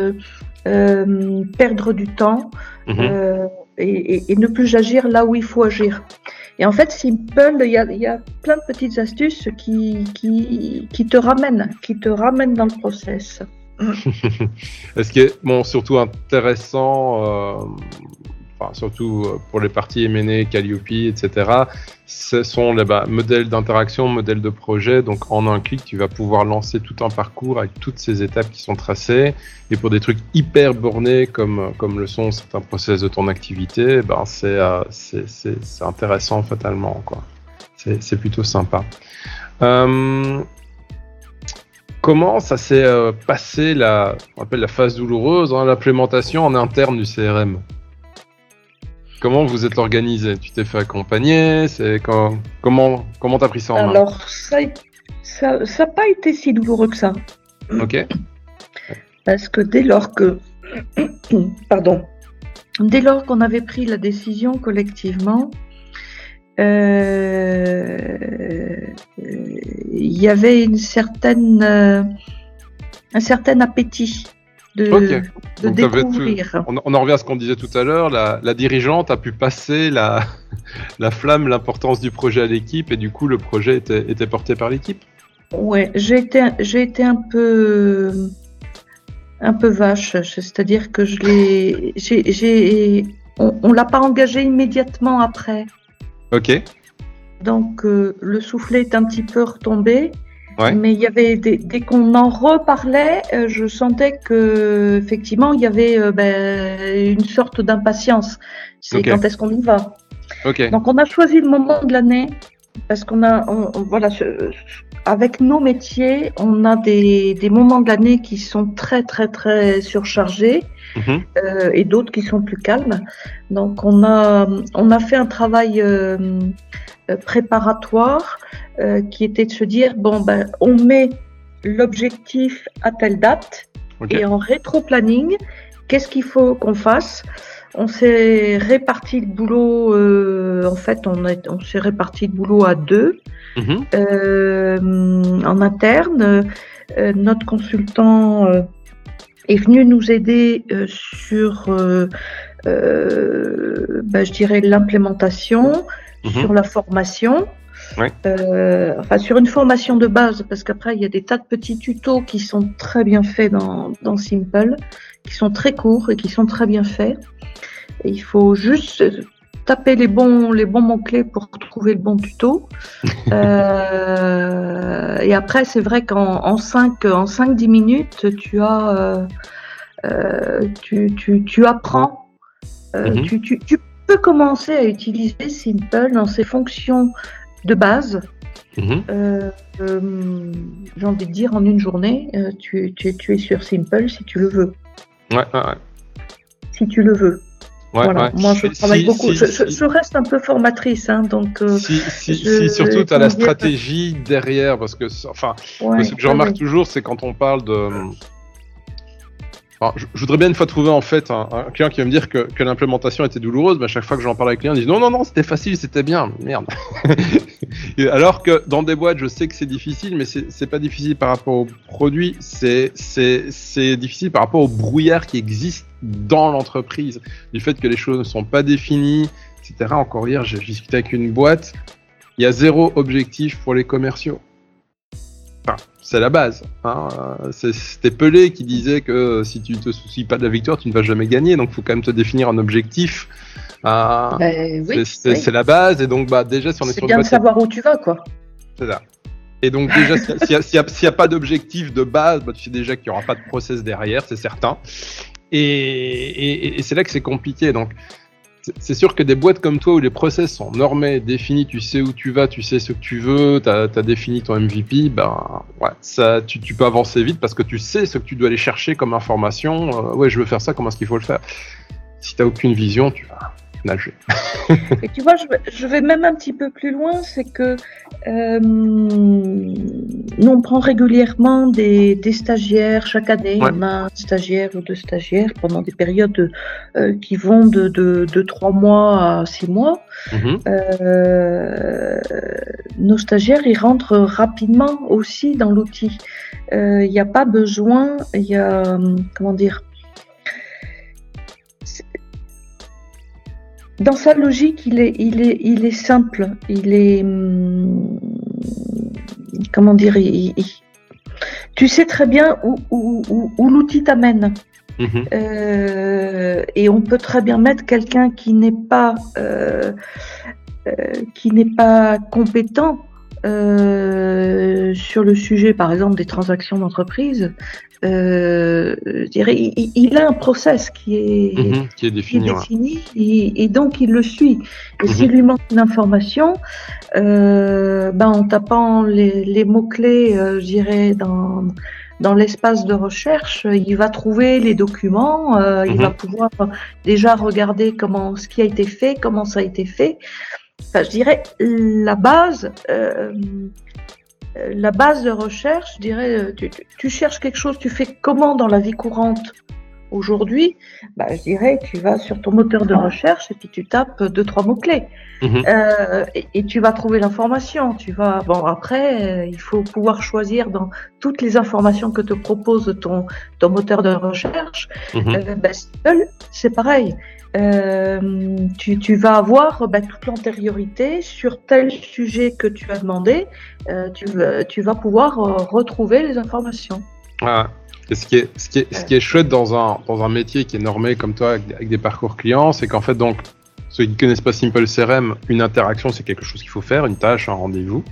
perdre 0.65 1.93
du 1.93 2.09
temps 2.09 2.51
Mhm. 2.89 3.49
et, 3.79 4.33
et, 4.33 4.37
ne 4.37 4.49
plus 4.49 4.75
agir 4.75 5.07
là 5.07 5.25
où 5.25 5.37
il 5.37 5.45
faut 5.45 5.63
agir. 5.63 6.03
Et 6.59 6.67
en 6.67 6.73
fait, 6.73 6.91
Simple, 6.91 7.63
il 7.65 7.71
y 7.71 7.77
a, 7.77 7.85
y 7.85 8.07
a, 8.07 8.19
plein 8.43 8.57
de 8.57 8.63
petites 8.67 8.99
astuces 8.99 9.49
qui, 9.57 10.05
qui, 10.15 10.89
qui, 10.93 11.07
te 11.07 11.17
ramènent, 11.17 11.71
qui 11.83 11.99
te 11.99 12.09
ramènent 12.09 12.55
dans 12.55 12.65
le 12.65 12.81
process. 12.81 13.43
Ce 13.81 15.13
qui 15.13 15.21
est 15.21 15.45
bon, 15.45 15.63
surtout 15.63 15.99
intéressant, 15.99 17.25
euh, 17.25 17.65
surtout 18.73 19.25
euh, 19.25 19.39
pour 19.51 19.61
les 19.61 19.69
parties 19.69 20.05
M&A, 20.05 20.45
Calliope, 20.45 20.91
etc., 20.91 21.65
ce 22.07 22.43
sont 22.43 22.73
les 22.73 22.85
bah, 22.85 23.05
modèles 23.07 23.49
d'interaction, 23.49 24.09
modèles 24.09 24.41
de 24.41 24.49
projet. 24.51 25.03
Donc, 25.03 25.31
en 25.31 25.47
un 25.47 25.61
clic, 25.61 25.85
tu 25.85 25.97
vas 25.97 26.09
pouvoir 26.09 26.45
lancer 26.45 26.81
tout 26.81 26.97
un 27.05 27.11
parcours 27.11 27.59
avec 27.59 27.79
toutes 27.81 27.99
ces 27.99 28.23
étapes 28.23 28.51
qui 28.51 28.63
sont 28.63 28.77
tracées. 28.77 29.35
Et 29.71 29.77
pour 29.77 29.91
des 29.91 30.01
trucs 30.01 30.19
hyper 30.33 30.73
bornés, 30.75 31.27
comme, 31.27 31.73
comme 31.77 32.01
le 32.01 32.07
sont 32.07 32.31
certains 32.31 32.61
process 32.61 33.03
de 33.03 33.09
ton 33.09 33.29
activité, 33.29 34.01
ben, 34.03 34.25
c'est 34.25 34.47
euh, 34.47 34.83
c'est 34.91 35.83
intéressant 35.83 36.43
fatalement. 36.43 37.05
C'est 37.77 38.19
plutôt 38.19 38.43
sympa. 38.43 38.85
Euh, 39.61 40.43
comment 42.01 42.41
ça 42.41 42.57
s'est 42.57 42.85
euh, 42.85 43.13
passé 43.13 43.75
la, 43.75 44.17
on 44.37 44.43
appelle 44.43 44.61
la 44.61 44.69
phase 44.69 44.97
douloureuse, 44.97 45.53
hein, 45.53 45.65
l'implémentation 45.65 46.47
en 46.47 46.55
interne 46.55 46.97
du 46.97 47.05
CRM 47.05 47.61
Comment 49.21 49.45
vous 49.45 49.67
êtes 49.67 49.79
organisé? 49.79 50.39
Tu 50.39 50.53
t'es 50.53 50.65
fait 50.65 50.79
accompagner? 50.79 51.67
C'est 51.69 51.97
quand... 51.97 52.39
comment 52.63 53.05
comment 53.19 53.39
t'as 53.39 53.49
pris 53.49 53.61
ça 53.61 53.75
en 53.75 53.87
main? 53.87 53.91
Alors 53.91 54.29
ça 54.29 54.59
ça 55.23 55.59
n'a 55.59 55.87
pas 55.87 56.09
été 56.09 56.33
si 56.33 56.53
douloureux 56.53 56.89
que 56.89 56.97
ça. 56.97 57.13
Ok. 57.81 58.07
Parce 59.25 59.49
que 59.49 59.61
dès 59.61 59.83
lors 59.83 60.15
que 60.15 60.39
pardon 61.69 62.05
dès 62.81 63.01
lors 63.01 63.25
qu'on 63.25 63.41
avait 63.41 63.61
pris 63.61 63.87
la 63.87 63.97
décision 63.97 64.53
collectivement, 64.53 65.51
euh, 66.61 68.19
il 69.19 70.23
y 70.23 70.29
avait 70.29 70.63
une 70.63 70.77
certaine 70.77 71.63
euh, 71.63 72.03
un 73.15 73.21
certain 73.21 73.61
appétit 73.61 74.27
de, 74.77 75.71
découvrir. 75.71 76.65
on, 76.67 76.95
en 76.95 77.01
revient 77.01 77.13
à 77.13 77.19
ce 77.19 77.25
qu'on 77.25 77.37
disait 77.37 77.57
tout 77.57 77.71
à 77.77 77.83
l'heure, 77.83 78.11
la, 78.11 78.55
dirigeante 78.55 79.11
a 79.11 79.17
pu 79.17 79.33
passer 79.33 79.91
la, 79.91 80.25
la 80.99 81.11
flamme, 81.11 81.49
l'importance 81.49 82.01
du 82.01 82.11
projet 82.11 82.43
à 82.43 82.47
l'équipe 82.47 82.93
et 82.93 82.97
du 82.97 83.11
coup 83.11 83.27
le 83.27 83.39
projet 83.39 83.77
était, 83.77 84.11
était 84.11 84.27
porté 84.27 84.55
par 84.55 84.71
l'équipe. 84.71 85.03
Ouais, 85.53 85.91
j'ai 85.95 86.19
été, 86.19 86.49
j'ai 86.59 86.83
été 86.83 87.03
un 87.03 87.17
peu, 87.17 88.13
un 89.41 89.55
peu 89.55 89.69
vache, 89.69 90.13
c'est-à-dire 90.23 90.93
que 90.93 91.05
je 91.05 91.19
l'ai, 91.21 91.93
j'ai, 91.97 93.07
on, 93.39 93.59
on 93.63 93.73
l'a 93.73 93.85
pas 93.85 94.01
engagé 94.01 94.43
immédiatement 94.43 95.21
après. 95.21 95.67
Ok. 96.33 96.63
Donc 97.43 97.85
euh, 97.85 98.17
le 98.21 98.41
soufflet 98.41 98.81
est 98.81 98.95
un 98.95 99.05
petit 99.05 99.23
peu 99.23 99.43
retombé. 99.43 100.13
Mais 100.59 100.93
il 100.93 100.99
y 100.99 101.07
avait 101.07 101.37
dès 101.37 101.81
qu'on 101.81 102.15
en 102.15 102.29
reparlait, 102.29 103.23
euh, 103.33 103.47
je 103.49 103.67
sentais 103.67 104.19
que 104.25 105.01
effectivement 105.03 105.53
il 105.53 105.61
y 105.61 105.67
avait 105.67 105.99
euh, 105.99 106.11
ben, 106.11 107.17
une 107.17 107.25
sorte 107.25 107.61
d'impatience. 107.61 108.39
C'est 108.81 109.03
quand 109.03 109.25
est-ce 109.25 109.37
qu'on 109.37 109.51
y 109.51 109.63
va? 109.63 109.97
Donc 110.73 110.89
on 110.89 110.99
a 110.99 111.05
choisi 111.05 111.41
le 111.41 111.49
moment 111.49 111.83
de 111.85 111.93
l'année 111.93 112.27
parce 112.87 113.05
qu'on 113.05 113.23
a, 113.23 113.45
voilà, 113.75 114.09
avec 115.05 115.41
nos 115.41 115.59
métiers, 115.59 116.33
on 116.39 116.65
a 116.65 116.77
des, 116.77 117.35
des 117.35 117.51
moments 117.51 117.81
de 117.81 117.89
l'année 117.89 118.21
qui 118.21 118.37
sont 118.37 118.67
très 118.67 119.03
très 119.03 119.29
très 119.29 119.81
surchargés 119.81 120.63
mhm. 120.97 121.23
euh, 121.45 121.71
et 121.73 121.85
d'autres 121.85 122.13
qui 122.13 122.23
sont 122.23 122.43
plus 122.43 122.59
calmes. 122.59 123.01
Donc 123.51 123.85
on 123.85 124.05
a 124.05 124.47
on 124.75 124.91
a 124.91 125.01
fait 125.01 125.17
un 125.17 125.27
travail 125.27 125.81
euh, 125.81 126.41
préparatoire 127.17 128.39
euh, 128.81 129.03
qui 129.03 129.25
était 129.25 129.47
de 129.47 129.53
se 129.53 129.65
dire 129.65 129.95
bon 129.97 130.21
ben 130.21 130.51
on 130.61 130.77
met 130.77 131.11
l'objectif 131.65 132.69
à 132.83 132.93
telle 132.93 133.19
date 133.19 133.69
et 134.11 134.25
en 134.25 134.39
rétro-planning, 134.39 135.37
qu'est-ce 135.89 136.09
qu'il 136.09 136.23
faut 136.23 136.55
qu'on 136.55 136.75
fasse? 136.75 137.23
On 137.75 137.87
s'est 137.87 138.57
réparti 138.59 139.21
le 139.21 139.27
boulot, 139.27 139.95
euh, 139.95 140.65
en 140.65 140.77
fait, 140.77 141.07
on, 141.07 141.25
on 141.49 141.61
s'est 141.61 141.79
réparti 141.79 142.27
le 142.27 142.33
boulot 142.33 142.65
à 142.65 142.75
deux 142.75 143.21
mhm. 143.57 143.85
euh, 143.95 144.79
en 145.45 145.61
interne. 145.61 146.49
Euh, 146.97 147.13
notre 147.15 147.45
consultant 147.45 148.47
euh, 148.47 148.63
est 149.49 149.57
venu 149.57 149.85
nous 149.85 150.11
aider 150.11 150.65
euh, 150.73 150.87
sur, 150.87 151.67
bah, 152.65 154.25
je 154.25 154.33
dirais, 154.33 154.61
l'implémentation, 154.61 155.87
mhm. 156.25 156.31
sur 156.31 156.53
la 156.53 156.63
formation. 156.63 157.47
Ouais. 157.97 158.13
enfin, 158.99 159.19
sur 159.19 159.39
une 159.39 159.47
formation 159.47 159.97
de 159.97 160.09
base, 160.09 160.45
parce 160.49 160.65
qu'après, 160.65 160.97
il 160.97 161.03
y 161.03 161.05
a 161.05 161.09
des 161.09 161.23
tas 161.23 161.39
de 161.39 161.45
petits 161.45 161.79
tutos 161.79 162.23
qui 162.23 162.41
sont 162.41 162.71
très 162.77 163.05
bien 163.05 163.23
faits 163.23 163.53
dans, 163.53 163.93
dans 164.03 164.17
Simple, 164.17 164.75
qui 165.23 165.35
sont 165.35 165.51
très 165.51 165.75
courts 165.75 166.11
et 166.11 166.17
qui 166.17 166.29
sont 166.29 166.45
très 166.45 166.67
bien 166.67 166.83
faits 166.83 167.19
il 168.05 168.23
faut 168.23 168.55
juste 168.55 169.05
taper 169.65 169.97
les 169.97 170.09
bons, 170.09 170.53
les 170.53 170.65
bons 170.65 170.81
mots-clés 170.81 171.25
pour 171.25 171.51
trouver 171.51 171.95
le 171.95 172.01
bon 172.01 172.17
tuto. 172.17 172.69
euh, 173.33 175.19
et 175.19 175.35
après, 175.35 175.65
c'est 175.65 175.81
vrai 175.81 176.05
qu'en 176.05 176.45
en 176.45 176.57
5, 176.57 177.05
en 177.05 177.25
5-10 177.25 177.69
minutes, 177.69 178.27
tu 178.39 178.63
as, 178.63 178.89
euh, 178.97 179.27
euh, 180.07 180.61
tu, 180.83 181.15
tu, 181.15 181.45
tu, 181.45 181.67
apprends, 181.67 182.31
euh, 182.97 183.15
Mhm. 183.15 183.23
tu, 183.23 183.41
tu, 183.41 183.79
tu 184.09 184.15
peux 184.17 184.21
commencer 184.21 184.73
à 184.73 184.85
utiliser 184.85 185.49
Simple 185.51 186.13
dans 186.13 186.27
ses 186.27 186.45
fonctions 186.45 187.13
de 187.65 187.75
base. 187.75 188.21
Mhm. 188.77 189.03
Euh, 189.11 189.51
euh, 189.81 190.53
J'ai 190.97 191.07
envie 191.07 191.27
de 191.27 191.33
dire 191.33 191.55
en 191.55 191.65
une 191.65 191.79
journée, 191.79 192.31
euh, 192.35 192.51
tu, 192.59 192.93
tu, 192.97 193.15
tu 193.17 193.35
es 193.35 193.39
sur 193.39 193.63
Simple 193.63 194.09
si 194.09 194.25
tu 194.25 194.39
le 194.39 194.49
veux. 194.49 194.73
Ouais, 195.31 195.39
ouais, 195.53 195.61
ouais. 195.61 195.75
Si 196.73 196.87
tu 196.89 197.03
le 197.03 197.15
veux. 197.15 197.43
Ouais, 197.93 198.05
voilà. 198.05 198.25
ouais. 198.27 198.31
Moi, 198.35 198.55
je 198.55 198.67
travaille 198.69 199.01
si- 199.01 199.07
beaucoup. 199.07 199.33
si- 199.33 199.35
je, 199.35 199.47
si- 199.47 199.57
je- 199.65 199.67
je 199.71 199.85
reste 199.85 200.15
un 200.17 200.23
peu 200.23 200.39
formatrice, 200.39 201.09
hein, 201.09 201.23
donc. 201.23 201.61
euh, 201.63 201.79
Si, 201.79 201.97
si, 201.99 202.35
je- 202.35 202.69
si 202.69 202.71
surtout 202.71 203.05
tu 203.05 203.13
as 203.15 203.19
la 203.19 203.31
stratégie 203.31 204.15
derrière, 204.27 204.79
parce 204.79 204.95
que, 204.95 205.07
enfin, 205.29 205.55
ouais, 205.81 206.05
ce 206.05 206.15
que 206.15 206.21
je 206.21 206.29
remarque 206.29 206.51
ouais. 206.51 206.57
toujours, 206.57 206.87
c'est 206.87 207.03
quand 207.03 207.23
on 207.23 207.35
parle 207.35 207.65
de. 207.65 207.89
Alors, 209.81 209.97
je, 209.97 210.07
je 210.13 210.21
voudrais 210.21 210.39
bien 210.39 210.49
une 210.49 210.55
fois 210.55 210.67
trouver 210.67 210.91
en 210.91 211.01
fait 211.01 211.31
un, 211.31 211.49
un 211.53 211.71
client 211.71 211.89
qui 211.89 212.01
va 212.01 212.05
me 212.05 212.11
dire 212.11 212.29
que, 212.29 212.39
que 212.53 212.65
l'implémentation 212.65 213.25
était 213.25 213.39
douloureuse, 213.39 213.79
mais 213.79 213.85
à 213.85 213.89
chaque 213.89 214.05
fois 214.05 214.17
que 214.17 214.23
j'en 214.23 214.35
parle 214.35 214.51
avec 214.51 214.59
le 214.59 214.63
client, 214.63 214.75
il 214.75 214.81
dit 214.81 214.87
non, 214.87 214.99
non, 214.99 215.11
non, 215.11 215.25
c'était 215.25 215.45
facile, 215.45 215.77
c'était 215.77 216.03
bien, 216.03 216.33
merde. 216.41 216.67
Alors 218.11 218.43
que 218.43 218.65
dans 218.67 218.83
des 218.83 218.97
boîtes, 218.97 219.19
je 219.19 219.27
sais 219.27 219.47
que 219.47 219.55
c'est 219.55 219.67
difficile, 219.67 220.17
mais 220.17 220.25
c'est 220.25 220.67
pas 220.67 220.79
difficile 220.79 221.17
par 221.17 221.29
rapport 221.29 221.55
au 221.55 221.67
produit, 221.87 222.37
c'est 222.41 222.93
difficile 223.97 224.31
par 224.31 224.43
rapport 224.43 224.63
au 224.63 224.69
brouillard 224.69 225.27
qui 225.27 225.39
existe 225.39 225.87
dans 226.03 226.51
l'entreprise, 226.51 227.21
du 227.53 227.61
fait 227.61 227.79
que 227.79 227.89
les 227.89 227.97
choses 227.97 228.19
ne 228.19 228.25
sont 228.25 228.45
pas 228.45 228.63
définies, 228.63 229.29
etc. 229.59 229.95
Encore 229.95 230.29
hier, 230.29 230.45
j'ai 230.45 230.59
discuté 230.59 230.99
avec 230.99 231.13
une 231.13 231.31
boîte, 231.31 231.73
il 232.37 232.43
y 232.43 232.47
a 232.47 232.53
zéro 232.53 232.93
objectif 232.97 233.59
pour 233.59 233.75
les 233.75 233.85
commerciaux. 233.85 234.41
C'est 236.11 236.21
la 236.21 236.31
base. 236.31 236.63
Hein. 236.85 237.09
Euh, 237.45 237.53
C'était 237.53 238.11
Pelé 238.11 238.51
qui 238.51 238.65
disait 238.65 239.03
que 239.03 239.43
si 239.45 239.61
tu 239.61 239.75
te 239.75 239.93
soucies 239.93 240.25
pas 240.25 240.39
de 240.39 240.43
la 240.43 240.49
victoire, 240.49 240.79
tu 240.79 240.89
ne 240.89 240.95
vas 240.95 241.03
jamais 241.03 241.27
gagner. 241.27 241.55
Donc, 241.55 241.69
il 241.71 241.75
faut 241.75 241.83
quand 241.83 241.93
même 241.93 242.03
te 242.03 242.11
définir 242.11 242.49
un 242.49 242.57
objectif. 242.57 243.29
Euh, 243.85 244.31
Ben, 244.39 244.87
oui, 244.89 245.05
c'est- 245.05 245.47
oui. 245.47 245.53
la 245.53 245.63
base. 245.65 246.01
Et 246.01 246.07
donc, 246.07 246.31
bah, 246.31 246.45
déjà, 246.45 246.73
si 246.73 246.83
on 246.83 246.87
est, 246.87 246.93
C'est 246.95 247.01
sur 247.01 247.09
bien 247.09 247.19
de 247.19 247.25
savoir 247.25 247.59
où 247.61 247.67
tu 247.67 247.83
vas, 247.83 247.99
quoi. 247.99 248.25
c'est 248.79 248.87
ça. 248.87 249.03
Et 249.61 249.71
donc, 249.71 249.93
déjà, 249.93 250.17
s'il 250.17 250.35
n'y 250.49 250.55
a, 250.57 250.63
s'il 250.63 251.05
y 251.05 251.09
a- 251.09 251.13
pas 251.13 251.29
d'objectif 251.29 251.93
de 251.93 252.05
base, 252.05 252.43
bah, 252.43 252.53
tu 252.55 252.63
sais 252.63 252.71
déjà 252.71 252.97
qu'il 252.97 253.11
n'y 253.13 253.15
aura 253.19 253.27
pas 253.27 253.35
de 253.35 253.43
process 253.47 253.85
derrière, 253.85 254.23
c'est 254.27 254.37
certain. 254.37 254.79
Et, 255.53 255.61
et- 255.61 256.79
et 256.79 256.83
c'est 256.83 256.95
là 256.95 257.05
que 257.05 257.11
c'est 257.11 257.21
compliqué. 257.21 257.75
Donc, 257.75 257.91
c'est- 258.79 258.95
sûr 258.95 259.15
que 259.15 259.23
des 259.23 259.35
boîtes 259.35 259.61
comme 259.61 259.79
toi 259.79 259.95
où 259.95 259.99
les 259.99 260.11
process 260.11 260.55
sont 260.55 260.71
normés, 260.73 261.21
définis, 261.21 261.67
tu 261.67 261.81
sais 261.81 262.01
où 262.01 262.13
tu 262.13 262.31
vas, 262.31 262.49
tu 262.49 262.63
sais 262.63 262.79
ce 262.79 262.93
que 262.93 262.99
tu 262.99 263.21
veux, 263.21 263.61
tu 263.63 263.69
as, 263.69 263.89
défini 264.03 264.43
ton 264.43 264.57
MVP, 264.57 265.09
ben 265.09 265.63
ouais, 265.81 265.91
ça, 266.01 266.41
tu, 266.43 266.61
tu 266.61 266.75
peux 266.75 266.85
avancer 266.85 267.23
vite 267.23 267.41
parce 267.41 267.55
que 267.55 267.63
tu 267.63 267.79
sais 267.79 268.07
ce 268.07 268.19
que 268.19 268.25
tu 268.25 268.37
dois 268.37 268.49
aller 268.49 268.57
chercher 268.57 268.95
comme 268.97 269.15
information. 269.15 269.91
Euh, 269.91 270.15
ouais, 270.15 270.31
je 270.31 270.39
veux 270.39 270.47
faire 270.47 270.61
ça, 270.61 270.75
comment 270.75 270.89
est-ce 270.89 270.97
qu'il 270.97 271.07
faut 271.07 271.19
le 271.19 271.25
faire? 271.25 271.41
Si 272.21 272.35
tu 272.35 272.43
aucune 272.43 272.73
vision, 272.73 273.11
tu 273.11 273.27
vas 273.27 273.55
nager. 273.85 274.15
Et 275.03 275.09
tu 275.09 275.23
vois, 275.23 275.37
je 275.37 275.47
vais, 275.49 275.61
je 275.71 275.87
vais 275.87 276.01
même 276.01 276.25
un 276.25 276.35
petit 276.35 276.53
peu 276.53 276.71
plus 276.71 276.91
loin, 276.91 277.23
c'est 277.23 277.45
que 277.45 277.77
euh, 278.27 278.61
nous, 278.61 280.51
on 280.51 280.61
prend 280.61 280.81
régulièrement 280.81 281.69
des, 281.69 282.15
des 282.15 282.33
stagiaires 282.33 283.07
chaque 283.07 283.31
année. 283.31 283.59
On 283.61 283.83
a 283.83 284.05
un 284.05 284.09
stagiaire 284.15 284.71
ou 284.75 284.81
deux 284.81 284.95
stagiaires 284.95 285.53
pendant 285.61 285.83
des 285.83 285.93
périodes 285.93 286.51
euh, 286.97 287.15
qui 287.21 287.37
vont 287.37 287.67
de, 287.67 287.89
de, 287.89 288.27
de, 288.33 288.43
trois 288.43 288.73
mois 288.73 289.41
à 289.41 289.47
six 289.47 289.69
mois. 289.69 290.03
Mhm. 290.33 290.59
Euh, 290.67 292.21
nos 292.99 293.19
stagiaires, 293.19 293.67
ils 293.67 293.79
rentrent 293.79 294.19
rapidement 294.19 294.99
aussi 295.09 295.57
dans 295.57 295.71
l'outil. 295.71 296.19
Il 296.71 297.09
n'y 297.09 297.21
a 297.21 297.25
pas 297.25 297.47
besoin, 297.47 298.19
il 298.35 298.43
y 298.43 298.55
a, 298.55 298.99
comment 299.35 299.55
dire, 299.55 299.83
dans 304.01 304.17
sa 304.17 304.35
logique, 304.35 304.87
il 304.87 305.01
est, 305.01 305.15
il 305.19 305.41
est, 305.41 305.59
il 305.61 305.85
est 305.85 305.91
simple. 305.91 306.51
Il 306.69 306.93
est, 306.93 307.23
hum, 307.23 308.21
comment 309.73 309.95
dire, 309.95 310.17
tu 311.75 311.89
sais 311.89 312.07
très 312.07 312.27
bien 312.27 312.59
où, 312.65 312.77
où, 312.91 313.53
où, 313.57 313.71
l'outil 313.71 314.05
t'amène. 314.05 314.55
Mhm. 314.99 315.25
Euh, 315.33 316.65
et 316.75 316.89
on 316.89 317.01
peut 317.01 317.19
très 317.19 317.41
bien 317.41 317.59
mettre 317.59 317.85
quelqu'un 317.87 318.31
qui 318.31 318.53
n'est 318.53 318.73
pas, 318.73 319.15
euh, 319.37 319.93
euh, 320.89 321.13
qui 321.35 321.53
n'est 321.53 321.73
pas 321.77 322.19
compétent 322.19 322.99
euh, 323.45 324.95
sur 324.95 325.25
le 325.25 325.35
sujet, 325.35 325.75
par 325.75 325.93
exemple, 325.93 326.17
des 326.17 326.25
transactions 326.25 326.79
d'entreprise, 326.79 327.53
euh, 328.05 328.95
je 329.05 329.29
dirais, 329.29 329.55
il, 329.57 330.17
a 330.17 330.29
un 330.29 330.33
process 330.33 330.91
qui 330.91 331.17
est, 331.17 331.59
mhm, 331.59 331.89
qui 331.97 332.07
est 332.07 332.11
défini, 332.11 333.03
et, 333.17 333.69
donc 333.69 334.01
il 334.01 334.13
le 334.13 334.23
suit. 334.23 334.59
Et 335.03 335.07
mhm. 335.07 335.13
s'il 335.13 335.31
lui 335.31 335.43
manque 335.43 335.61
une 335.71 335.81
information, 335.81 336.55
euh, 337.17 338.13
ben, 338.13 338.29
en 338.29 338.45
tapant 338.45 339.03
les, 339.03 339.45
les 339.45 339.65
mots-clés, 339.65 340.37
euh, 340.37 340.61
je 340.61 340.67
dirais, 340.67 341.15
dans, 341.15 341.65
dans 342.21 342.35
l'espace 342.35 342.85
de 342.85 342.95
recherche, 342.95 343.67
il 343.71 343.97
va 343.97 344.09
trouver 344.09 344.61
les 344.61 344.75
documents, 344.75 345.57
euh, 345.57 345.85
il 345.87 345.95
mhm. 345.95 346.03
va 346.03 346.11
pouvoir 346.11 346.51
déjà 347.05 347.35
regarder 347.35 347.95
comment 347.95 348.37
ce 348.37 348.49
qui 348.49 348.63
a 348.63 348.65
été 348.65 348.85
fait, 348.85 349.17
comment 349.21 349.45
ça 349.45 349.61
a 349.61 349.63
été 349.63 349.85
fait 349.85 350.19
je 350.95 351.09
dirais, 351.09 351.43
la 351.61 352.15
base, 352.15 352.73
euh, 352.91 353.33
la 354.55 354.91
base 354.91 355.23
de 355.23 355.31
recherche, 355.31 355.95
je 355.97 356.01
dirais, 356.01 356.39
euh, 356.39 356.69
tu, 356.99 357.11
cherches 357.11 357.39
quelque 357.39 357.57
chose, 357.57 357.79
tu 357.79 357.89
fais 357.89 358.07
comment 358.21 358.55
dans 358.55 358.67
la 358.67 358.81
vie 358.81 358.93
courante? 358.93 359.53
Aujourd'hui 360.11 360.77
bah, 361.17 361.27
Je 361.31 361.43
dirais, 361.43 361.79
tu 361.83 361.99
vas 361.99 362.19
sur 362.19 362.41
ton 362.41 362.53
moteur 362.53 362.87
de 362.87 362.95
recherche 362.95 363.51
et 363.51 363.55
puis 363.55 363.69
tu 363.69 363.85
tapes 363.85 364.23
deux, 364.23 364.45
trois 364.45 364.63
mots-clés. 364.63 365.05
Mhm. 365.43 365.63
Euh, 365.69 366.25
et, 366.35 366.65
tu 366.65 366.81
vas 366.81 366.93
trouver 366.93 367.21
l'information. 367.21 367.95
Tu 367.95 368.13
vas, 368.13 368.41
bon, 368.47 368.65
après, 368.65 369.49
il 369.49 369.61
faut 369.61 369.83
pouvoir 369.83 370.23
choisir 370.23 370.71
dans 370.71 370.91
toutes 371.21 371.43
les 371.43 371.57
informations 371.57 372.11
que 372.11 372.23
te 372.23 372.35
propose 372.35 372.97
ton, 373.01 373.27
ton 373.59 373.71
moteur 373.71 374.03
de 374.03 374.11
recherche. 374.11 374.89
Bah, 375.15 375.71
c'est 376.51 376.75
pareil. 376.75 377.15
Euh, 377.57 378.69
tu, 378.79 378.99
tu, 378.99 379.17
vas 379.17 379.37
avoir 379.37 379.89
bah, 379.89 380.01
toute 380.01 380.27
l'antériorité 380.27 381.23
sur 381.23 381.63
tel 381.63 381.91
sujet 381.91 382.53
que 382.53 382.67
tu 382.67 382.91
as 382.91 382.99
demandé. 382.99 383.47
Euh, 383.89 384.11
tu, 384.11 384.27
tu, 384.69 384.83
vas 384.83 384.95
pouvoir 384.95 385.39
euh, 385.39 385.53
retrouver 385.71 386.23
les 386.23 386.37
informations. 386.37 387.03
Ah. 387.41 387.69
Et 388.11 388.15
ce 388.15 388.27
qui 388.27 388.37
est, 388.37 388.49
ce 388.57 388.69
qui 388.69 388.79
est, 388.81 388.95
ce 388.95 389.05
qui 389.05 389.15
est 389.15 389.21
chouette 389.21 389.49
dans 389.49 389.75
un, 389.75 389.99
dans 390.07 390.23
un 390.23 390.29
métier 390.29 390.65
qui 390.65 390.77
est 390.77 390.81
normé 390.81 391.17
comme 391.17 391.35
toi 391.35 391.53
avec, 391.53 391.89
des 391.89 391.99
parcours 391.99 392.37
clients, 392.37 392.73
c'est 392.73 392.87
qu'en 392.87 393.01
fait, 393.01 393.15
donc, 393.15 393.37
ceux 393.91 394.05
qui 394.05 394.17
connaissent 394.17 394.41
pas 394.41 394.53
Simple 394.53 394.87
CRM, 394.87 395.37
une 395.49 395.63
interaction, 395.63 396.11
c'est 396.11 396.23
quelque 396.23 396.45
chose 396.45 396.61
qu'il 396.61 396.71
faut 396.71 396.81
faire, 396.81 397.07
une 397.07 397.17
tâche, 397.17 397.49
un 397.49 397.55
rendez-vous. 397.55 398.05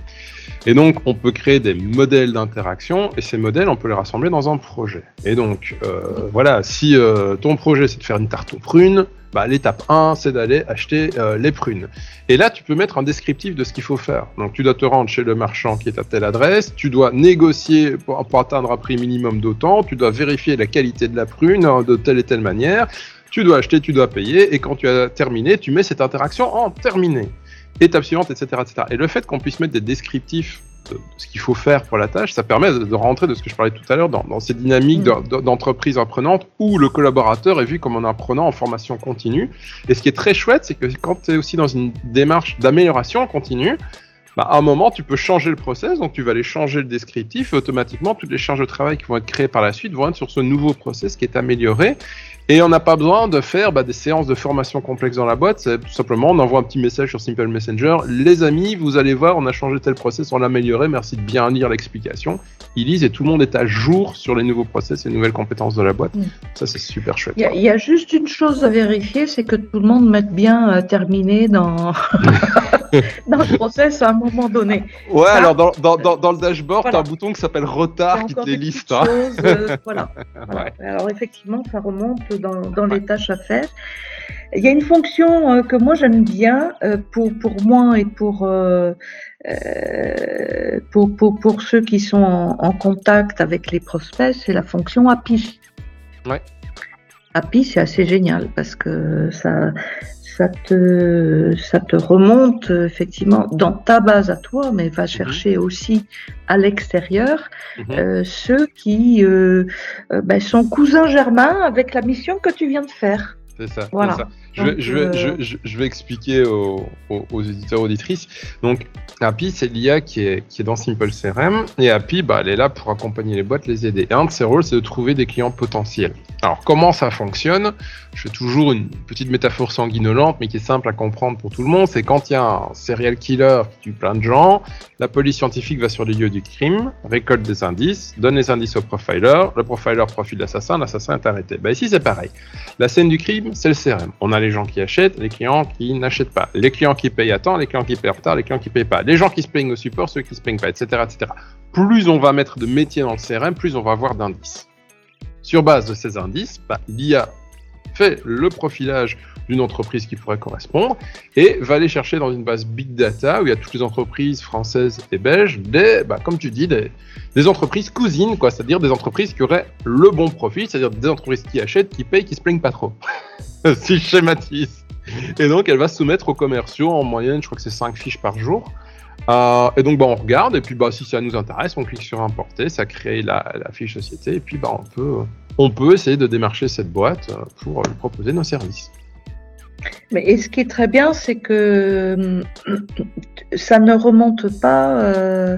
Et 0.65 0.73
donc, 0.73 0.97
on 1.05 1.13
peut 1.13 1.31
créer 1.31 1.59
des 1.59 1.73
modèles 1.73 2.33
d'interaction 2.33 3.11
et 3.15 3.21
ces 3.21 3.37
modèles, 3.37 3.69
on 3.69 3.75
peut 3.75 3.87
les 3.87 3.93
rassembler 3.93 4.29
dans 4.29 4.49
un 4.51 4.57
projet. 4.57 5.03
Et 5.23 5.35
donc, 5.35 5.77
euh, 5.83 6.29
voilà, 6.31 6.63
si 6.63 6.95
euh, 6.95 7.35
ton 7.35 7.55
projet, 7.55 7.87
c'est 7.87 7.99
de 7.99 8.03
faire 8.03 8.17
une 8.17 8.27
tarte 8.27 8.53
aux 8.53 8.59
prunes, 8.59 9.05
bah, 9.33 9.47
l'étape 9.47 9.83
1, 9.89 10.15
c'est 10.15 10.31
d'aller 10.31 10.63
acheter 10.67 11.09
euh, 11.17 11.37
les 11.37 11.51
prunes. 11.51 11.87
Et 12.29 12.37
là, 12.37 12.49
tu 12.49 12.63
peux 12.63 12.75
mettre 12.75 12.97
un 12.97 13.03
descriptif 13.03 13.55
de 13.55 13.63
ce 13.63 13.73
qu'il 13.73 13.83
faut 13.83 13.97
faire. 13.97 14.27
Donc, 14.37 14.53
tu 14.53 14.63
dois 14.63 14.73
te 14.73 14.85
rendre 14.85 15.09
chez 15.09 15.23
le 15.23 15.35
marchand 15.35 15.77
qui 15.77 15.89
est 15.89 15.99
à 15.99 16.03
telle 16.03 16.23
adresse, 16.23 16.73
tu 16.75 16.89
dois 16.89 17.11
négocier 17.11 17.97
pour, 17.97 18.19
atteindre 18.39 18.71
un 18.71 18.77
prix 18.77 18.97
minimum 18.97 19.39
d'autant, 19.39 19.83
tu 19.83 19.95
dois 19.95 20.11
vérifier 20.11 20.55
la 20.55 20.67
qualité 20.67 21.07
de 21.07 21.15
la 21.15 21.25
prune 21.25 21.65
hein, 21.65 21.83
de 21.83 21.95
telle 21.95 22.19
et 22.19 22.23
telle 22.23 22.41
manière, 22.41 22.87
tu 23.31 23.43
dois 23.43 23.57
acheter, 23.57 23.81
tu 23.81 23.93
dois 23.93 24.09
payer, 24.09 24.53
et 24.53 24.59
quand 24.59 24.75
tu 24.75 24.87
as 24.87 25.09
terminé, 25.09 25.57
tu 25.57 25.71
mets 25.71 25.83
cette 25.83 26.01
interaction 26.01 26.53
en 26.53 26.71
terminé 26.71 27.29
étape 27.79 28.03
suivante, 28.03 28.31
etc., 28.31 28.61
etc. 28.61 28.87
Et 28.91 28.95
le 28.95 29.07
fait 29.07 29.25
qu'on 29.25 29.39
puisse 29.39 29.59
mettre 29.59 29.73
des 29.73 29.81
descriptifs 29.81 30.61
de, 30.89 30.99
ce 31.17 31.27
qu'il 31.27 31.39
faut 31.39 31.53
faire 31.53 31.83
pour 31.83 31.97
la 31.97 32.07
tâche, 32.07 32.33
ça 32.33 32.43
permet 32.43 32.71
de, 32.71 32.95
rentrer 32.95 33.27
de 33.27 33.33
ce 33.33 33.43
que 33.43 33.49
je 33.49 33.55
parlais 33.55 33.71
tout 33.71 33.83
à 33.89 33.95
l'heure 33.95 34.09
dans, 34.09 34.23
dans, 34.23 34.39
ces 34.39 34.53
dynamiques 34.53 35.07
mm. 35.07 35.41
d'entreprise 35.41 35.97
apprenante 35.97 36.47
où 36.59 36.77
le 36.77 36.89
collaborateur 36.89 37.61
est 37.61 37.65
vu 37.65 37.79
comme 37.79 37.95
un 37.95 38.07
apprenant 38.07 38.47
en 38.47 38.51
formation 38.51 38.97
continue. 38.97 39.49
Et 39.89 39.93
ce 39.93 40.01
qui 40.01 40.09
est 40.09 40.15
très 40.15 40.33
chouette, 40.33 40.65
c'est 40.65 40.75
que 40.75 40.87
quand 40.99 41.21
tu 41.23 41.31
es 41.31 41.37
aussi 41.37 41.57
dans 41.57 41.67
une 41.67 41.91
démarche 42.03 42.57
d'amélioration 42.59 43.25
continue, 43.27 43.77
bah, 44.37 44.47
à 44.51 44.57
un 44.57 44.61
moment, 44.61 44.91
tu 44.91 45.01
peux 45.01 45.15
changer 45.15 45.49
le 45.49 45.55
process, 45.55 45.97
donc 45.97 46.13
tu 46.13 46.21
vas 46.21 46.29
aller 46.29 46.43
changer 46.43 46.79
le 46.79 46.85
descriptif, 46.85 47.53
et 47.53 47.57
automatiquement, 47.57 48.13
toutes 48.13 48.29
les 48.29 48.37
charges 48.37 48.59
de 48.59 48.65
travail 48.65 48.97
qui 48.97 49.05
vont 49.05 49.17
être 49.17 49.25
créées 49.25 49.47
par 49.47 49.63
la 49.63 49.73
suite 49.73 49.93
vont 49.93 50.07
être 50.07 50.15
sur 50.15 50.29
ce 50.29 50.39
nouveau 50.41 50.75
process 50.75 51.15
qui 51.15 51.25
est 51.25 51.35
amélioré. 51.35 51.97
Et 52.49 52.61
on 52.61 52.69
n'a 52.69 52.79
pas 52.79 52.95
besoin 52.95 53.27
de 53.27 53.41
faire 53.41 53.73
bah, 53.73 53.83
des 53.83 53.91
séances 53.91 54.25
de 54.25 54.33
formation 54.33 54.79
complexes 54.79 55.17
dans 55.17 55.25
la 55.25 55.35
boîte. 55.35 55.59
C'est 55.59 55.79
tout 55.79 55.91
simplement, 55.91 56.29
on 56.31 56.39
envoie 56.39 56.59
un 56.59 56.63
petit 56.63 56.79
message 56.79 57.09
sur 57.09 57.19
Simple 57.19 57.47
Messenger. 57.47 57.97
Les 58.07 58.41
amis, 58.41 58.75
vous 58.75 58.95
allez 58.95 59.13
voir, 59.13 59.35
on 59.35 59.45
a 59.47 59.51
changé 59.51 59.81
tel 59.81 59.95
process, 59.95 60.31
on 60.31 60.37
l'a 60.37 60.45
amélioré. 60.45 60.87
Merci 60.87 61.17
de 61.17 61.21
bien 61.21 61.49
lire 61.49 61.67
l'explication. 61.67 62.39
Ils 62.77 62.87
lisent 62.87 63.03
et 63.03 63.09
tout 63.09 63.23
le 63.23 63.29
monde 63.31 63.41
est 63.41 63.55
à 63.55 63.65
jour 63.65 64.15
sur 64.15 64.33
les 64.33 64.43
nouveaux 64.43 64.63
process 64.63 65.05
et 65.05 65.09
les 65.09 65.15
nouvelles 65.15 65.33
compétences 65.33 65.75
de 65.75 65.81
la 65.81 65.91
boîte. 65.91 66.15
Mm. 66.15 66.23
Ça, 66.53 66.65
c'est 66.65 66.79
super 66.79 67.17
chouette. 67.17 67.35
Il 67.37 67.61
y, 67.61 67.69
a 67.69 67.75
juste 67.75 68.13
une 68.13 68.27
chose 68.27 68.63
à 68.63 68.69
vérifier, 68.69 69.27
c'est 69.27 69.43
que 69.43 69.57
tout 69.57 69.81
le 69.81 69.87
monde 69.87 70.09
mette 70.09 70.31
bien 70.31 70.69
euh, 70.69 70.81
terminé 70.81 71.49
dans... 71.49 71.93
dans 73.27 73.37
le 73.37 73.57
process 73.57 74.01
à 74.01 74.09
un 74.09 74.13
moment 74.13 74.49
donné. 74.49 74.83
Ouais, 75.11 75.27
alors 75.27 75.55
dans, 75.55 75.71
dans, 75.71 75.97
dans, 75.97 76.31
le 76.31 76.37
dashboard, 76.37 76.89
tu 76.89 76.95
as 76.95 76.99
un 76.99 77.03
bouton 77.03 77.33
qui 77.33 77.41
s'appelle 77.41 77.65
retard 77.65 78.25
qui 78.25 78.35
te 78.35 78.45
les 78.45 78.57
liste. 78.57 78.91
Hein. 78.91 79.03
Euh, 79.43 79.75
voilà. 79.83 80.09
Alors 80.79 81.09
effectivement, 81.09 81.63
ça 81.71 81.79
remonte 81.79 82.21
dans, 82.39 82.85
les 82.85 83.03
tâches 83.03 83.29
à 83.29 83.37
faire. 83.37 83.67
Il 84.55 84.63
y 84.63 84.67
a 84.67 84.71
une 84.71 84.81
fonction 84.81 85.51
euh, 85.51 85.61
que 85.61 85.75
moi 85.75 85.93
j'aime 85.95 86.23
bien 86.23 86.71
euh, 86.83 86.97
pour, 87.11 87.33
pour 87.37 87.61
moi 87.63 87.99
et 87.99 88.05
pour, 88.05 88.43
euh, 88.43 88.93
pour, 90.91 91.13
pour, 91.15 91.39
pour, 91.39 91.61
ceux 91.61 91.81
qui 91.81 91.99
sont 91.99 92.23
en, 92.23 92.71
contact 92.71 93.41
avec 93.41 93.71
les 93.71 93.81
prospects, 93.81 94.33
c'est 94.33 94.53
la 94.53 94.63
fonction 94.63 95.09
API. 95.09 95.59
Ouais. 96.25 96.41
API, 97.33 97.65
c'est 97.65 97.81
assez 97.81 98.05
génial 98.05 98.47
parce 98.55 98.75
que 98.75 99.29
ça, 99.31 99.73
ça 100.37 100.49
te, 100.49 101.55
ça 101.57 101.79
te 101.79 101.95
remonte 101.95 102.69
effectivement 102.69 103.47
dans 103.51 103.71
ta 103.71 103.99
base 103.99 104.29
à 104.29 104.35
toi, 104.35 104.71
mais 104.71 104.89
va 104.89 105.03
mhm. 105.03 105.07
chercher 105.07 105.57
aussi 105.57 106.05
à 106.47 106.57
l'extérieur 106.57 107.49
mhm. 107.77 107.85
euh, 107.91 108.23
ceux 108.23 108.67
qui 108.67 109.23
euh, 109.23 109.65
euh, 110.11 110.21
ben, 110.21 110.39
sont 110.39 110.63
cousins 110.63 111.07
germains 111.07 111.61
avec 111.61 111.95
la 111.95 112.01
mission 112.01 112.37
que 112.37 112.51
tu 112.51 112.67
viens 112.67 112.83
de 112.83 112.91
faire. 112.91 113.36
C'est 113.57 113.67
ça. 113.67 113.87
Voilà. 113.91 114.15
Ça. 114.15 114.27
Je, 114.53 114.63
vais, 114.63 114.81
je, 114.81 114.93
vais, 114.93 115.37
je, 115.39 115.57
je, 115.63 115.77
vais, 115.77 115.85
expliquer 115.85 116.43
aux, 116.45 116.87
aux, 117.09 117.25
aux 117.31 117.41
éditeurs 117.41 117.81
auditrices. 117.81 118.27
Donc, 118.61 118.87
API, 119.19 119.51
c'est 119.51 119.67
l'IA 119.67 120.01
qui 120.01 120.21
est, 120.21 120.47
qui 120.47 120.61
est 120.61 120.65
dans 120.65 120.75
Simple 120.75 121.09
CRM. 121.09 121.65
Et 121.79 121.89
API, 121.89 122.21
bah, 122.21 122.39
elle 122.41 122.49
est 122.49 122.55
là 122.55 122.69
pour 122.69 122.91
accompagner 122.91 123.35
les 123.35 123.43
boîtes, 123.43 123.65
les 123.65 123.87
aider. 123.87 124.07
Et 124.09 124.13
un 124.13 124.25
de 124.25 124.31
ses 124.31 124.43
rôles, 124.43 124.63
c'est 124.63 124.75
de 124.75 124.79
trouver 124.79 125.15
des 125.15 125.25
clients 125.25 125.51
potentiels. 125.51 126.13
Alors, 126.43 126.61
comment 126.63 126.91
ça 126.91 127.09
fonctionne? 127.09 127.73
Je 128.13 128.23
fais 128.23 128.29
toujours 128.29 128.71
une 128.71 128.89
petite 128.89 129.29
métaphore 129.29 129.71
sanguinolente, 129.71 130.37
mais 130.39 130.47
qui 130.47 130.57
est 130.57 130.59
simple 130.59 130.87
à 130.89 130.93
comprendre 130.93 131.37
pour 131.37 131.49
tout 131.49 131.63
le 131.63 131.67
monde. 131.67 131.87
C'est 131.87 132.03
quand 132.03 132.29
il 132.29 132.33
y 132.33 132.35
a 132.35 132.43
un 132.43 132.73
serial 132.73 133.17
killer 133.17 133.63
qui 133.71 133.89
tue 133.89 133.91
plein 133.91 134.13
de 134.13 134.21
gens, 134.21 134.61
la 134.99 135.07
police 135.07 135.37
scientifique 135.37 135.79
va 135.79 135.89
sur 135.89 136.05
les 136.05 136.13
lieux 136.13 136.29
du 136.29 136.41
crime, 136.41 136.91
récolte 137.03 137.41
des 137.41 137.63
indices, 137.63 138.13
donne 138.17 138.35
les 138.35 138.51
indices 138.51 138.75
au 138.75 138.81
profiler, 138.81 139.47
le 139.55 139.63
profiler 139.63 140.03
profile 140.07 140.39
l'assassin, 140.39 140.77
l'assassin 140.77 141.15
est 141.15 141.25
arrêté. 141.25 141.57
Bah, 141.57 141.71
ici, 141.71 141.89
c'est 141.89 141.99
pareil. 141.99 142.29
La 142.77 142.87
scène 142.87 143.09
du 143.09 143.17
crime, 143.17 143.46
c'est 143.53 143.69
le 143.69 143.75
CRM. 143.75 144.11
On 144.21 144.31
a 144.31 144.39
les 144.39 144.51
gens 144.51 144.65
qui 144.65 144.81
achètent, 144.81 145.17
les 145.17 145.29
clients 145.29 145.65
qui 145.65 145.93
n'achètent 145.93 146.33
pas, 146.33 146.49
les 146.53 146.71
clients 146.71 146.95
qui 146.95 147.09
payent 147.09 147.31
à 147.31 147.39
temps, 147.39 147.57
les 147.57 147.67
clients 147.67 147.83
qui 147.83 147.95
payent 147.95 148.11
en 148.11 148.13
retard, 148.13 148.35
les 148.35 148.43
clients 148.43 148.59
qui 148.59 148.69
payent 148.69 148.85
pas, 148.85 149.01
les 149.01 149.17
gens 149.17 149.29
qui 149.29 149.41
se 149.41 149.47
plaignent 149.47 149.71
au 149.71 149.75
support, 149.75 150.09
ceux 150.09 150.21
qui 150.21 150.35
se 150.35 150.41
plaignent 150.41 150.59
pas, 150.59 150.69
etc., 150.69 150.85
etc. 151.03 151.31
Plus 151.71 152.07
on 152.07 152.19
va 152.19 152.33
mettre 152.33 152.59
de 152.59 152.65
métiers 152.65 153.03
dans 153.03 153.13
le 153.13 153.17
CRM, 153.17 153.53
plus 153.53 153.75
on 153.75 153.81
va 153.81 153.91
avoir 153.91 154.15
d'indices. 154.15 154.67
Sur 155.41 155.63
base 155.63 155.85
de 155.85 155.93
ces 155.93 156.17
indices, 156.17 156.59
bah, 156.67 156.79
l'IA 156.87 157.29
fait 157.93 158.21
le 158.25 158.49
profilage 158.49 159.17
d'une 159.49 159.61
entreprise 159.61 160.05
qui 160.05 160.15
pourrait 160.15 160.37
correspondre 160.37 160.97
et 161.35 161.57
va 161.61 161.75
aller 161.75 161.87
chercher 161.87 162.19
dans 162.19 162.31
une 162.31 162.43
base 162.43 162.65
big 162.65 162.95
data 162.95 163.41
où 163.41 163.47
il 163.47 163.49
y 163.49 163.53
a 163.53 163.55
toutes 163.55 163.73
les 163.73 163.81
entreprises 163.81 164.41
françaises 164.41 164.99
et 165.11 165.17
belges, 165.17 165.59
des, 165.59 166.03
bah, 166.03 166.19
comme 166.23 166.37
tu 166.37 166.51
dis, 166.51 166.67
des, 166.67 166.91
des 167.35 167.47
entreprises 167.47 167.89
cousines, 167.89 168.37
quoi, 168.37 168.51
c'est-à-dire 168.51 168.79
des 168.79 168.91
entreprises 168.91 169.33
qui 169.33 169.43
auraient 169.43 169.67
le 169.83 170.09
bon 170.11 170.29
profil, 170.29 170.67
c'est-à-dire 170.69 170.89
des 170.89 171.07
entreprises 171.07 171.43
qui 171.43 171.61
achètent, 171.61 171.89
qui 171.89 172.03
payent, 172.03 172.25
qui 172.25 172.35
se 172.35 172.41
plaignent 172.41 172.59
pas 172.59 172.71
trop. 172.71 172.93
si 173.75 173.97
je 173.97 174.03
schématise. 174.03 174.85
Et 175.39 175.47
donc, 175.47 175.69
elle 175.69 175.77
va 175.77 175.87
soumettre 175.87 176.29
aux 176.29 176.33
commerciaux 176.33 176.91
en 176.91 177.03
moyenne, 177.03 177.41
je 177.41 177.47
crois 177.47 177.55
que 177.55 177.61
c'est 177.61 177.69
5 177.69 177.97
fiches 177.97 178.17
par 178.17 178.37
jour. 178.37 178.71
et 179.29 179.83
donc, 179.83 179.97
bah, 179.97 180.05
on 180.05 180.15
regarde, 180.15 180.55
et 180.55 180.61
puis 180.61 180.75
bah, 180.75 180.91
si 180.91 181.05
ça 181.05 181.21
nous 181.21 181.35
intéresse, 181.35 181.75
on 181.77 181.83
clique 181.83 182.03
sur 182.03 182.21
importer, 182.21 182.69
ça 182.69 182.85
crée 182.85 183.21
la, 183.21 183.43
fiche 183.71 183.93
société, 183.93 184.35
et 184.35 184.39
puis 184.39 184.57
bah, 184.57 184.69
on, 184.79 184.83
peut, 184.83 185.25
on 185.57 185.69
peut 185.69 185.93
essayer 185.93 186.17
de 186.17 186.27
démarcher 186.27 186.67
cette 186.67 186.91
boîte 186.91 187.31
pour 187.61 187.83
lui 187.83 187.93
proposer 187.93 188.33
nos 188.33 188.43
services. 188.43 188.91
Mais 190.11 190.23
et 190.25 190.37
ce 190.37 190.49
qui 190.49 190.61
est 190.61 190.69
très 190.69 190.87
bien, 190.87 191.13
c'est 191.13 191.35
que 191.35 192.41
ça 193.55 193.79
ne 193.79 193.93
remonte 193.93 194.59
pas 194.59 194.99
euh, 195.01 195.57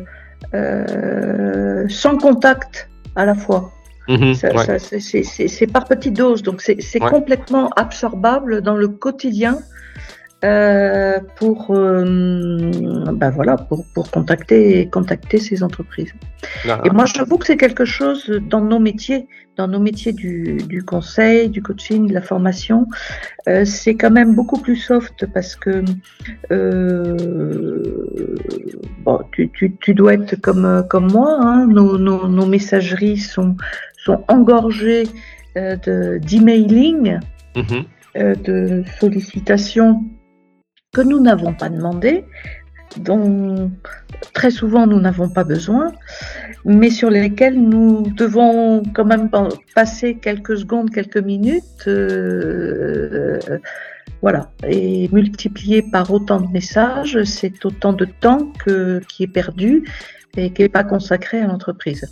euh, 0.54 1.86
sans 1.90 2.18
contact 2.18 2.90
à 3.16 3.26
la 3.26 3.36
fois. 3.36 3.72
Mhm, 4.08 4.34
c'est 4.34 5.68
par 5.68 5.86
petites 5.86 6.16
doses, 6.16 6.42
donc 6.42 6.62
c'est 6.62 7.00
complètement 7.00 7.70
absorbable 7.76 8.62
dans 8.62 8.76
le 8.76 8.88
quotidien 8.88 9.60
euh, 10.44 11.20
pour, 11.36 11.68
ben 11.70 13.30
voilà, 13.30 13.58
pour, 13.58 13.86
pour, 13.94 14.10
contacter, 14.10 14.88
contacter 14.90 15.38
ces 15.38 15.64
entreprises. 15.64 16.14
Ah. 16.68 16.82
Et 16.86 16.90
moi, 16.92 17.06
j'avoue 17.06 17.38
que 17.38 17.46
c'est 17.46 17.58
quelque 17.58 17.86
chose 17.86 18.30
dans 18.50 18.62
nos 18.62 18.80
métiers, 18.80 19.28
dans 19.58 19.68
nos 19.68 19.80
métiers 19.80 20.14
du, 20.14 20.58
du 20.68 20.84
conseil, 20.84 21.50
du 21.50 21.62
coaching, 21.62 22.08
de 22.08 22.14
la 22.14 22.22
formation, 22.22 22.88
euh, 23.50 23.66
c'est 23.66 23.96
quand 23.96 24.12
même 24.12 24.34
beaucoup 24.34 24.60
plus 24.62 24.78
soft 24.78 25.26
parce 25.34 25.56
que 25.58 25.84
euh, 26.52 27.18
bon, 29.04 29.20
tu, 29.34 29.50
tu, 29.50 29.76
tu, 29.82 29.94
dois 29.94 30.14
être 30.14 30.36
comme, 30.40 30.86
comme 30.90 31.12
moi, 31.12 31.38
hein, 31.42 31.68
nos, 31.68 31.98
nos, 31.98 32.30
nos, 32.30 32.46
messageries 32.46 33.18
sont, 33.18 33.58
sont 33.98 34.24
engorgées 34.30 35.04
euh, 35.58 36.20
d'emailing, 36.20 37.20
mhm. 37.56 37.84
euh, 38.16 38.36
de 38.36 38.84
sollicitations 39.00 40.04
que 40.94 41.02
nous 41.02 41.20
n'avons 41.20 41.54
pas 41.54 41.70
demandé, 41.70 42.26
dont 42.98 43.72
très 44.34 44.52
souvent 44.52 44.88
nous 44.88 45.00
n'avons 45.00 45.30
pas 45.30 45.44
besoin, 45.44 45.92
mais 46.66 46.90
sur 46.90 47.10
lesquels 47.10 47.60
nous 47.62 48.04
devons 48.18 48.84
quand 48.94 49.06
même 49.06 49.30
passer 49.76 50.16
quelques 50.16 50.58
secondes, 50.58 50.90
quelques 50.90 51.18
minutes, 51.18 51.88
euh, 51.88 53.40
voilà, 54.22 54.52
et 54.68 55.08
multiplier 55.14 55.84
par 55.84 56.12
autant 56.12 56.42
de 56.42 56.52
messages, 56.52 57.24
c'est 57.24 57.64
autant 57.66 57.94
de 57.94 58.06
temps 58.06 58.52
que, 58.66 59.00
qui 59.08 59.24
est 59.24 59.28
perdu 59.28 59.84
et 60.38 60.52
qui 60.52 60.62
n'est 60.62 60.70
pas 60.70 60.84
consacré 60.84 61.40
à 61.40 61.48
l'entreprise. 61.48 62.08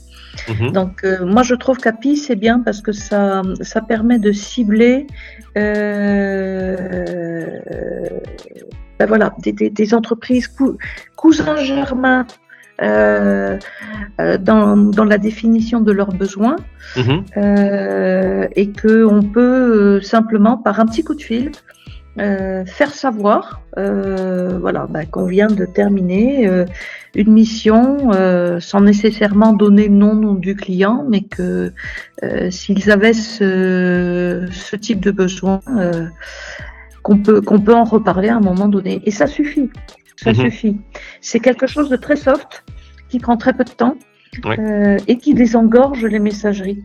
Mhm. 0.48 0.72
Donc, 0.72 1.04
euh, 1.04 1.26
moi, 1.26 1.44
je 1.44 1.56
trouve 1.56 1.78
qu'API, 1.78 2.18
c'est 2.18 2.36
bien 2.36 2.60
parce 2.60 2.82
que 2.82 2.92
ça, 2.92 3.42
ça 3.62 3.82
permet 3.82 4.20
de 4.20 4.32
cibler 4.32 5.08
euh, 5.58 6.76
ben 9.00 9.06
voilà, 9.06 9.34
des, 9.40 9.52
des, 9.52 9.70
des 9.70 9.94
entreprises 9.94 10.50
cousins 11.16 11.58
germains 11.58 12.26
euh, 12.82 13.58
dans, 14.40 14.78
dans, 14.78 15.04
la 15.04 15.18
définition 15.18 15.82
de 15.82 15.92
leurs 15.92 16.14
besoins 16.14 16.58
euh, 17.38 18.48
et 18.56 18.72
que 18.72 19.04
on 19.04 19.24
peut 19.24 20.00
simplement 20.02 20.58
par 20.58 20.80
un 20.80 20.86
petit 20.86 21.04
coup 21.04 21.16
de 21.16 21.22
fil 21.22 21.52
euh, 22.20 22.66
faire 22.66 22.94
savoir 22.94 23.62
euh, 23.78 24.58
voilà, 24.60 24.88
bah, 24.90 25.06
qu'on 25.06 25.28
vient 25.28 25.48
de 25.48 25.66
terminer 25.66 26.48
euh, 26.48 26.66
une 27.14 27.32
mission 27.32 28.12
sans 28.60 28.82
nécessairement 28.82 29.54
donner 29.54 29.88
le 29.88 29.94
nom, 29.94 30.34
du 30.34 30.56
client, 30.56 31.06
mais 31.10 31.22
que 31.22 31.74
s'ils 32.50 32.92
avaient 32.92 33.14
ce, 33.14 34.48
ce, 34.52 34.76
type 34.76 35.00
de 35.00 35.12
besoin, 35.12 35.62
qu'on 37.04 37.20
peut, 37.20 37.42
qu'on 37.42 37.60
peut 37.60 37.74
en 37.74 37.84
reparler 37.84 38.30
à 38.30 38.38
un 38.38 38.42
moment 38.42 38.68
donné. 38.68 39.02
Et 39.06 39.12
ça 39.12 39.28
suffit, 39.28 39.70
ça 40.16 40.32
mhm. 40.32 40.36
suffit. 40.36 40.78
C'est 41.22 41.40
quelque 41.40 41.68
chose 41.68 41.90
de 41.90 41.96
très 41.96 42.16
soft, 42.16 42.64
qui 43.10 43.20
prend 43.20 43.38
très 43.38 43.54
peu 43.54 43.64
de 43.64 43.72
temps 43.72 43.96
et 45.08 45.18
qui 45.18 45.34
désengorge 45.34 46.06
les 46.06 46.20
messageries. 46.20 46.84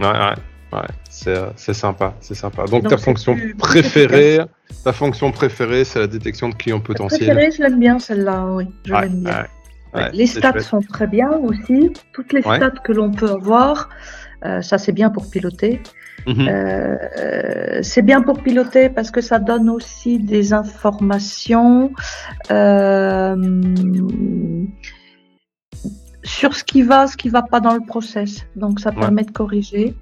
Ouais, 0.00 0.06
ouais. 0.06 0.34
Ouais, 0.72 0.80
c'est 1.08 1.74
sympa, 1.74 2.14
c'est 2.20 2.34
sympa. 2.34 2.64
Donc, 2.66 2.88
ta 2.88 2.98
fonction 2.98 3.36
préférée, 3.58 4.40
ta 4.84 4.92
fonction 4.92 5.32
préférée, 5.32 5.84
c'est 5.84 5.98
la 5.98 6.06
détection 6.06 6.50
de 6.50 6.54
clients 6.54 6.80
potentiels. 6.80 7.20
Préférée, 7.20 7.50
je 7.50 7.62
l'aime 7.62 7.80
bien 7.80 7.98
celle-là, 7.98 8.46
oui, 8.50 8.66
je 8.84 8.92
l'aime 8.92 9.22
bien. 9.22 10.10
les 10.12 10.26
stats 10.26 10.60
sont 10.60 10.82
très 10.82 11.06
bien 11.06 11.30
aussi. 11.30 11.90
Toutes 12.12 12.32
les 12.32 12.42
stats 12.42 12.70
que 12.84 12.92
l'on 12.92 13.10
peut 13.10 13.30
avoir, 13.30 13.88
euh, 14.44 14.62
ça 14.62 14.78
c'est 14.78 14.92
bien 14.92 15.10
pour 15.10 15.30
piloter. 15.30 15.80
Mhm. 16.26 16.48
euh, 16.48 17.78
c'est 17.82 18.02
bien 18.02 18.20
pour 18.20 18.42
piloter 18.42 18.90
parce 18.90 19.10
que 19.10 19.20
ça 19.20 19.38
donne 19.38 19.70
aussi 19.70 20.18
des 20.18 20.52
informations 20.52 21.92
euh, 22.50 23.36
sur 26.22 26.54
ce 26.54 26.64
qui 26.64 26.82
va, 26.82 27.06
ce 27.06 27.16
qui 27.16 27.30
va 27.30 27.42
pas 27.42 27.60
dans 27.60 27.74
le 27.74 27.80
process. 27.86 28.46
Donc 28.56 28.80
ça 28.80 28.92
permet 28.92 29.22
de 29.22 29.30
corriger. 29.30 29.94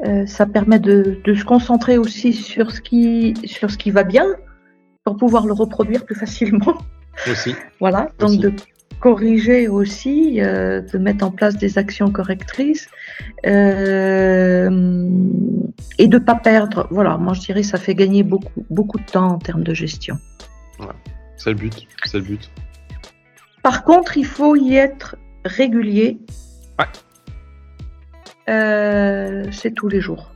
Euh, 0.00 0.26
ça 0.26 0.46
permet 0.46 0.80
de, 0.80 1.20
de, 1.24 1.34
se 1.34 1.44
concentrer 1.44 1.98
aussi 1.98 2.32
sur 2.32 2.72
ce 2.72 2.80
qui 2.80 3.34
sur 3.44 3.70
ce 3.70 3.78
qui 3.78 3.92
va 3.92 4.02
bien 4.02 4.26
pour 5.04 5.16
pouvoir 5.16 5.46
le 5.46 5.52
reproduire 5.52 6.04
plus 6.04 6.16
facilement. 6.16 6.78
Aussi. 7.30 7.54
voilà, 7.78 8.08
donc 8.18 8.40
de 8.40 8.52
corriger 8.98 9.68
aussi, 9.68 10.40
euh, 10.40 10.80
de 10.80 10.98
mettre 10.98 11.24
en 11.24 11.30
place 11.30 11.56
des 11.56 11.78
actions 11.78 12.10
correctrices 12.10 12.88
euh, 13.46 15.08
et 15.98 16.08
de 16.08 16.18
pas 16.18 16.34
perdre. 16.34 16.88
Voilà, 16.90 17.16
moi 17.16 17.34
je 17.34 17.40
dirais 17.42 17.62
ça 17.62 17.78
fait 17.78 17.94
gagner 17.94 18.24
beaucoup 18.24 18.66
beaucoup 18.68 18.98
de 18.98 19.04
temps 19.04 19.28
en 19.28 19.38
termes 19.38 19.62
de 19.62 19.74
gestion. 19.74 20.18
Ouais, 20.80 20.86
c'est 21.36 21.50
le 21.50 21.56
but, 21.56 21.86
c'est 22.04 22.18
le 22.18 22.24
but. 22.24 22.50
Par 23.62 23.84
contre, 23.84 24.16
il 24.16 24.26
faut 24.26 24.56
y 24.56 24.74
être 24.74 25.16
régulier. 25.44 26.18
Ouais. 26.80 26.86
Euh, 28.48 29.44
c'est 29.50 29.72
tous 29.72 29.88
les 29.88 30.00
jours. 30.00 30.34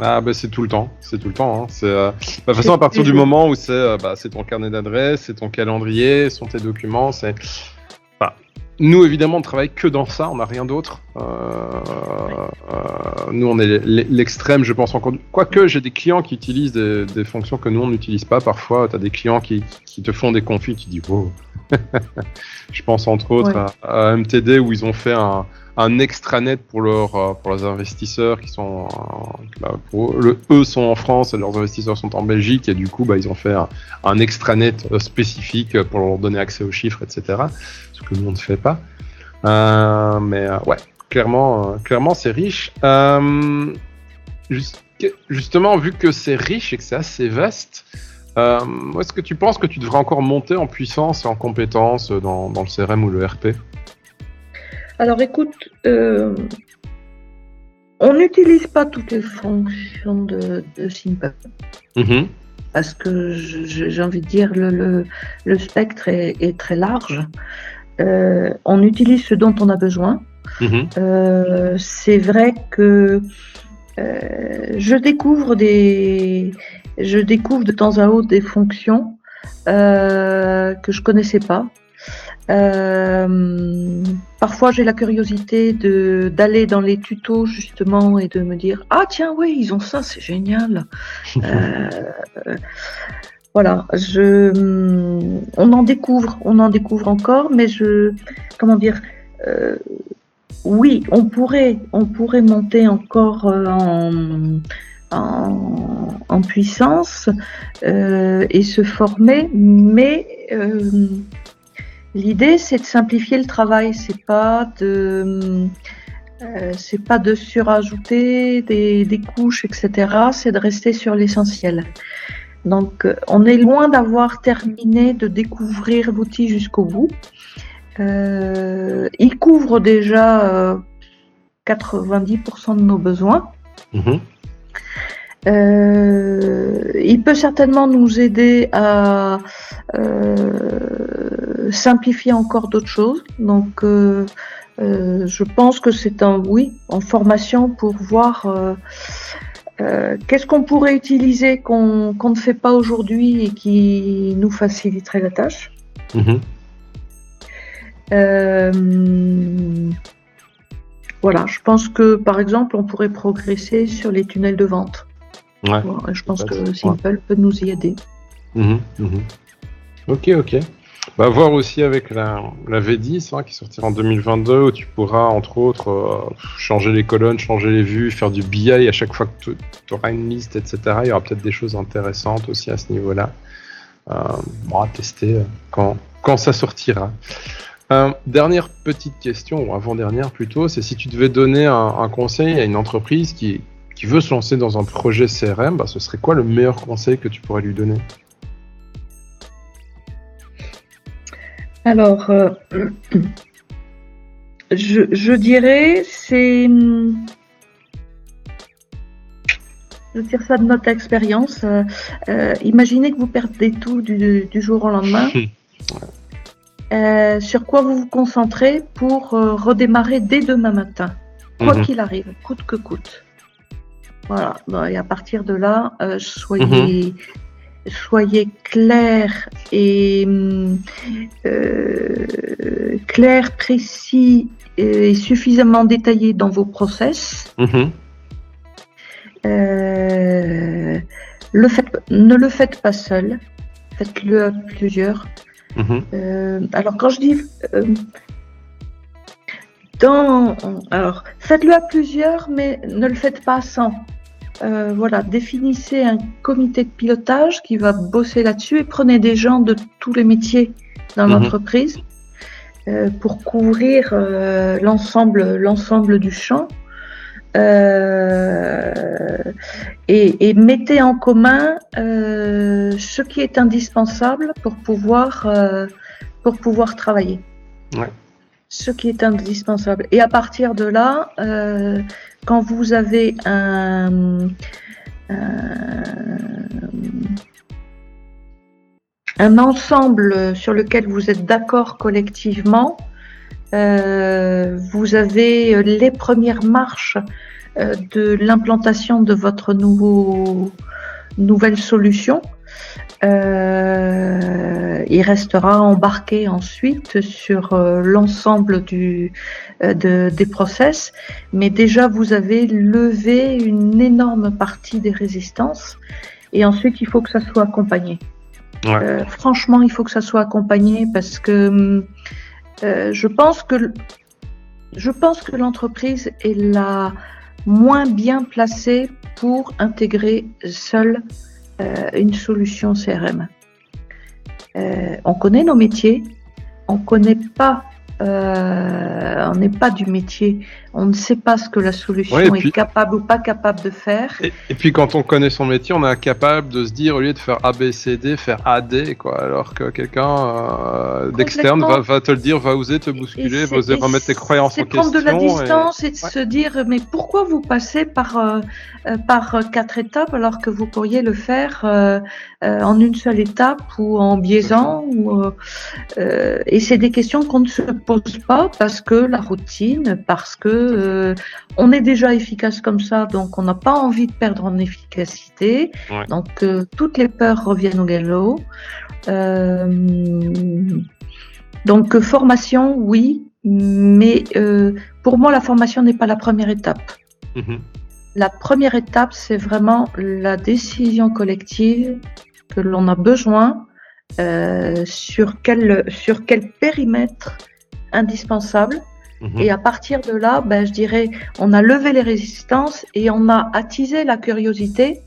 Ah 0.00 0.20
bah 0.20 0.32
c'est 0.32 0.48
tout 0.48 0.62
le 0.62 0.68
temps, 0.68 0.90
c'est 1.00 1.18
tout 1.18 1.28
le 1.28 1.34
temps. 1.34 1.64
Hein. 1.64 1.66
C'est 1.68 1.86
euh... 1.86 2.10
Bah, 2.20 2.20
de 2.20 2.52
toute 2.52 2.56
façon 2.56 2.72
à 2.72 2.78
partir 2.78 3.02
du 3.02 3.12
moment 3.12 3.48
où 3.48 3.54
c'est 3.54 3.72
euh, 3.72 3.96
bah, 3.96 4.14
c'est 4.16 4.30
ton 4.30 4.44
carnet 4.44 4.70
d'adresse, 4.70 5.22
c'est 5.22 5.34
ton 5.34 5.48
calendrier, 5.48 6.30
sont 6.30 6.46
tes 6.46 6.60
documents, 6.60 7.10
c'est. 7.10 7.34
Bah, 8.20 8.36
nous 8.78 9.04
évidemment 9.04 9.38
on 9.38 9.42
travaille 9.42 9.70
que 9.70 9.88
dans 9.88 10.06
ça, 10.06 10.30
on 10.30 10.36
n'a 10.36 10.44
rien 10.44 10.64
d'autre. 10.64 11.00
Euh, 11.16 11.20
euh, 12.72 13.32
nous 13.32 13.48
on 13.48 13.58
est 13.58 13.84
l'extrême, 13.84 14.62
je 14.62 14.72
pense 14.72 14.94
encore. 14.94 15.14
Quoique 15.32 15.66
j'ai 15.66 15.80
des 15.80 15.90
clients 15.90 16.22
qui 16.22 16.36
utilisent 16.36 16.72
des, 16.72 17.04
des 17.04 17.24
fonctions 17.24 17.58
que 17.58 17.68
nous 17.68 17.82
on 17.82 17.88
n'utilise 17.88 18.24
pas. 18.24 18.40
Parfois 18.40 18.86
tu 18.88 18.94
as 18.94 19.00
des 19.00 19.10
clients 19.10 19.40
qui, 19.40 19.64
qui, 19.84 20.02
te 20.02 20.12
font 20.12 20.30
des 20.30 20.42
conflits, 20.42 20.76
tu 20.76 20.88
dis 20.88 21.02
wow. 21.08 21.32
je 22.72 22.82
pense 22.84 23.08
entre 23.08 23.32
autres 23.32 23.56
à, 23.82 24.10
à 24.10 24.16
MTD 24.16 24.60
où 24.60 24.72
ils 24.72 24.84
ont 24.84 24.92
fait 24.92 25.12
un 25.12 25.44
un 25.78 26.00
extranet 26.00 26.56
pour, 26.56 26.80
leur, 26.82 27.14
euh, 27.14 27.34
pour 27.34 27.52
leurs 27.52 27.64
investisseurs 27.64 28.40
qui 28.40 28.48
sont 28.48 28.88
euh, 28.88 29.44
bah, 29.60 29.76
pour 29.90 30.12
le, 30.12 30.36
eux 30.50 30.64
sont 30.64 30.82
en 30.82 30.96
France 30.96 31.34
et 31.34 31.38
leurs 31.38 31.56
investisseurs 31.56 31.96
sont 31.96 32.16
en 32.16 32.22
Belgique 32.22 32.68
et 32.68 32.74
du 32.74 32.88
coup 32.88 33.04
bah, 33.04 33.16
ils 33.16 33.28
ont 33.28 33.34
fait 33.34 33.54
un, 34.02 34.18
extranet 34.18 34.88
euh, 34.90 34.98
spécifique 34.98 35.80
pour 35.84 36.00
leur 36.00 36.18
donner 36.18 36.40
accès 36.40 36.64
aux 36.64 36.72
chiffres 36.72 37.04
etc 37.04 37.44
ce 37.92 38.02
que 38.02 38.16
nous 38.16 38.28
on 38.28 38.32
ne 38.32 38.36
fait 38.36 38.56
pas. 38.56 38.80
Mais 40.20 40.48
ouais 40.66 40.76
clairement 41.08 41.76
clairement 41.84 42.14
c'est 42.14 42.32
riche. 42.32 42.72
Juste, 44.50 44.82
justement 45.28 45.76
vu 45.76 45.92
que 45.92 46.10
c'est 46.10 46.34
riche 46.34 46.72
et 46.72 46.76
que 46.78 46.82
c'est 46.82 46.96
assez 46.96 47.28
vaste 47.28 47.84
euh, 48.38 48.60
est-ce 49.00 49.12
que 49.12 49.20
tu 49.20 49.34
penses 49.34 49.58
que 49.58 49.66
tu 49.66 49.80
devrais 49.80 49.98
encore 49.98 50.22
monter 50.22 50.54
en 50.54 50.66
puissance 50.66 51.24
et 51.24 51.28
en 51.28 51.34
compétences 51.34 52.12
dans, 52.12 52.50
dans 52.50 52.62
le 52.62 52.68
CRM 52.68 53.02
ou 53.02 53.10
le 53.10 53.24
RP 53.24 53.48
alors 54.98 55.20
écoute, 55.20 55.54
euh, 55.86 56.34
on 58.00 58.14
n'utilise 58.14 58.66
pas 58.66 58.84
toutes 58.84 59.12
les 59.12 59.22
fonctions 59.22 60.24
de, 60.24 60.64
de 60.76 60.88
Simple. 60.88 61.34
Mm-hmm. 61.96 62.26
Parce 62.72 62.94
que 62.94 63.32
j'ai 63.32 64.02
envie 64.02 64.20
de 64.20 64.26
dire, 64.26 64.52
le, 64.54 65.04
le, 65.44 65.58
spectre 65.58 66.08
est, 66.08 66.58
très 66.58 66.76
large. 66.76 67.26
Euh, 68.00 68.52
on 68.64 68.82
utilise 68.82 69.24
ce 69.24 69.34
dont 69.34 69.54
on 69.60 69.68
a 69.68 69.76
besoin. 69.76 70.20
Mm-hmm. 70.60 70.88
Euh, 70.98 71.76
c'est 71.78 72.18
vrai 72.18 72.54
que 72.70 73.22
je 73.96 74.94
découvre 74.94 75.56
des, 75.56 76.52
je 76.98 77.18
découvre 77.18 77.64
de 77.64 77.72
temps 77.72 77.98
à 77.98 78.06
autre 78.08 78.28
des 78.28 78.40
fonctions 78.40 79.16
que 79.64 80.92
je 80.92 81.00
connaissais 81.02 81.40
pas. 81.40 81.66
Euh, 82.50 84.02
parfois, 84.40 84.70
j'ai 84.70 84.84
la 84.84 84.94
curiosité 84.94 85.72
de 85.72 86.32
d'aller 86.34 86.66
dans 86.66 86.80
les 86.80 86.98
tutos 86.98 87.46
justement 87.46 88.18
et 88.18 88.28
de 88.28 88.40
me 88.40 88.56
dire 88.56 88.84
ah 88.90 89.04
tiens 89.08 89.34
oui 89.36 89.54
ils 89.58 89.74
ont 89.74 89.80
ça 89.80 90.02
c'est 90.02 90.20
génial. 90.20 90.86
euh, 91.44 91.90
voilà, 93.54 93.86
je 93.92 94.50
on 95.56 95.72
en 95.72 95.82
découvre, 95.82 96.38
on 96.44 96.58
en 96.58 96.70
découvre 96.70 97.08
encore, 97.08 97.50
mais 97.50 97.68
je 97.68 98.12
comment 98.58 98.76
dire 98.76 99.00
euh, 99.46 99.76
oui 100.64 101.04
on 101.12 101.24
pourrait 101.24 101.78
on 101.92 102.06
pourrait 102.06 102.42
monter 102.42 102.88
encore 102.88 103.44
en 103.44 104.60
en, 105.10 106.42
puissance 106.42 107.28
et 107.82 108.62
se 108.62 108.82
former, 108.84 109.50
mais 109.52 110.26
L'idée, 112.14 112.58
c'est 112.58 112.78
de 112.78 112.84
simplifier 112.84 113.38
le 113.38 113.44
travail, 113.44 113.94
c'est 113.94 114.24
pas 114.24 114.70
de, 114.80 115.68
euh, 116.42 116.72
c'est 116.76 117.04
pas 117.04 117.18
de 117.18 117.34
surajouter 117.34 118.62
des, 118.62 119.04
des 119.04 119.20
couches, 119.20 119.64
etc. 119.64 120.30
C'est 120.32 120.52
de 120.52 120.58
rester 120.58 120.92
sur 120.92 121.14
l'essentiel. 121.14 121.84
Donc, 122.64 123.04
euh, 123.04 123.14
on 123.28 123.44
est 123.44 123.58
loin 123.58 123.88
d'avoir 123.88 124.40
terminé 124.40 125.12
de 125.12 125.28
découvrir 125.28 126.12
l'outil 126.12 126.48
jusqu'au 126.48 126.84
bout. 126.84 127.08
Euh, 128.00 129.08
il 129.18 129.38
couvre 129.38 129.80
déjà 129.80 130.78
90% 131.66 132.76
de 132.76 132.82
nos 132.82 132.98
besoins. 132.98 133.50
Mhm. 133.92 134.20
Euh, 135.46 136.92
il 137.00 137.22
peut 137.22 137.34
certainement 137.34 137.86
nous 137.86 138.20
aider 138.20 138.68
à 138.72 139.38
euh, 139.94 141.47
simplifier 141.70 142.32
encore 142.32 142.68
d'autres 142.68 142.86
choses. 142.88 143.24
Donc, 143.38 143.82
euh, 143.82 144.26
je 144.78 145.44
pense 145.44 145.80
que 145.80 145.90
c'est 145.90 146.22
un 146.22 146.38
oui 146.38 146.72
en 146.88 147.00
formation 147.00 147.68
pour 147.68 147.94
voir 147.96 148.46
qu'est-ce 149.76 150.46
qu'on 150.46 150.62
pourrait 150.62 150.94
utiliser 150.94 151.60
qu'on 151.60 152.14
ne 152.14 152.34
fait 152.36 152.54
pas 152.54 152.72
aujourd'hui 152.72 153.44
et 153.44 153.50
qui 153.50 154.34
nous 154.36 154.50
faciliterait 154.50 155.20
la 155.20 155.30
tâche. 155.30 155.72
Mhm. 156.14 156.40
voilà, 161.20 161.44
je 161.46 161.58
pense 161.64 161.88
que 161.88 162.14
par 162.14 162.40
exemple, 162.40 162.76
on 162.76 162.84
pourrait 162.84 163.10
progresser 163.10 163.86
sur 163.86 164.12
les 164.12 164.24
tunnels 164.24 164.56
de 164.56 164.64
vente. 164.64 165.08
Ouais, 165.64 165.82
je 166.12 166.22
pense 166.22 166.44
que 166.44 166.72
Simple 166.72 167.20
peut 167.26 167.34
nous 167.34 167.64
y 167.64 167.70
aider. 167.70 167.96
Mhm, 168.54 168.80
mhm. 168.98 169.22
Ok, 170.06 170.30
ok. 170.38 170.60
Bah, 171.16 171.28
voir 171.28 171.52
aussi 171.52 171.82
avec 171.82 172.10
la, 172.10 172.42
la 172.68 172.80
V10 172.80 173.34
hein, 173.34 173.42
qui 173.42 173.54
sortira 173.54 173.86
en 173.86 173.90
2022 173.90 174.62
où 174.62 174.70
tu 174.70 174.86
pourras 174.86 175.24
entre 175.24 175.58
autres 175.58 175.90
euh, 175.90 176.34
changer 176.58 176.92
les 176.92 177.04
colonnes, 177.04 177.38
changer 177.38 177.70
les 177.70 177.82
vues, 177.82 178.10
faire 178.10 178.30
du 178.30 178.42
BI 178.42 178.70
à 178.70 178.92
chaque 178.92 179.14
fois 179.14 179.26
que 179.26 179.50
tu 179.86 179.94
auras 179.94 180.10
une 180.10 180.28
liste, 180.28 180.56
etc. 180.56 180.78
Il 181.04 181.08
y 181.08 181.10
aura 181.10 181.20
peut-être 181.20 181.42
des 181.42 181.52
choses 181.52 181.76
intéressantes 181.76 182.48
aussi 182.48 182.70
à 182.70 182.76
ce 182.76 182.92
niveau-là. 182.92 183.32
Euh, 184.10 184.14
bon, 184.64 184.86
tester 184.86 185.34
euh, 185.34 185.42
quand, 185.70 186.36
ça 186.36 186.52
sortira. 186.52 187.10
dernière 188.26 188.68
petite 188.68 189.18
question, 189.18 189.68
ou 189.68 189.74
avant-dernière 189.74 190.30
plutôt, 190.30 190.68
c'est 190.68 190.82
si 190.82 190.94
tu 190.94 191.08
devais 191.08 191.30
donner 191.30 191.64
un, 191.66 192.08
conseil 192.10 192.60
à 192.60 192.64
une 192.64 192.76
entreprise 192.76 193.32
qui, 193.32 193.62
qui 193.96 194.04
veut 194.04 194.20
se 194.20 194.34
lancer 194.34 194.58
dans 194.58 194.78
un 194.78 194.84
projet 194.84 195.26
CRM, 195.26 195.78
bah, 195.78 195.86
ce 195.86 195.98
serait 195.98 196.18
quoi 196.18 196.34
le 196.34 196.44
meilleur 196.44 196.76
conseil 196.76 197.16
que 197.16 197.28
tu 197.28 197.40
pourrais 197.40 197.62
lui 197.62 197.72
donner? 197.72 197.96
Alors, 201.88 202.28
euh, 202.28 202.50
je, 204.70 205.32
dirais, 205.32 206.02
c'est. 206.04 206.68
Je 210.14 210.20
tire 210.20 210.42
ça 210.42 210.58
de 210.58 210.64
notre 210.64 210.88
expérience. 210.88 211.64
Euh, 211.64 211.82
euh, 212.28 212.52
imaginez 212.62 213.10
que 213.10 213.16
vous 213.16 213.26
perdez 213.26 213.70
tout 213.70 214.02
du, 214.02 214.50
jour 214.54 214.84
au 214.84 214.90
lendemain. 214.90 215.30
sur 217.40 217.64
quoi 217.64 217.80
vous 217.80 218.00
vous 218.00 218.06
concentrez 218.06 218.82
pour 218.92 219.30
redémarrer 219.30 220.20
dès 220.20 220.40
demain 220.40 220.72
matin, 220.72 221.14
quoi 221.58 221.74
mhm. 221.74 221.84
qu'il 221.86 222.00
arrive, 222.00 222.34
coûte 222.42 222.64
que 222.66 222.76
coûte. 222.76 223.24
Voilà. 224.28 224.56
Et 224.90 224.98
à 224.98 225.04
partir 225.04 225.42
de 225.42 225.54
là, 225.54 225.94
soyez, 226.18 226.66
mhm. 226.66 227.14
Soyez 227.90 228.48
clair 228.64 229.48
et 229.72 230.26
euh, 231.46 232.26
clair, 233.06 233.56
précis 233.56 234.48
et 234.76 235.14
suffisamment 235.14 235.84
détaillé 235.84 236.32
dans 236.32 236.48
vos 236.48 236.64
process. 236.64 237.54
Mhm. 237.58 237.90
Euh, 239.46 240.98
le 241.52 241.68
fait, 241.68 241.86
ne 242.10 242.34
le 242.34 242.48
faites 242.48 242.80
pas 242.82 242.92
seul, 242.92 243.38
faites-le 243.96 244.44
à 244.44 244.50
plusieurs. 244.50 245.26
Mhm. 245.76 246.68
alors 246.72 246.96
quand 246.96 247.10
je 247.10 247.20
dis 247.20 247.42
dans, 250.00 250.56
alors 250.90 251.24
faites-le 251.38 251.74
à 251.74 251.80
plusieurs, 251.80 252.48
mais 252.48 252.80
ne 252.88 253.06
le 253.06 253.14
faites 253.14 253.44
pas 253.44 253.60
sans. 253.60 253.92
Euh, 254.62 254.92
voilà, 254.94 255.22
définissez 255.22 256.02
un 256.02 256.18
comité 256.42 256.84
de 256.84 256.88
pilotage 256.88 257.62
qui 257.62 257.76
va 257.76 257.92
bosser 257.92 258.42
là-dessus 258.42 258.80
et 258.80 258.84
prenez 258.84 259.18
des 259.18 259.36
gens 259.36 259.60
de 259.60 259.76
tous 260.00 260.12
les 260.12 260.24
métiers 260.24 260.72
dans 261.16 261.26
mhm. 261.26 261.32
l'entreprise 261.32 261.98
euh, 262.88 263.08
pour 263.20 263.42
couvrir 263.44 264.10
euh, 264.12 264.78
l'ensemble, 264.82 265.56
l'ensemble 265.56 266.18
du 266.18 266.30
champ. 266.30 266.68
Et, 270.08 270.54
mettez 270.54 271.02
en 271.02 271.14
commun 271.16 271.76
ce 271.96 273.22
qui 273.22 273.40
est 273.40 273.58
indispensable 273.58 274.52
pour 274.62 274.76
pouvoir, 274.76 275.50
pour 276.44 276.56
pouvoir 276.58 276.94
travailler. 276.94 277.40
Ce 278.68 278.92
qui 278.92 279.08
est 279.08 279.24
indispensable. 279.24 280.06
Et 280.12 280.20
à 280.20 280.28
partir 280.28 280.76
de 280.76 280.84
là, 280.84 281.32
quand 282.48 282.60
vous 282.62 282.94
avez 282.94 283.36
un, 283.44 284.48
un, 289.38 289.58
ensemble 289.58 290.56
sur 290.56 290.72
lequel 290.72 291.06
vous 291.08 291.28
êtes 291.28 291.44
d'accord 291.44 291.98
collectivement, 291.98 292.96
euh, 293.74 294.78
vous 294.92 295.14
avez 295.14 295.82
les 295.82 296.10
premières 296.10 296.64
marches 296.64 297.18
euh, 297.78 297.94
de 298.12 298.38
l'implantation 298.40 299.20
de 299.20 299.34
votre 299.34 299.74
nouveau, 299.74 300.72
nouvelle 301.36 301.76
solution. 301.76 302.40
Euh, 303.24 305.04
il 305.08 305.22
restera 305.22 305.80
embarqué 305.80 306.46
ensuite 306.46 307.20
sur 307.20 307.72
euh, 307.72 308.00
l'ensemble 308.00 308.84
du 308.84 309.32
euh, 309.82 309.92
de, 309.92 310.30
des 310.32 310.46
process, 310.46 311.12
mais 311.52 311.68
déjà 311.68 312.06
vous 312.06 312.32
avez 312.32 312.66
levé 312.66 313.56
une 313.56 314.00
énorme 314.00 314.52
partie 314.52 315.00
des 315.00 315.10
résistances, 315.10 315.98
et 316.52 316.64
ensuite 316.64 317.00
il 317.00 317.08
faut 317.08 317.20
que 317.20 317.30
ça 317.30 317.40
soit 317.40 317.64
accompagné. 317.64 318.18
Ouais. 318.84 319.24
franchement, 319.26 319.82
il 319.82 319.90
faut 319.90 320.04
que 320.04 320.10
ça 320.12 320.20
soit 320.20 320.42
accompagné 320.42 321.04
parce 321.12 321.40
que 321.40 322.06
je 322.80 323.26
pense 323.26 323.64
que 323.64 323.92
je 324.96 325.10
pense 325.10 325.42
que 325.42 325.56
l'entreprise 325.56 326.30
est 326.42 326.54
la 326.54 327.12
moins 327.66 328.06
bien 328.06 328.44
placée 328.44 329.10
pour 329.34 329.72
intégrer 329.80 330.46
seule 330.64 331.24
une 332.14 332.34
solution 332.34 332.94
CRM. 332.94 333.48
Euh, 334.76 335.16
on 335.24 335.34
connaît 335.34 335.64
nos 335.64 335.74
métiers, 335.74 336.22
on 336.86 336.98
ne 336.98 337.04
connaît 337.04 337.38
pas 337.54 337.84
euh, 338.20 339.48
on 339.48 339.54
n'est 339.54 339.68
pas 339.68 339.90
du 339.90 340.06
métier, 340.06 340.66
on 340.92 341.06
ne 341.06 341.12
sait 341.12 341.36
pas 341.36 341.56
ce 341.56 341.68
que 341.68 341.78
la 341.78 341.92
solution 341.92 342.54
est 342.54 342.70
capable 342.72 343.14
ou 343.14 343.20
pas 343.20 343.38
capable 343.38 343.80
de 343.82 343.90
faire. 343.90 344.40
Et, 344.42 344.74
puis 344.74 344.92
quand 344.92 345.14
on 345.14 345.22
connaît 345.22 345.50
son 345.50 345.64
métier, 345.66 345.94
on 345.94 346.04
est 346.04 346.18
capable 346.18 346.68
de 346.68 346.84
se 346.84 346.92
dire 346.92 347.14
au 347.14 347.20
lieu 347.20 347.32
de 347.32 347.38
faire 347.38 347.58
A, 347.62 347.70
B, 347.70 347.92
C, 347.92 348.16
D, 348.16 348.36
faire 348.36 348.58
A, 348.64 348.80
D, 348.80 349.14
quoi. 349.14 349.40
Alors 349.40 349.72
que 349.72 349.90
quelqu'un 349.90 350.36
euh, 350.36 351.30
d'externe 351.30 351.84
va, 352.00 352.20
te 352.20 352.32
le 352.32 352.38
dire, 352.38 352.58
va 352.58 352.74
oser 352.74 352.98
te 352.98 353.10
bousculer, 353.10 353.66
va 353.66 353.76
oser 353.76 353.94
remettre 353.94 354.26
tes 354.26 354.34
croyances 354.34 354.76
en 354.76 354.82
question. 354.82 355.02
C'est 355.04 355.10
prendre 355.10 355.24
de 355.24 355.24
la 355.24 355.34
distance 355.38 356.02
et, 356.02 356.10
de 356.10 356.16
se 356.16 356.40
dire 356.40 356.84
mais 356.88 356.98
pourquoi 356.98 357.44
vous 357.44 357.60
passez 357.60 358.04
par 358.04 358.36
euh, 358.36 358.60
par 359.28 359.60
quatre 359.72 359.98
étapes 359.98 360.34
alors 360.34 360.58
que 360.58 360.70
vous 360.70 360.86
pourriez 360.86 361.22
le 361.22 361.32
faire 361.32 361.84
en 362.62 363.00
une 363.00 363.14
seule 363.14 363.38
étape 363.40 363.82
ou 363.98 364.18
en 364.18 364.36
biaisant 364.36 365.04
ou 365.06 365.40
et 366.16 366.80
c'est 366.80 366.98
des 366.98 367.10
questions 367.10 367.44
qu'on 367.44 367.60
ne 367.60 367.68
se 367.68 367.82
pose 368.08 368.38
pas 368.46 368.70
parce 368.78 369.02
que 369.02 369.14
la 369.14 369.38
routine, 369.38 370.24
parce 370.26 370.56
que 370.56 370.70
euh, 370.70 371.34
on 371.76 371.92
est 371.92 372.00
déjà 372.00 372.32
efficace 372.32 372.80
comme 372.80 373.00
ça, 373.00 373.26
donc 373.26 373.58
on 373.58 373.62
n'a 373.62 373.74
pas 373.74 373.92
envie 373.92 374.26
de 374.26 374.32
perdre 374.32 374.64
en 374.64 374.78
efficacité. 374.78 375.92
Donc 376.30 376.62
euh, 376.62 376.86
toutes 376.96 377.18
les 377.18 377.28
peurs 377.28 377.62
reviennent 377.62 378.00
au 378.00 378.06
galop. 378.06 378.60
Euh, 379.28 379.88
donc 381.84 382.18
formation, 382.20 382.96
oui, 382.96 383.42
mais 383.62 384.44
pour 385.22 385.36
moi 385.36 385.52
la 385.52 385.60
formation 385.60 386.00
n'est 386.02 386.18
pas 386.22 386.26
la 386.26 386.36
première 386.36 386.70
étape. 386.70 387.12
Mhm. 387.56 387.78
La 388.36 388.48
première 388.48 388.94
étape, 388.94 389.34
c'est 389.34 389.58
vraiment 389.58 390.08
la 390.16 390.56
décision 390.56 391.28
collective 391.28 392.16
que 392.74 392.80
l'on 392.80 393.06
a 393.08 393.16
besoin 393.16 393.86
sur 395.04 395.60
quel 395.62 396.04
sur 396.08 396.46
quel 396.46 396.70
périmètre 396.70 397.58
indispensable. 398.12 399.00
Mhm. 399.40 399.60
Et 399.60 399.70
à 399.70 399.78
partir 399.78 400.20
de 400.20 400.32
là, 400.32 400.60
ben, 400.60 400.86
je 400.86 400.92
dirais, 400.92 401.30
on 401.58 401.72
a 401.72 401.82
levé 401.82 402.12
les 402.12 402.22
résistances 402.22 403.06
et 403.14 403.30
on 403.30 403.48
a 403.48 403.70
attisé 403.72 404.24
la 404.24 404.36
curiosité 404.36 405.20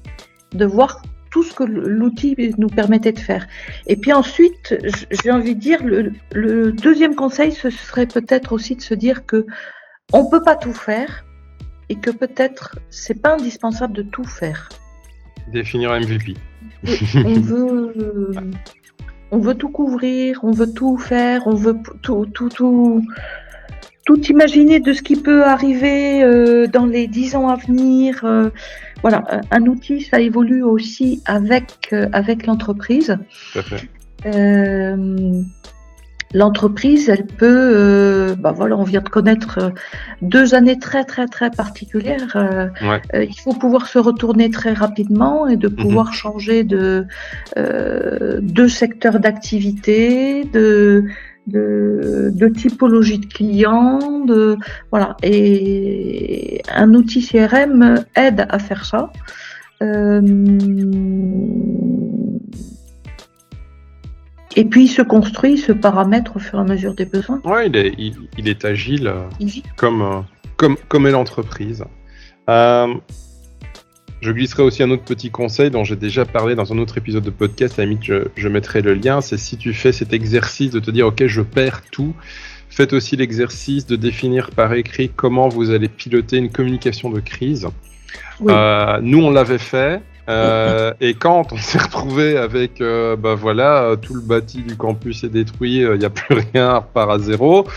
de 0.54 0.66
voir 0.66 1.02
tout 1.32 1.44
ce 1.44 1.54
que 1.54 1.64
l'outil 1.64 2.36
nous 2.58 2.68
permettait 2.68 3.14
de 3.14 3.20
faire. 3.20 3.48
Et 3.88 3.96
puis 3.96 4.12
ensuite, 4.12 4.76
j'ai 5.24 5.32
envie 5.32 5.56
de 5.56 5.62
dire, 5.62 5.82
le, 5.84 6.12
le 6.34 6.74
deuxième 6.74 7.16
conseil, 7.16 7.54
ce 7.54 7.70
serait 7.70 8.06
peut-être 8.06 8.52
aussi 8.52 8.76
de 8.76 8.82
se 8.82 8.94
dire 8.94 9.26
que 9.26 9.46
on 10.12 10.30
peut 10.30 10.44
pas 10.44 10.58
tout 10.58 10.74
faire 10.74 11.24
et 11.88 11.96
que 11.96 12.10
peut-être 12.10 12.78
c'est 12.90 13.22
pas 13.22 13.36
indispensable 13.36 13.94
de 13.94 14.04
tout 14.04 14.26
faire. 14.26 14.70
Définir 15.52 15.92
MVP. 15.92 16.36
on 17.26 17.40
veut, 17.40 18.34
on 19.32 19.40
veut 19.40 19.56
tout 19.56 19.70
couvrir, 19.70 20.40
on 20.44 20.52
veut 20.52 20.72
tout 20.72 20.98
faire, 20.98 21.48
on 21.48 21.56
veut 21.56 21.78
tout, 22.02 22.26
tout, 22.34 22.50
tout, 22.50 23.02
tout 24.06 24.22
imaginer 24.28 24.80
de 24.80 24.94
ce 24.94 25.02
qui 25.02 25.16
peut 25.16 25.44
arriver 25.44 26.24
euh, 26.24 26.68
dans 26.68 26.86
les 26.86 27.08
dix 27.08 27.36
ans 27.36 27.48
à 27.48 27.56
venir. 27.56 28.24
Euh, 28.24 28.50
voilà, 29.02 29.24
un 29.50 29.66
outil, 29.66 30.02
ça 30.02 30.20
évolue 30.20 30.64
aussi 30.64 31.24
avec, 31.26 31.90
euh, 31.94 32.08
avec 32.12 32.46
l'entreprise. 32.46 33.18
L'entreprise, 36.34 37.10
elle 37.10 37.26
peut, 37.26 38.36
bah 38.40 38.52
voilà, 38.52 38.78
on 38.78 38.84
vient 38.84 39.02
de 39.02 39.10
connaître 39.10 39.72
deux 40.22 40.56
années 40.56 40.80
très 40.80 41.04
très 41.04 41.28
très 41.28 41.52
particulières. 41.52 42.72
il 43.14 43.40
faut 43.40 43.54
pouvoir 43.54 43.88
se 43.88 44.00
retourner 44.00 44.50
très 44.50 44.74
rapidement 44.74 45.48
et 45.48 45.58
de 45.58 45.68
mhm. 45.68 45.76
pouvoir 45.76 46.14
changer 46.14 46.64
de 46.64 47.06
de 47.58 48.68
secteur 48.68 49.20
d'activité, 49.20 50.46
de 50.46 51.06
de, 51.48 52.48
typologie 52.50 53.20
de 53.20 53.26
clients, 53.26 54.20
de 54.26 54.58
voilà. 54.92 55.18
Et 55.24 56.62
un 56.74 56.94
outil 56.94 57.26
CRM 57.26 58.04
aide 58.16 58.46
à 58.50 58.60
faire 58.60 58.86
ça. 58.86 59.12
Euh, 59.82 60.22
et 64.56 64.66
puis 64.66 64.86
il 64.86 64.88
se 64.88 65.02
construit, 65.02 65.58
se 65.58 65.72
paramètre 65.72 66.36
au 66.36 66.40
fur 66.40 66.60
et 66.60 66.62
à 66.62 66.66
mesure 66.66 66.94
des 66.94 67.06
besoins. 67.06 67.42
Ouais, 67.44 67.68
il 67.68 67.76
est, 67.76 67.94
il, 68.38 68.48
est 68.48 68.66
agile, 68.66 69.08
euh, 69.08 69.48
comme, 69.76 70.02
euh, 70.02 70.20
comme, 70.58 70.78
comme 70.88 71.08
est 71.08 71.12
l'entreprise. 71.12 71.84
Je 74.22 74.32
glisserai 74.32 74.62
aussi 74.62 74.84
un 74.84 74.92
autre 74.92 75.04
petit 75.04 75.32
conseil 75.32 75.72
dont 75.72 75.84
j'ai 75.84 75.96
déjà 75.96 76.26
parlé 76.26 76.54
dans 76.54 76.72
un 76.72 76.78
autre 76.78 77.00
épisode 77.00 77.24
de 77.24 77.32
podcast. 77.32 77.80
À 77.80 77.82
la 77.82 77.88
limite, 77.88 78.04
je, 78.04 78.48
mettrai 78.48 78.84
le 78.84 78.94
lien. 78.94 79.20
C'est 79.20 79.38
si 79.38 79.58
tu 79.58 79.74
fais 79.74 79.92
cet 79.92 80.14
exercice 80.14 80.70
de 80.70 80.80
te 80.80 80.92
dire, 80.92 81.08
OK, 81.08 81.26
je 81.26 81.42
perds 81.42 81.82
tout, 81.92 82.14
faites 82.70 82.94
aussi 82.94 83.16
l'exercice 83.16 83.88
de 83.88 83.96
définir 83.96 84.52
par 84.52 84.74
écrit 84.74 85.10
comment 85.10 85.50
vous 85.50 85.72
allez 85.72 85.88
piloter 85.88 86.38
une 86.38 86.52
communication 86.52 87.10
de 87.10 87.20
crise. 87.20 87.68
Euh, 88.48 89.00
nous, 89.02 89.24
on 89.24 89.32
l'avait 89.32 89.58
fait. 89.58 90.04
Euh, 90.32 90.94
et 91.02 91.14
quand 91.14 91.52
on 91.52 91.58
s'est 91.58 91.80
retrouvé 91.80 92.38
avec, 92.38 92.82
euh, 92.82 93.16
bah 93.16 93.36
voilà, 93.36 93.96
tout 94.02 94.14
le 94.14 94.22
bâti 94.22 94.64
du 94.64 94.76
campus 94.76 95.24
est 95.24 95.30
détruit, 95.30 95.78
il 95.78 96.00
n'y 96.00 96.06
a 96.06 96.10
plus 96.10 96.36
rien, 96.54 96.78
repart 96.78 97.12
à 97.12 97.20
zéro. 97.20 97.68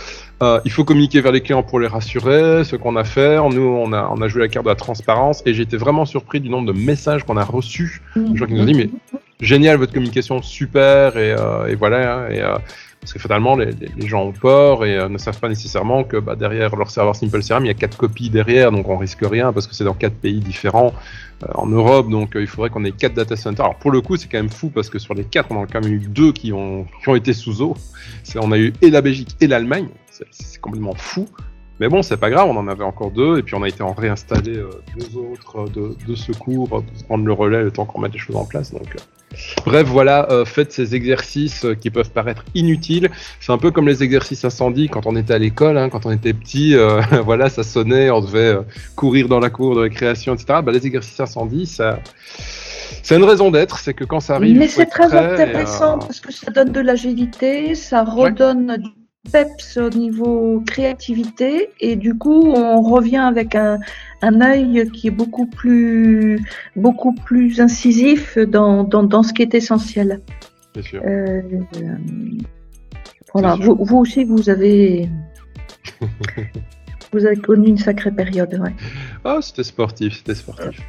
Euh, 0.43 0.61
il 0.65 0.71
faut 0.73 0.85
communiquer 0.85 1.21
vers 1.21 1.33
les 1.33 1.41
clients 1.41 1.63
pour 1.63 1.81
les 1.81 1.87
rassurer, 1.87 2.65
ce 2.65 2.77
qu'on 2.77 2.97
a 2.97 3.05
fait. 3.05 3.37
Nous, 3.51 3.63
on 3.63 3.93
a, 3.93 4.29
joué 4.29 4.43
la 4.43 4.49
carte 4.49 4.67
de 4.67 4.71
la 4.71 4.75
transparence 4.75 5.43
et 5.47 5.55
j'étais 5.55 5.77
vraiment 5.77 6.05
surpris 6.05 6.41
du 6.41 6.49
nombre 6.49 6.73
de 6.73 6.79
messages 6.79 7.25
qu'on 7.25 7.37
a 7.37 7.45
reçus. 7.45 8.03
Des 8.17 8.37
gens 8.37 8.47
qui 8.47 8.55
nous 8.55 8.63
ont 8.63 8.67
dit, 8.67 8.75
mais 8.75 8.91
génial 9.41 9.77
votre 9.79 9.93
communication, 9.93 10.43
super, 10.43 11.17
et, 11.17 11.33
euh, 11.33 11.75
voilà. 11.79 12.27
Euh, 12.31 12.59
parce 13.05 13.13
que 13.13 13.19
fatalement, 13.19 13.55
les, 13.55 13.75
gens 14.07 14.23
ont 14.23 14.33
peur 14.33 14.83
et 14.87 15.09
ne 15.11 15.19
savent 15.19 15.39
pas 15.39 15.51
nécessairement 15.51 16.05
que 16.05 16.17
bah, 16.17 16.37
derrière 16.37 16.75
leur 16.75 16.91
serveur 16.91 17.15
Simple 17.15 17.43
CRM, 17.43 17.67
il 17.67 17.69
y 17.69 17.71
a 17.71 17.75
quatre 17.75 17.99
copies 17.99 18.31
derrière, 18.31 18.73
donc 18.73 18.89
on 18.89 18.97
risque 18.97 19.21
rien 19.23 19.53
parce 19.53 19.67
que 19.67 19.75
c'est 19.75 19.85
dans 19.85 19.93
quatre 19.93 20.17
pays 20.17 20.41
différents 20.41 20.95
en 21.55 21.67
Europe, 21.67 22.09
donc 22.09 22.31
il 22.35 22.47
faudrait 22.47 22.71
qu'on 22.71 22.83
ait 22.87 22.93
quatre 22.93 23.13
data 23.13 23.37
centers. 23.37 23.67
Alors 23.67 23.79
pour 23.79 23.91
le 23.91 24.01
coup, 24.01 24.17
c'est 24.17 24.27
quand 24.27 24.39
même 24.39 24.49
fou 24.49 24.71
parce 24.71 24.89
que 24.89 24.99
sur 24.99 25.13
les 25.13 25.25
quatre, 25.25 25.53
on 25.53 25.63
a 25.63 25.67
quand 25.67 25.83
même 25.83 25.93
eu 25.93 25.99
deux 25.99 26.33
qui 26.33 26.55
ont, 26.55 26.87
qui 27.03 27.09
ont 27.11 27.15
été 27.15 27.35
sous 27.35 27.61
eau. 27.61 27.77
On 28.37 28.53
a 28.53 28.59
eu 28.59 28.73
et 28.81 28.89
la 28.89 29.03
Belgique 29.03 29.37
et 29.43 29.47
l'Allemagne 29.49 29.89
c'est 30.31 30.61
complètement 30.61 30.95
fou. 30.95 31.29
Mais 31.81 31.89
bon, 31.89 32.03
c'est 32.03 32.16
pas 32.16 32.31
grave, 32.31 32.49
on 32.49 32.57
en 32.57 32.68
avait 32.68 32.85
encore 32.85 33.11
deux, 33.11 33.39
et 33.39 33.43
puis 33.43 33.55
on 33.57 33.62
a 33.62 33.68
été 33.68 33.83
en 33.83 33.93
réinstaller 33.93 34.57
euh, 34.57 34.70
deux 34.97 35.18
autres 35.18 35.68
de, 35.68 36.14
secours 36.14 36.68
pour 36.68 36.85
prendre 37.07 37.25
le 37.25 37.33
relais 37.33 37.62
le 37.62 37.72
temps 37.72 37.85
qu'on 37.85 38.01
mette 38.01 38.12
les 38.12 38.18
choses 38.18 38.37
en 38.37 38.45
place. 38.45 38.72
Donc, 38.72 38.95
euh. 38.95 39.37
Bref, 39.66 39.89
voilà, 39.89 40.31
euh, 40.31 40.45
faites 40.45 40.70
ces 40.70 40.95
exercices 40.95 41.66
qui 41.81 41.91
peuvent 41.91 42.12
paraître 42.12 42.45
inutiles. 42.55 43.11
C'est 43.41 43.51
un 43.51 43.59
peu 43.59 43.72
comme 43.72 43.89
les 43.89 44.05
exercices 44.05 44.45
incendie 44.45 44.89
quand 44.89 45.07
on 45.07 45.16
était 45.16 45.35
à 45.35 45.39
l'école, 45.39 45.77
hein, 45.77 45.89
quand 45.89 46.07
on 46.07 46.12
était 46.12 46.33
petit, 46.33 46.77
voilà, 47.25 47.49
ça 47.49 47.64
sonnait, 47.64 48.11
on 48.11 48.20
devait 48.20 48.57
courir 48.95 49.27
dans 49.27 49.41
la 49.41 49.51
cour 49.51 49.75
de 49.75 49.81
récréation, 49.81 50.35
etc. 50.35 50.61
Bah, 50.64 50.70
les 50.70 50.87
exercices 50.87 51.18
incendie, 51.18 51.66
ça. 51.66 51.99
C'est 53.03 53.16
une 53.16 53.25
raison 53.25 53.51
d'être, 53.51 53.79
c'est 53.79 53.95
que 53.95 54.05
quand 54.05 54.20
ça 54.20 54.37
arrive. 54.37 54.57
Mais 54.57 54.68
c'est 54.68 54.87
très 54.87 55.12
intéressant 55.12 55.99
parce 55.99 56.20
que 56.20 56.33
ça 56.33 56.53
donne 56.53 56.70
de 56.70 56.81
l'agilité, 56.81 57.75
ça 57.75 58.05
redonne 58.05 58.77
du 58.79 59.04
peps 59.33 59.77
au 59.77 59.91
niveau 59.91 60.62
créativité 60.66 61.70
et 61.81 61.97
du 61.97 62.14
coup 62.14 62.53
on 62.55 62.83
revient 62.83 63.16
avec 63.16 63.55
un, 63.55 63.79
un 64.22 64.41
œil 64.41 64.91
qui 64.93 65.09
est 65.09 65.11
beaucoup 65.11 65.47
plus 65.47 66.41
beaucoup 66.77 67.14
plus 67.14 67.61
incisif 67.61 68.39
dans, 68.39 68.85
dans, 68.85 69.03
dans 69.03 69.22
ce 69.22 69.33
qui 69.33 69.43
est 69.43 69.55
essentiel. 69.55 70.20
Bien 70.75 70.83
sûr. 70.83 71.03
Euh, 71.07 71.41
voilà, 73.33 73.57
vous, 73.57 73.77
vous, 73.81 73.99
aussi 73.99 74.25
vous 74.25 74.49
avez 74.49 75.09
vous 77.12 77.27
avez 77.27 77.37
connu 77.37 77.68
une 77.68 77.79
sacrée 77.79 78.11
période, 78.11 78.55
ouais. 78.55 78.75
Oh, 79.25 79.39
c'était 79.41 79.64
sportif, 79.64 80.18
c'était 80.18 80.35
sportif. 80.35 80.81